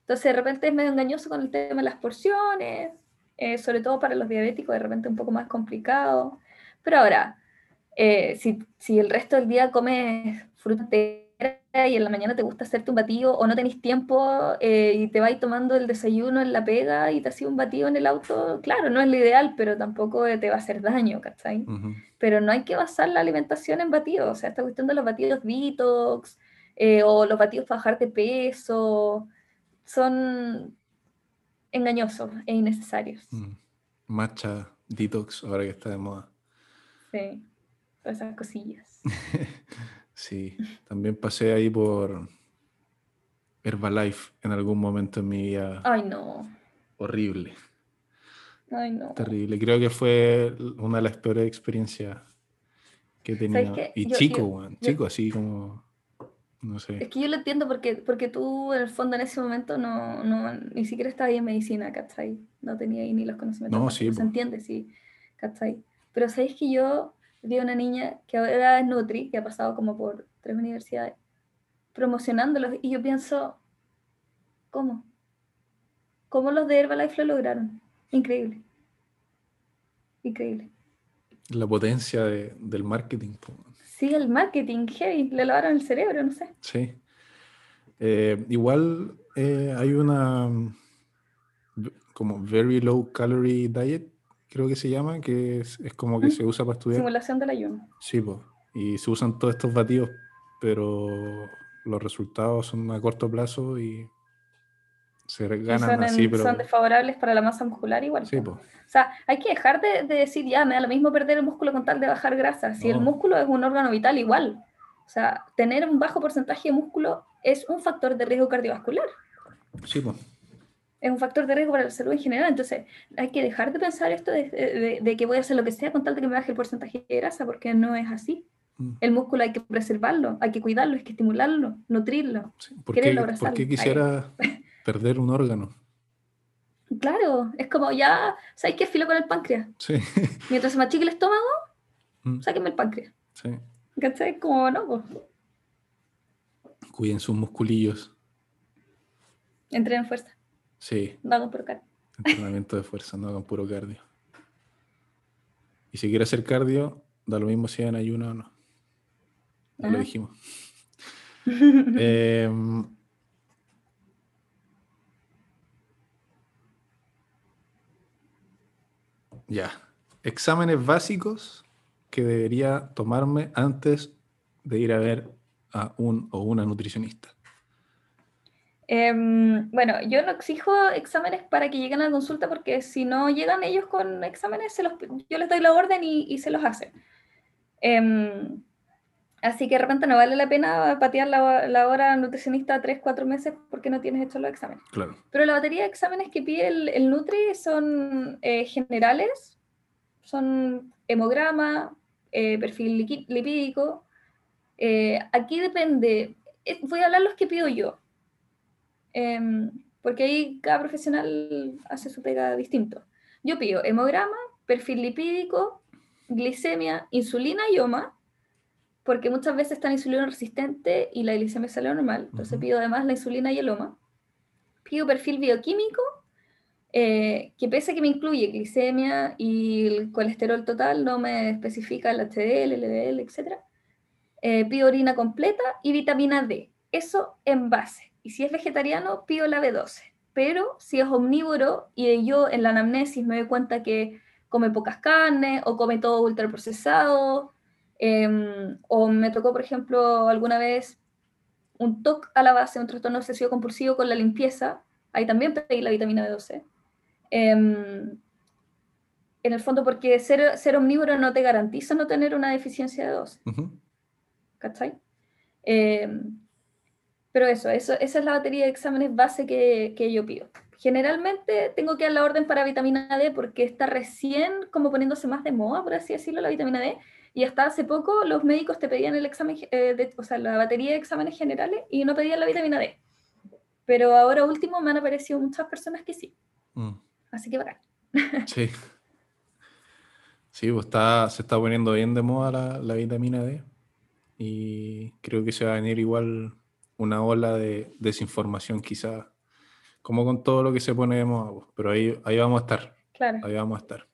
[0.00, 2.92] Entonces, de repente es medio engañoso con el tema de las porciones,
[3.36, 6.38] eh, sobre todo para los diabéticos, de repente un poco más complicado.
[6.82, 7.36] Pero ahora,
[7.96, 12.42] eh, si, si el resto del día comes fruta entera y en la mañana te
[12.42, 16.40] gusta hacerte un batido o no tenés tiempo eh, y te vais tomando el desayuno
[16.40, 19.16] en la pega y te hacía un batido en el auto, claro, no es lo
[19.16, 21.62] ideal, pero tampoco te va a hacer daño, ¿cachai?
[21.62, 21.94] Ujú.
[22.18, 24.30] pero no hay que basar la alimentación en batidos.
[24.30, 26.38] O sea, esta cuestión de los batidos detox
[26.76, 29.28] eh, o los batidos para bajar de peso
[29.84, 30.76] son
[31.72, 33.26] engañosos e innecesarios.
[33.30, 33.52] Mm.
[34.06, 36.28] Matcha detox, ahora que está de moda.
[37.10, 37.42] Sí,
[38.06, 39.00] todas esas cosillas.
[40.18, 40.56] Sí,
[40.88, 42.26] también pasé ahí por
[43.62, 45.82] Herbalife en algún momento en mi vida.
[45.84, 46.48] Ay, no.
[46.96, 47.52] Horrible,
[48.70, 49.12] Ay, no.
[49.12, 49.58] terrible.
[49.58, 52.16] Creo que fue una de las peores experiencias
[53.22, 53.76] que he tenido.
[53.94, 55.84] Y Yo- chico, yo- yo- chico, así como,
[56.62, 57.08] no Es sé.
[57.10, 60.54] que yo lo entiendo porque, porque tú en el fondo en ese momento no, no
[60.54, 62.38] ni siquiera estabas ahí en medicina, ¿cachai?
[62.62, 63.78] No tenía ahí ni los conocimientos.
[63.78, 64.88] No, sí, Se entiende, sí,
[65.36, 65.84] ¿cachai?
[66.12, 67.12] Pero sabéis que yo
[67.46, 71.14] vi a una niña que ahora es Nutri, que ha pasado como por tres universidades,
[71.92, 73.58] promocionándolos, y yo pienso,
[74.70, 75.04] ¿cómo?
[76.28, 77.80] ¿Cómo los de Herbalife lo lograron?
[78.10, 78.62] Increíble.
[80.22, 80.70] Increíble.
[81.50, 83.34] La potencia de- del marketing.
[83.84, 86.54] Sí, el marketing, heavy, le lavaron el cerebro, no sé.
[86.60, 86.92] Sí.
[87.98, 90.76] Eh, igual eh, hay una mm,
[92.12, 94.06] como very low calorie diet,
[94.56, 96.30] creo que se llama, que es, es como que ¿Mm?
[96.30, 97.00] se usa para estudiar.
[97.00, 97.88] Simulación del ayuno.
[98.00, 98.42] Sí, po.
[98.72, 100.10] Y se usan todos estos batidos,
[100.60, 101.48] pero
[101.84, 104.08] los resultados son a corto plazo y
[105.26, 108.26] se ganan son, en- así, pero son desfavorables para la masa muscular igual.
[108.26, 108.52] sí, po.
[108.52, 111.44] O sea, hay que dejar de, de decir, ya, me da lo mismo perder el
[111.44, 112.72] músculo con tal de bajar grasa.
[112.76, 114.64] Si el músculo es un órgano vital, igual.
[115.04, 119.06] O sea, tener un bajo porcentaje de músculo es un factor de riesgo cardiovascular.
[119.84, 120.14] Sí, po.
[121.06, 122.50] Es un factor de riesgo para la salud en general.
[122.50, 125.64] Entonces, hay que dejar de pensar esto de, de- de que voy a hacer lo
[125.64, 128.06] que sea con tal de que me baje el porcentaje de grasa, porque no es
[128.10, 128.46] así.
[128.78, 128.92] Mm.
[129.00, 132.52] El músculo hay que preservarlo, hay que cuidarlo, hay que estimularlo, nutrirlo.
[132.58, 134.32] Sí, ¿Por, qué, por qué quisiera
[134.84, 135.74] perder un órgano?
[137.00, 139.68] Claro, es como ya, ¿sabes qué filo con el páncreas?
[139.78, 139.94] Sí,
[140.50, 141.42] Mientras se me achique el estómago,
[142.22, 143.12] Mm, sáquenme el páncreas.
[143.34, 143.50] sí.
[144.00, 144.38] ¿Cachai?
[144.40, 145.02] Como no, pues,
[146.92, 148.12] Cuiden sus musculillos.
[149.70, 150.35] entren en fuerza,
[150.88, 151.82] Sí, no hagan por acá.
[152.16, 154.00] entrenamiento de fuerza, no hagan puro cardio.
[155.90, 158.52] Y si quiere hacer cardio, da lo mismo si en ayuno o no.
[159.78, 160.30] Ya lo dijimos.
[161.46, 162.88] Em,
[169.48, 169.72] ya.
[170.22, 171.64] Exámenes básicos
[172.10, 174.12] que debería tomarme antes
[174.62, 175.32] de ir a ver
[175.72, 177.35] a un o una nutricionista.
[178.88, 183.28] Em, bueno, yo no exijo exámenes para que lleguen a la consulta porque si no
[183.30, 184.92] llegan ellos con exámenes, se los,
[185.28, 186.92] yo les doy la orden y, y se los hacen.
[187.80, 188.62] Em,
[189.42, 193.26] así que de repente no vale la pena patear la, la hora nutricionista tres, cuatro
[193.26, 194.84] meses porque no tienes hechos los exámenes.
[194.92, 195.16] Claro.
[195.30, 199.58] Pero la batería de exámenes que pide el, el Nutri son eh, generales,
[200.22, 201.96] son hemograma,
[202.32, 202.98] eh, perfil
[203.28, 204.06] lipídico.
[204.76, 208.00] Eh, aquí depende, eh, voy a hablar los que pido yo,
[209.18, 209.70] Em,
[210.02, 213.02] porque ahí cada profesional hace su pega distinto.
[213.42, 214.36] Yo pido hemograma,
[214.66, 215.80] perfil lipídico,
[216.28, 218.14] glicemia, insulina y OMA,
[219.04, 222.60] porque muchas veces están insulino resistente y la glicemia sale normal, entonces Ujú.
[222.60, 223.96] pido además la insulina y el OMA
[224.82, 226.02] pido perfil bioquímico,
[226.92, 232.10] eh, que pese a que me incluye glicemia y el colesterol total, no me especifica
[232.10, 233.54] el HDL, el LDL, etc.
[234.42, 236.70] Eh, pido orina completa y vitamina D.
[236.92, 238.12] Eso en base.
[238.26, 240.02] Y si es vegetariano, pido la B12.
[240.32, 244.96] Pero si es omnívoro y yo en la anamnesis me doy cuenta que come pocas
[244.96, 247.52] carnes o come todo ultraprocesado,
[248.00, 250.98] em, o me tocó, por ejemplo, alguna vez
[251.78, 254.82] un TOC a la base, un trastorno obsesivo compulsivo con la limpieza,
[255.12, 256.64] ahí también pedí la vitamina B12.
[257.30, 258.18] Em,
[259.44, 263.12] en el fondo, porque ser, ser omnívoro no te garantiza no tener una deficiencia de
[263.12, 263.70] dosis, Ujú.
[264.58, 264.98] ¿cachai?
[265.62, 266.40] Em,
[267.36, 270.48] pero eso, eso, esa es la batería de exámenes base que, que yo pido.
[270.78, 275.44] Generalmente tengo que dar la orden para vitamina D porque está recién como poniéndose más
[275.44, 276.96] de moda, por así decirlo, la vitamina D.
[277.34, 280.56] Y hasta hace poco los médicos te pedían el examen, eh, de- o sea, la
[280.56, 282.98] batería de exámenes generales y no pedían la vitamina D.
[283.84, 286.34] Pero ahora último me han aparecido muchas personas que sí.
[286.72, 286.92] Mm.
[287.32, 287.76] Así que bacán.
[288.46, 288.70] Sí.
[290.50, 293.62] Sí, pues está, se está poniendo bien de moda la, la vitamina D.
[294.38, 296.54] Y creo que se va a venir igual
[296.96, 299.32] una ola de desinformación, quizá,
[300.02, 301.66] como con todo lo que se pone de moda.
[301.74, 302.96] Pero ahí, ahí vamos a estar.
[303.12, 303.38] Claro.
[303.42, 304.08] Ahí vamos a estar.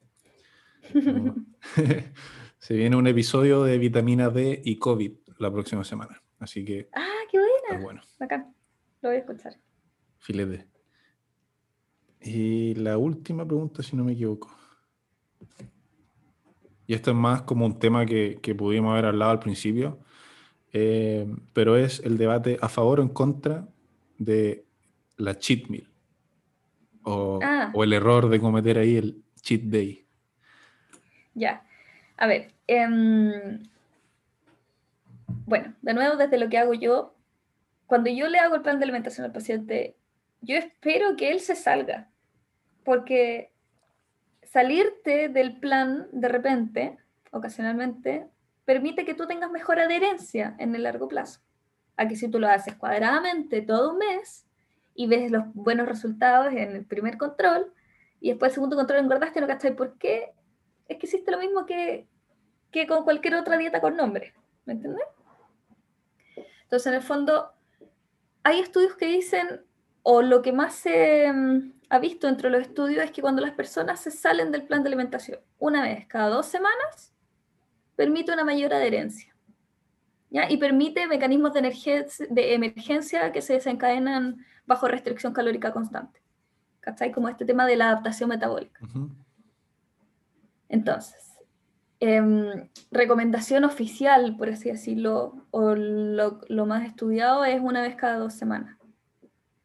[2.59, 6.23] Se viene un episodio de vitamina D y COVID la próxima semana.
[6.39, 7.85] Así que Ah, qué buena.
[7.85, 8.03] bueno.
[8.19, 8.55] Bacán.
[9.01, 9.59] Lo voy a escuchar.
[10.19, 10.69] Filete.
[12.21, 14.49] Y la última pregunta, si no me equivoco.
[16.87, 19.99] Y esto es más como un tema que, que pudimos haber hablado al principio,
[20.73, 23.69] eh, pero es el debate a favor o en contra
[24.19, 24.65] de
[25.17, 25.89] la cheat meal.
[27.05, 27.71] O, Ah.
[27.75, 30.07] o el error de cometer ahí el cheat day.
[31.35, 31.65] Ya.
[32.17, 32.53] A ver.
[32.69, 33.63] em,
[35.47, 37.15] bueno, de nuevo, desde lo que hago yo,
[37.87, 39.97] cuando yo le hago el plan de alimentación al paciente,
[40.41, 42.09] yo espero que él se salga.
[42.85, 43.51] Porque
[44.43, 46.99] salirte del plan de repente,
[47.31, 48.27] ocasionalmente,
[48.65, 51.41] permite que tú tengas mejor adherencia en el largo plazo.
[51.97, 54.47] A que si tú lo haces cuadradamente todo un mes
[54.95, 57.73] y ves los buenos resultados en el primer control
[58.21, 60.33] y después el segundo control engordaste, no cachai por qué,
[60.89, 62.07] es que hiciste lo mismo que,
[62.71, 64.35] que con cualquier otra dieta con nombre.
[64.65, 65.05] ¿Me entiendes?
[66.63, 67.53] Entonces, en el fondo,
[68.45, 69.65] hay estudios que dicen,
[70.03, 73.53] o lo que más se mm, ha visto entre los estudios es que cuando las
[73.53, 77.12] personas se salen del plan de alimentación una vez cada dos semanas,
[77.97, 79.35] permite una mayor adherencia.
[80.31, 80.51] ¿ya?
[80.51, 86.21] Y permite mecanismos de, de emergencia que se desencadenan bajo restricción calórica constante.
[86.81, 87.13] ¿Cachai?
[87.13, 88.81] Como este tema de la adaptación metabólica.
[90.69, 91.39] Entonces,
[92.01, 98.17] em, recomendación oficial, por así decirlo, o lo, lo más estudiado es una vez cada
[98.17, 98.77] dos semanas.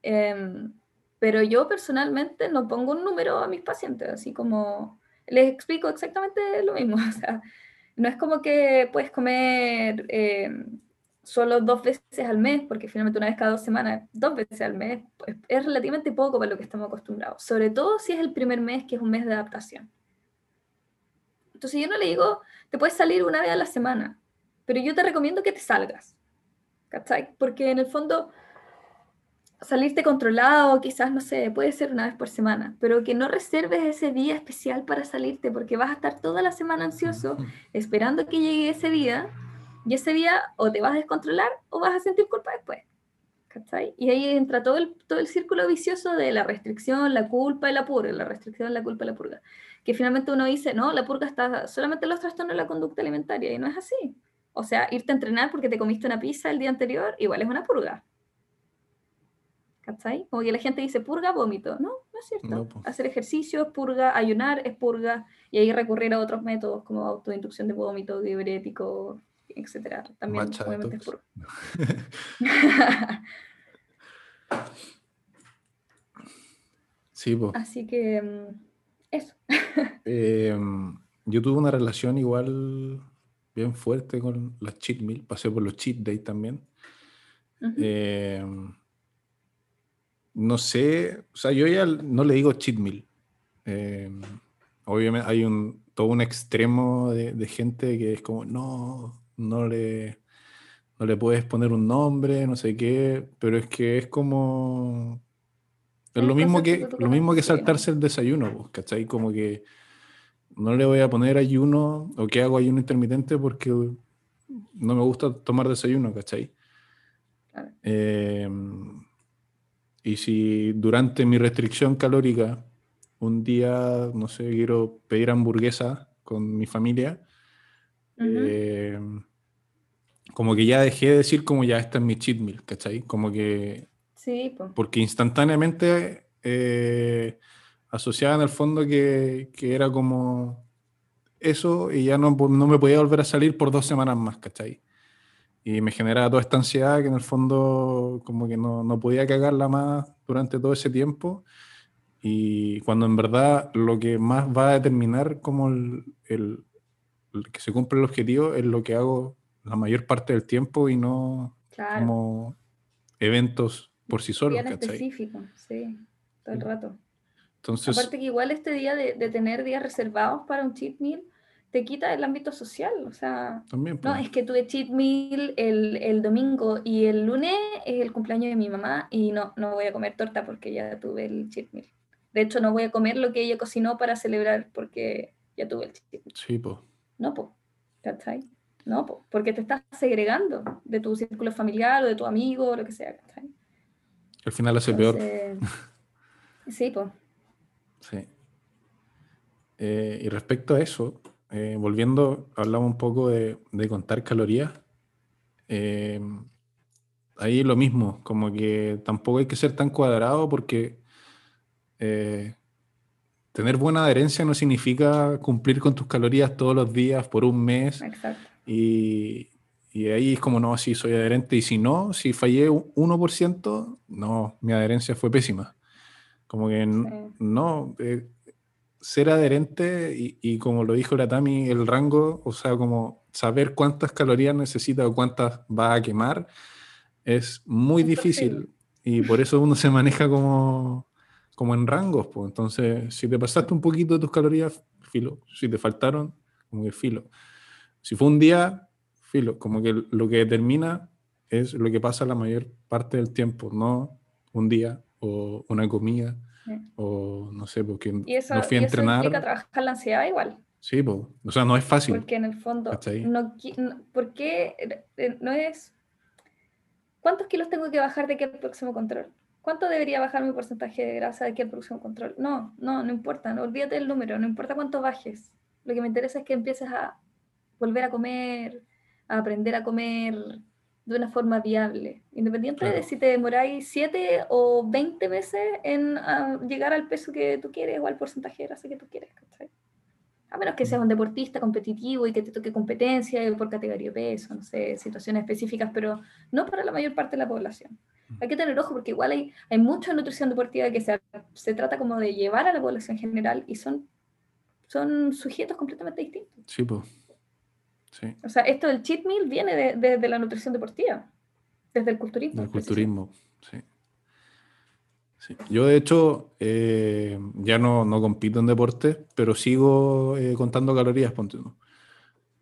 [0.04, 0.74] Em,
[1.20, 6.42] pero yo personalmente no pongo un número a mis pacientes, así como les explico exactamente
[6.64, 6.98] lo mismo.
[7.10, 7.42] O sea,
[7.98, 10.80] no es como que puedes comer em,
[11.24, 14.76] solo dos veces al mes, porque finalmente una vez cada dos semanas, dos veces al
[14.76, 18.32] mes, pues es relativamente poco para lo que estamos acostumbrados, sobre todo si es el
[18.32, 19.92] primer mes, que es un mes de adaptación.
[21.54, 24.20] Entonces yo no le digo, te puedes salir una vez a la semana,
[24.66, 26.16] pero yo te recomiendo que te salgas,
[26.90, 27.36] ¿cachai?
[27.40, 28.32] Porque en el fondo
[29.62, 33.84] salirte controlado, quizás, no sé, puede ser una vez por semana, pero que no reserves
[33.84, 37.38] ese día especial para salirte, porque vas a estar toda la semana ansioso,
[37.74, 39.30] esperando que llegue ese día,
[39.86, 42.80] y ese día o te vas a descontrolar o vas a sentir culpa después.
[43.48, 43.96] ¿cachai?
[43.98, 47.74] Y ahí entra todo el, todo el círculo vicioso de la restricción, la culpa y
[47.74, 49.42] la purga, la restricción, la culpa y la purga.
[49.84, 53.02] Que finalmente uno dice, no, la purga está solamente en los trastornos de la conducta
[53.02, 54.16] alimentaria, y no es así.
[54.54, 57.48] O sea, irte a entrenar porque te comiste una pizza el día anterior, igual es
[57.48, 58.04] una purga.
[59.88, 60.28] ¿Cachai?
[60.30, 61.80] Como que la gente dice purga, vómito.
[61.80, 62.68] No, no es cierto.
[62.84, 67.70] Hacer ejercicio es purga, ayunar es purga, y ahí recurrir a otros métodos como autoinducción
[67.70, 70.04] de vómito, diurético, etcétera.
[70.20, 71.24] También obviamente es purga.
[77.14, 77.54] sí, pues.
[77.56, 78.48] Así que mm,
[79.10, 79.36] eso.
[80.04, 83.00] Em, yo tuve una relación igual
[83.56, 86.60] bien fuerte con las cheat meal, pasé por los cheat days también
[90.38, 93.04] no sé, o sea, yo ya no le digo cheat meal.
[93.66, 94.08] Eh,
[94.86, 100.20] obviamente hay un, todo un extremo de, gente que es como, no, no le,
[101.00, 105.20] no le puedes poner un nombre, no sé qué, pero es que es como...
[106.14, 109.06] Es lo mismo, que, lo mismo que saltarse el desayuno, pues, ¿cachai?
[109.06, 109.64] Como que
[110.56, 115.34] no le voy a poner ayuno o que hago ayuno intermitente porque no me gusta
[115.34, 116.52] tomar desayuno, ¿cachai?
[117.82, 118.48] Eh,
[120.08, 122.64] y si durante mi restricción calórica
[123.20, 127.20] un día, no sé, quiero pedir hamburguesa con mi familia,
[128.18, 128.98] eh,
[130.34, 133.02] como que ya dejé de decir como ya está en mi cheat meal, ¿cachai?
[133.02, 133.90] Como que...
[134.16, 137.38] Sí, Porque instantáneamente eh,
[137.90, 140.66] asociaba en el fondo que, que, era como
[141.42, 144.82] eso y ya no, no me podía volver a salir por dos semanas más, ¿cachai?
[145.68, 149.28] Y me generaba toda esta ansiedad que en el fondo como que no, no, podía
[149.28, 151.44] cagarla más durante todo ese tiempo
[152.22, 156.64] y cuando en verdad lo que más va a determinar como el, el,
[157.52, 159.36] que se cumple el objetivo es lo que hago
[159.66, 161.58] la mayor parte del tiempo y no
[162.00, 162.56] como
[163.20, 164.64] eventos por sí solos.
[164.64, 166.00] Día específico, sí,
[166.44, 166.98] todo el rato.
[167.58, 171.22] Entonces, Aparte que igual este día de, de tener días reservados para un cheat meal,
[171.78, 174.24] te quita el ámbito social, o sea, También, no, pues.
[174.24, 177.54] es que tuve cheat meal el, el, domingo y el lunes
[177.86, 181.00] es el cumpleaños de mi mamá y no, no voy a comer torta porque ya
[181.00, 181.86] tuve el cheat meal.
[182.34, 185.86] De hecho, no voy a comer lo que ella cocinó para celebrar porque ya tuve
[185.86, 186.24] el cheat meal.
[186.34, 186.78] Sí, pues.
[187.20, 187.56] No,
[188.02, 188.40] ¿cachai?
[188.84, 192.76] No, pues, porque te estás segregando de tu círculo familiar o de tu amigo o
[192.76, 193.52] lo que sea, ¿cachai?
[194.46, 195.20] Al final hace peor.
[196.70, 197.08] Sí, pues.
[198.00, 198.28] Sí.
[199.78, 201.22] Eh, y respecto a eso,
[201.52, 203.58] eh, volviendo, hablamos un poco de,
[203.88, 204.72] contar calorías.
[205.68, 206.20] Eh,
[207.38, 211.00] ahí lo mismo, como que tampoco hay que ser tan cuadrado porque
[212.00, 212.56] eh,
[213.52, 218.04] tener buena adherencia no significa cumplir con tus calorías todos los días por un mes.
[218.66, 219.50] Y,
[219.94, 221.56] y ahí es como, no, sí, soy adherente.
[221.56, 225.76] Y si no, si fallé un 1%, no, mi adherencia fue pésima.
[226.46, 227.96] Como que no,
[229.02, 234.12] ser adherente y, como lo dijo la Tami, el rango, o sea, como saber cuántas
[234.12, 236.48] calorías necesita o cuántas va a quemar,
[237.24, 238.70] es muy difícil
[239.04, 241.08] y por eso uno se maneja como,
[241.56, 242.28] como en rangos.
[242.28, 242.50] Pues.
[242.50, 245.40] Entonces, si te pasaste un poquito de tus calorías, filo.
[245.54, 246.34] Si te faltaron,
[246.70, 247.30] como que filo.
[248.02, 248.90] Si fue un día,
[249.22, 249.60] filo.
[249.60, 251.10] Como que lo que determina
[251.50, 254.20] es lo que pasa la mayor parte del tiempo, no
[254.54, 256.36] un día o una comida
[256.96, 259.22] o no sé, porque no fui a entrenar.
[259.22, 260.58] Eso trabajar la ansiedad igual.
[260.80, 262.16] Sí, pues, o sea, no es fácil.
[262.16, 262.92] Porque en el fondo,
[263.26, 263.56] no,
[264.14, 265.94] porque eh, no es...
[267.20, 269.28] ¿Cuántos kilos tengo que bajar de aquí al próximo control?
[269.62, 272.36] ¿Cuánto debería bajar mi porcentaje de grasa de aquí al próximo control?
[272.38, 275.52] No, no, no importa, no olvídate del número, no importa cuánto bajes.
[275.84, 277.18] Lo que me interesa es que empieces a
[277.80, 278.84] volver a comer,
[279.28, 280.38] a aprender a comer,
[281.08, 286.60] de una forma viable, independiente de si te demoráis 7 o 20 meses en ah,
[286.68, 289.30] llegar al peso que tú quieres o al porcentaje de grasa que tú quieres.
[290.50, 294.14] A menos que seas un deportista competitivo y que te toque competencia por categoría de
[294.14, 296.22] peso, no sé, situaciones específicas, pero
[296.52, 297.98] no para la mayor parte de la población.
[298.42, 301.22] Hay que tener ojo porque igual hay, hay mucha nutrición deportiva que se,
[301.54, 304.10] se trata como de llevar a la población general y son,
[304.88, 306.66] son sujetos completamente distintos.
[306.66, 307.27] Sí, pues.
[308.12, 311.30] Sí, O sea, esto del cheat meal viene de, de- de la nutrición deportiva,
[311.94, 312.62] desde el culturismo.
[312.62, 313.30] del culturismo.
[313.70, 313.78] Sí.
[315.40, 315.56] Sí.
[315.70, 321.32] Yo, de hecho, eh, ya no, no compito en deportes, pero sigo eh, contando calorías,
[321.32, 321.76] ponte tú.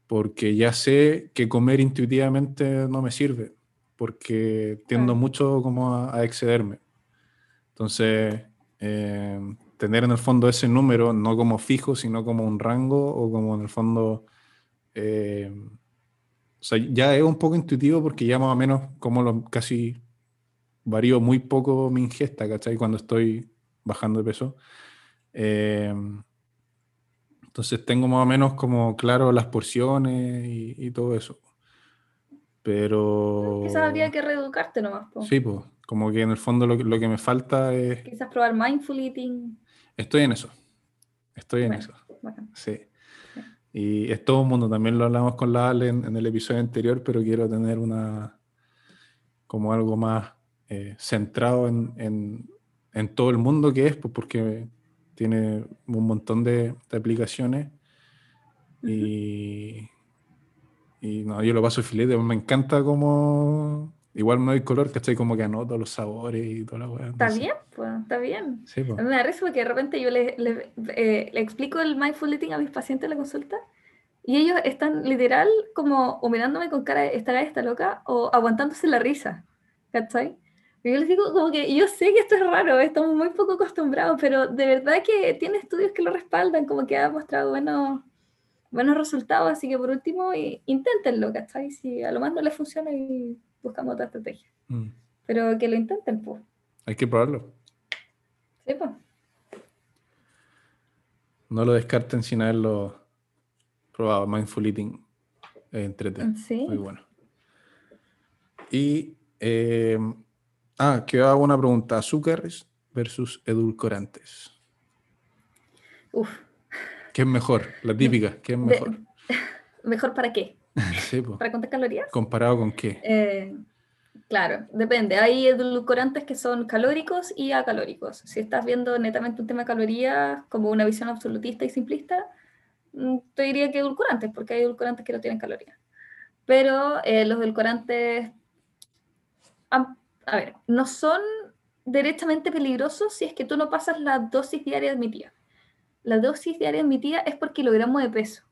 [0.08, 3.56] Porque ya sé que comer intuitivamente no me sirve,
[3.96, 6.80] porque tiendo mucho como a, a excederme.
[7.70, 8.42] Entonces,
[8.80, 9.40] eh,
[9.78, 13.56] tener en el fondo ese número, no como fijo, sino como un rango o como
[13.56, 14.26] en el fondo...
[14.96, 15.52] eh,
[16.60, 20.02] o sea, ya es un poco intuitivo porque ya más o menos como lo, casi
[20.84, 22.76] varío muy poco mi ingesta, ¿cachai?
[22.76, 23.48] Cuando estoy
[23.84, 24.56] bajando de peso.
[25.34, 25.94] Eh,
[27.46, 31.40] entonces tengo más o menos como claro las porciones y, y todo eso.
[32.64, 33.62] Pero...
[33.64, 35.12] Quizás habría que reeducarte nomás.
[35.12, 35.22] po.
[35.22, 38.04] Sí, pues, como que en el fondo lo, que- lo que me falta es...
[38.04, 39.58] Quizás probar mindful eating.
[39.96, 40.50] Estoy en eso.
[41.36, 41.84] Estoy en Bueno.
[41.84, 41.94] eso.
[42.22, 42.50] Bacán.
[42.54, 42.80] Sí.
[43.78, 46.62] Y es todo un mundo, también lo hablamos con la Ale en, en el episodio
[46.62, 48.40] anterior, pero quiero tener una
[49.48, 50.32] como algo más
[50.70, 52.50] eh, centrado en, en-
[52.94, 54.70] en todo el mundo que es, pues porque
[55.14, 57.68] tiene un montón de, de aplicaciones.
[58.82, 59.90] Y,
[61.02, 65.16] y no, yo lo paso filete, me encanta como igual me doy color, ¿cachai?
[65.16, 67.08] Como que anoto los sabores y toda la weá.
[67.10, 68.62] Está bien, pues, está bien.
[68.66, 69.04] Sí, pues.
[69.04, 72.54] Me da risa porque de repente yo le, le- eh, le explico el mindful eating
[72.54, 73.58] a mis pacientes en la consulta
[74.24, 78.88] y ellos están literal como o mirándome con cara de esta esta loca o aguantándose
[78.88, 79.46] la risa,
[79.92, 80.36] ¿cachai?
[80.84, 83.54] Y yo les digo como que yo sé que esto es raro, estamos muy poco
[83.54, 88.02] acostumbrados, pero de verdad que tiene estudios que lo respaldan, como que ha mostrado buenos,
[88.72, 91.72] buenos resultados, así que por último i- inténtenlo, ¿cachai?
[91.72, 94.88] Si a lo más no les funciona y buscamos otra estrategia, Mm.
[95.26, 96.42] pero que lo intenten, pues.
[96.86, 97.52] Hay que probarlo.
[98.66, 98.92] Sí, pues.
[101.50, 103.00] No lo descarten sin haberlo
[103.92, 104.26] probado.
[104.28, 105.06] Mindful eating
[105.72, 106.38] es entretenido.
[106.40, 106.66] Sí.
[106.68, 107.02] Muy bueno.
[108.72, 109.16] Y.
[109.40, 109.98] eh,
[110.80, 114.52] ah, quedaba una pregunta: azúcares versus edulcorantes.
[116.12, 116.30] Uf,
[117.14, 117.64] ¿Qué es mejor?
[117.84, 118.98] La típica, ¿qué es De- mejor?
[119.84, 120.58] ¿Mejor para qué?
[121.10, 121.38] Sí, po.
[121.38, 122.08] ¿Para cuántas calorías?
[122.12, 123.00] ¿Comparado con qué?
[123.04, 123.56] Eh,
[124.28, 125.18] claro, depende.
[125.18, 128.18] Hay edulcorantes que son calóricos y acalóricos.
[128.26, 132.28] Si estás viendo netamente un tema de calorías como una visión absolutista y simplista,
[132.94, 135.78] mm, te diría que edulcorantes, porque hay edulcorantes que no tienen calorías.
[136.46, 138.32] Pero eh, los edulcorantes,
[139.70, 141.22] am- a ver, no son
[141.86, 145.34] directamente peligrosos si es que tú no pasas la dosis diaria admitida.
[146.04, 148.44] La dosis diaria admitida es por kilogramo de peso,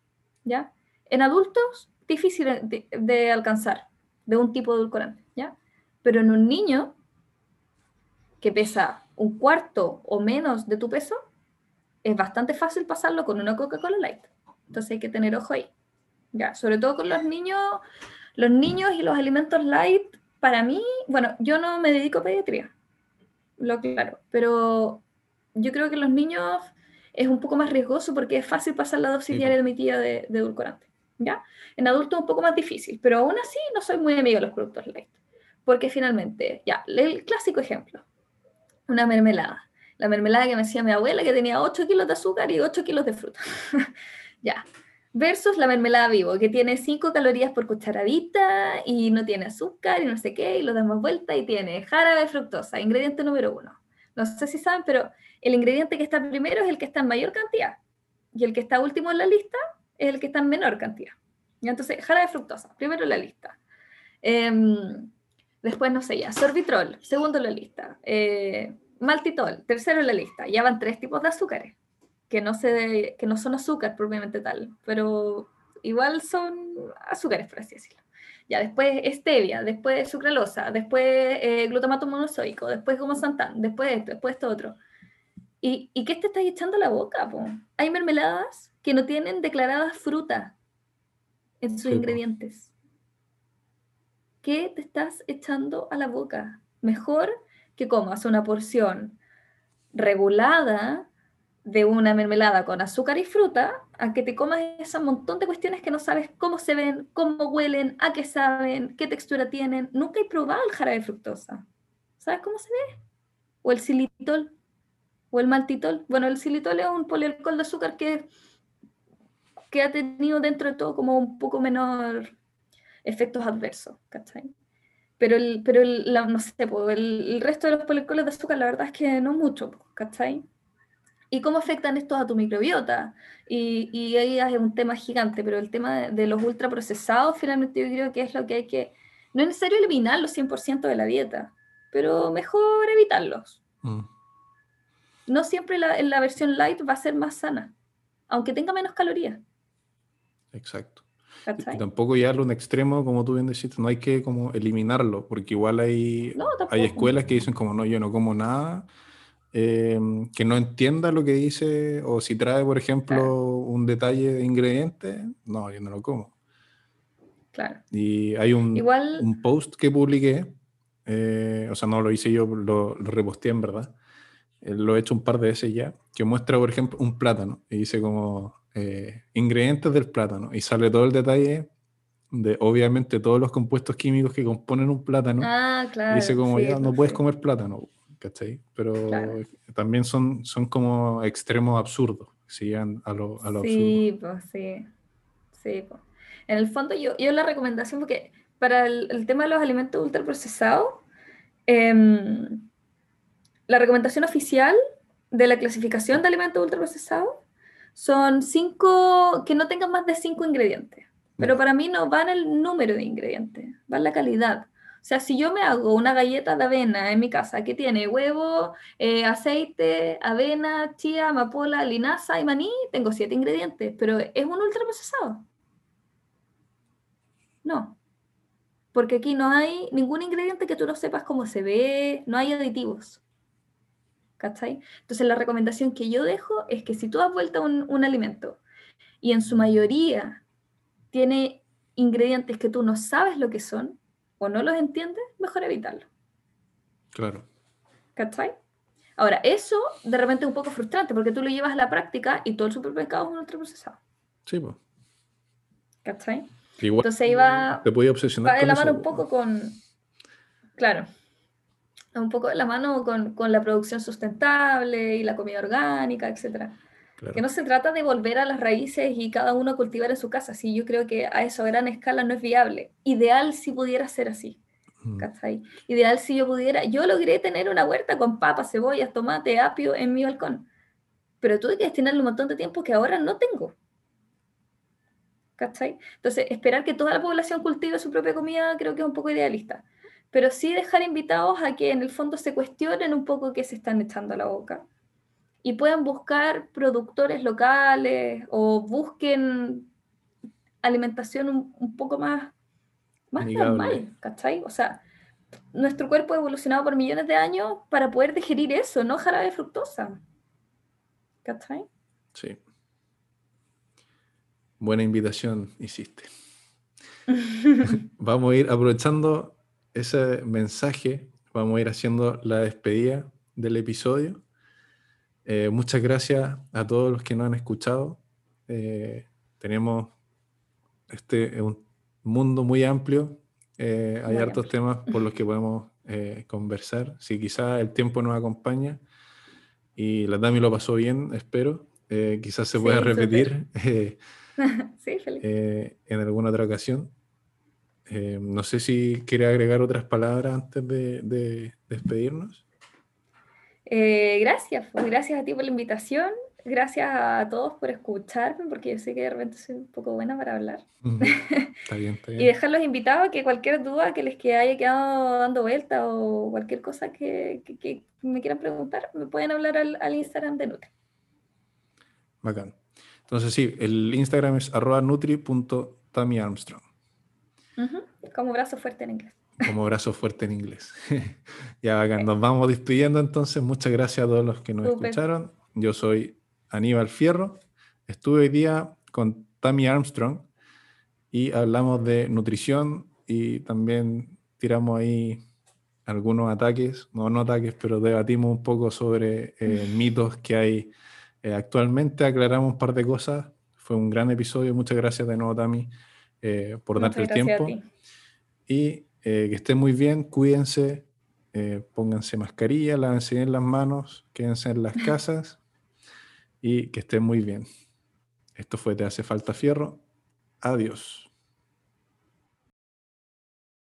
[0.44, 0.72] ¿ya?
[1.10, 3.88] En adultos, difícil de, de alcanzar
[4.26, 5.56] de un tipo de edulcorante, ¿ya?
[6.02, 6.96] Pero en un niño
[8.40, 11.16] que pesa un cuarto o menos de tu peso,
[12.04, 14.22] es bastante fácil pasarlo con una Coca-Cola Light.
[14.68, 15.70] Entonces hay que tener ojo ahí.
[16.32, 17.60] Ya, sobre todo con los niños,
[18.36, 20.02] los niños y los alimentos light,
[20.40, 22.76] para mí, bueno, yo no me dedico a pediatría,
[23.58, 25.02] lo claro, pero
[25.54, 26.58] yo creo que los niños
[27.14, 29.62] es un poco más riesgoso porque es fácil pasar la dosis Sí, diaria po.
[29.62, 30.88] admitida de, de edulcorante,
[31.18, 31.44] ¿ya?
[31.76, 34.48] En adultos es un poco más difícil, pero aún así no soy muy amigo de
[34.48, 35.10] los productos light,
[35.64, 38.04] porque finalmente, ya, el clásico ejemplo,
[38.88, 39.70] una mermelada.
[39.98, 42.84] La mermelada que me hacía mi abuela que tenía 8 kilos de azúcar y 8
[42.84, 43.40] kilos de fruta.
[44.42, 44.66] ya.
[45.14, 50.06] Versus la mermelada vivo, que tiene 5 calorías por cucharadita y no tiene azúcar y
[50.06, 53.80] no sé qué, y lo damos vuelta y tiene jarabe fructosa, ingrediente número uno.
[54.16, 55.12] No sé si saben, pero
[55.42, 57.78] el ingrediente que está primero es el que está en mayor cantidad
[58.34, 59.58] y el que está último en la lista
[59.98, 61.14] es el que está en menor cantidad.
[61.62, 61.72] ¿Ya?
[61.72, 63.58] Entonces, jarabe de fructosa, primero la lista.
[64.22, 65.10] Em,
[65.62, 68.00] después, no sé, ya, sorbitrol, segundo la lista.
[68.04, 70.48] Eh, maltitol, tercero la lista.
[70.48, 71.76] Ya van tres tipos de azúcares,
[72.30, 75.50] que no, se, que no son azúcar propiamente tal, pero
[75.84, 76.76] igual son
[77.08, 78.02] azúcares, por así decirlo.
[78.50, 81.04] Ya, después stevia, después sucralosa, después
[81.42, 84.76] eh, glutamato monosódico, después goma santán, después esto, después esto otro.
[85.62, 87.30] ¿Y, ¿Y qué te estás echando a la boca?
[87.30, 87.46] po?
[87.78, 90.56] Hay mermeladas que no tienen declaradas fruta
[91.62, 92.72] en sus Sí, ingredientes.
[94.42, 96.62] ¿Qué te estás echando a la boca?
[96.82, 97.32] Mejor
[97.76, 99.18] que comas una porción
[99.94, 101.10] regulada
[101.64, 105.82] de una mermelada con azúcar y fruta a que te comas ese montón de cuestiones
[105.82, 109.90] que no sabes cómo se ven, cómo huelen, a qué saben, qué textura tienen.
[109.94, 111.66] Nunca he probado el jarabe de fructosa.
[112.18, 113.00] ¿Sabes cómo se ve?
[113.62, 114.52] O el xilitol,
[115.30, 116.06] o el maltitol.
[116.10, 118.28] Bueno, el xilitol es un polialcohol de azúcar que,
[119.74, 122.30] que ha tenido dentro de todo como un poco menor
[123.04, 124.46] efectos adversos, ¿cachai?
[125.18, 128.58] Pero, el, pero el, la- no sé, el, el resto de los polialcoholes de azúcar,
[128.60, 130.44] la verdad es que no mucho, ¿cachai?
[131.32, 133.16] ¿Y cómo afectan estos a tu microbiota?
[133.50, 137.80] Y, y ahí es un tema gigante, pero el tema de, de los ultraprocesados, finalmente
[137.82, 138.94] yo creo que es lo que hay que,
[139.34, 141.52] no es necesario eliminarlos 100% de la dieta,
[141.92, 143.64] pero mejor evitarlos.
[143.82, 144.02] Mm,
[145.28, 147.74] No siempre la, la versión light va a ser más sana,
[148.28, 149.40] aunque tenga menos calorías.
[150.54, 151.04] Exacto.
[151.74, 155.28] Y tampoco llevarlo a un extremo, como tú bien decís, no hay que como eliminarlo,
[155.28, 158.86] porque igual hay, No, hay escuelas que dicen como no, yo no como nada,
[159.52, 160.00] eh,
[160.36, 163.56] que no entienda lo que dice, o si trae, por ejemplo, Claro.
[163.58, 166.34] un detalle de ingrediente, no, yo no lo como.
[167.52, 167.82] Claro.
[167.92, 170.46] Y hay un, Igual, un post que publiqué,
[171.06, 173.96] eh, o sea, no lo hice yo, lo, lo reposteé en verdad,
[174.62, 177.62] eh, lo he hecho un par de veces ya, que muestra, por ejemplo, un plátano
[177.70, 181.70] y dice como eh, ingredientes del plátano y sale todo el detalle
[182.32, 185.42] de, obviamente, todos los compuestos químicos que componen un plátano.
[185.46, 186.16] ah, y claro.
[186.16, 187.90] dice como, sí, ya, no pues puedes comer plátano,
[188.20, 188.60] ¿cachai?
[188.76, 189.42] Pero Claro.
[189.76, 193.64] también son, son como extremos absurdos, si llegan a lo, a lo absurdo.
[193.64, 194.88] Sí, pues sí.
[195.62, 196.02] Sí, pues.
[196.48, 200.04] En el fondo, yo, yo la recomendación, porque para el, el tema de los alimentos
[200.04, 200.88] ultraprocesados,
[201.68, 202.62] em,
[203.68, 204.76] la recomendación oficial
[205.32, 207.30] de la clasificación de alimentos ultraprocesados
[207.94, 211.06] son cinco, que no tengan más de cinco ingredientes.
[211.38, 214.68] Pero para mí no va en el número de ingredientes, va en la calidad.
[215.04, 218.08] O sea, si yo me hago una galleta de avena en mi casa que tiene
[218.08, 224.54] huevo, eh, aceite, avena, chía, amapola, linaza y maní, tengo siete ingredientes, pero ¿es un
[224.62, 225.44] ultraprocesado?
[227.64, 227.98] No,
[228.94, 232.54] porque aquí no hay ningún ingrediente que tú no sepas cómo se ve, no hay
[232.54, 233.23] aditivos.
[234.44, 234.82] ¿Cachai?
[235.00, 238.60] Entonces la recomendación que yo dejo es que si tú das vuelta un, un alimento
[239.22, 240.44] y en su mayoría
[241.12, 241.64] tiene
[241.96, 243.98] ingredientes que tú no sabes lo que son
[244.40, 246.06] o no los entiendes, mejor evitarlo.
[247.12, 247.48] Claro.
[248.16, 248.52] ¿Cachai?
[249.16, 252.42] Ahora, eso de repente es un poco frustrante porque tú lo llevas a la práctica
[252.44, 253.98] y todo el supermercado es un ultraprocesado.
[254.44, 254.76] Sí, pues.
[256.04, 256.44] ¿Cachai?
[256.82, 259.12] Igual Entonces iba, te podía obsesionar va de la mano un po.
[259.12, 259.62] poco con,
[260.76, 261.06] claro,
[262.16, 266.78] un poco de la mano con, con la producción sustentable y la comida orgánica, etcétera.
[267.16, 267.34] Claro.
[267.34, 270.30] Que no se trata de volver a las raíces y cada uno cultivar en su
[270.30, 270.54] casa.
[270.54, 272.92] Sí, yo creo que a eso a gran escala no es viable.
[273.04, 274.60] Ideal si pudiera ser así.
[275.04, 275.22] Mm.
[275.88, 276.84] Ideal si yo pudiera.
[276.86, 280.68] Yo logré tener una huerta con papas, cebollas, tomate, apio en mi balcón.
[281.40, 283.76] Pero tuve que destinarle un montón de tiempo que ahora no tengo.
[285.56, 285.98] ¿Cachai?
[286.16, 289.30] Entonces, esperar que toda la población cultive su propia comida creo que es un poco
[289.30, 289.84] idealista.
[290.34, 293.76] Pero sí dejar invitados a que en el fondo se cuestionen un poco qué se
[293.76, 294.84] están echando a la boca
[295.62, 299.88] y puedan buscar productores locales o busquen
[300.82, 302.52] alimentación un, un poco más,
[303.30, 303.70] más Amigable.
[303.70, 304.64] normal, ¿cachai?
[304.66, 305.04] O sea,
[305.72, 309.52] nuestro cuerpo ha evolucionado por millones de años para poder digerir eso, no jarabe de
[309.52, 310.20] fructosa.
[311.44, 311.86] ¿Cachai?
[312.34, 312.58] Sí.
[314.80, 316.24] Buena invitación hiciste.
[318.18, 319.56] Vamos a ir aprovechando
[319.94, 324.42] ese mensaje, vamos a ir haciendo la despedida del episodio.
[325.46, 328.20] Eh, muchas gracias a todos los que nos han escuchado.
[328.68, 329.28] Eh,
[329.60, 330.08] tenemos
[331.10, 331.86] este un
[332.24, 333.40] mundo muy amplio.
[333.78, 334.82] eh, hay Muy hartos amplio.
[334.82, 337.16] temas por los que podemos eh, conversar.
[337.20, 339.00] Si quizás el tiempo nos acompaña
[339.96, 341.88] y la Dami lo pasó bien, espero.
[342.10, 343.16] eh, quizás se Sí, pueda súper.
[343.16, 343.68] repetir.
[343.86, 344.18] eh,
[345.00, 347.10] sí, eh, en alguna otra ocasión.
[348.10, 352.66] Eh, no sé si quiere agregar otras palabras antes de, de despedirnos.
[353.86, 356.30] Eh, gracias, pues, gracias a ti por la invitación.
[356.66, 360.38] Gracias a todos por escucharme, porque yo sé que de repente soy un poco buena
[360.38, 360.80] para hablar.
[361.84, 362.48] Está bien, está Y bien.
[362.48, 366.80] dejarlos invitados a que cualquier duda que les que haya quedado dando vuelta o cualquier
[366.82, 370.90] cosa que, que- que me quieran preguntar, me pueden hablar al, al Instagram de Nutri.
[372.42, 372.74] Bacán.
[373.24, 375.02] Entonces sí, el Instagram es arroba
[378.36, 379.34] Como brazo fuerte en inglés.
[379.66, 380.94] como brazo fuerte en inglés.
[381.82, 383.62] ya bacán, nos vamos despidiendo entonces.
[383.62, 385.10] Muchas gracias a todos los que nos Súper.
[385.10, 385.52] escucharon.
[385.76, 386.38] Yo soy
[386.70, 387.60] Aníbal Fierro.
[388.08, 390.40] Estuve hoy día con Tammy Armstrong
[391.32, 395.48] y hablamos de nutrición y también tiramos ahí
[396.06, 400.92] algunos ataques, no, no ataques, pero debatimos un poco sobre eh, mitos que hay
[401.42, 403.48] eh, actualmente, aclaramos un par de cosas.
[403.76, 405.90] Fue un gran episodio, muchas gracias de nuevo, Tami,
[406.44, 407.66] eh, por Muchas darte el tiempo.
[407.66, 407.82] ti.
[408.68, 411.08] Y eh, que estén muy bien, cuídense,
[411.54, 415.60] eh, pónganse mascarilla, lávense bien las manos, quédense en las casas
[416.62, 417.66] y que estén muy bien.
[418.56, 420.00] Esto fue Te hace falta fierro.
[420.60, 421.32] Adiós.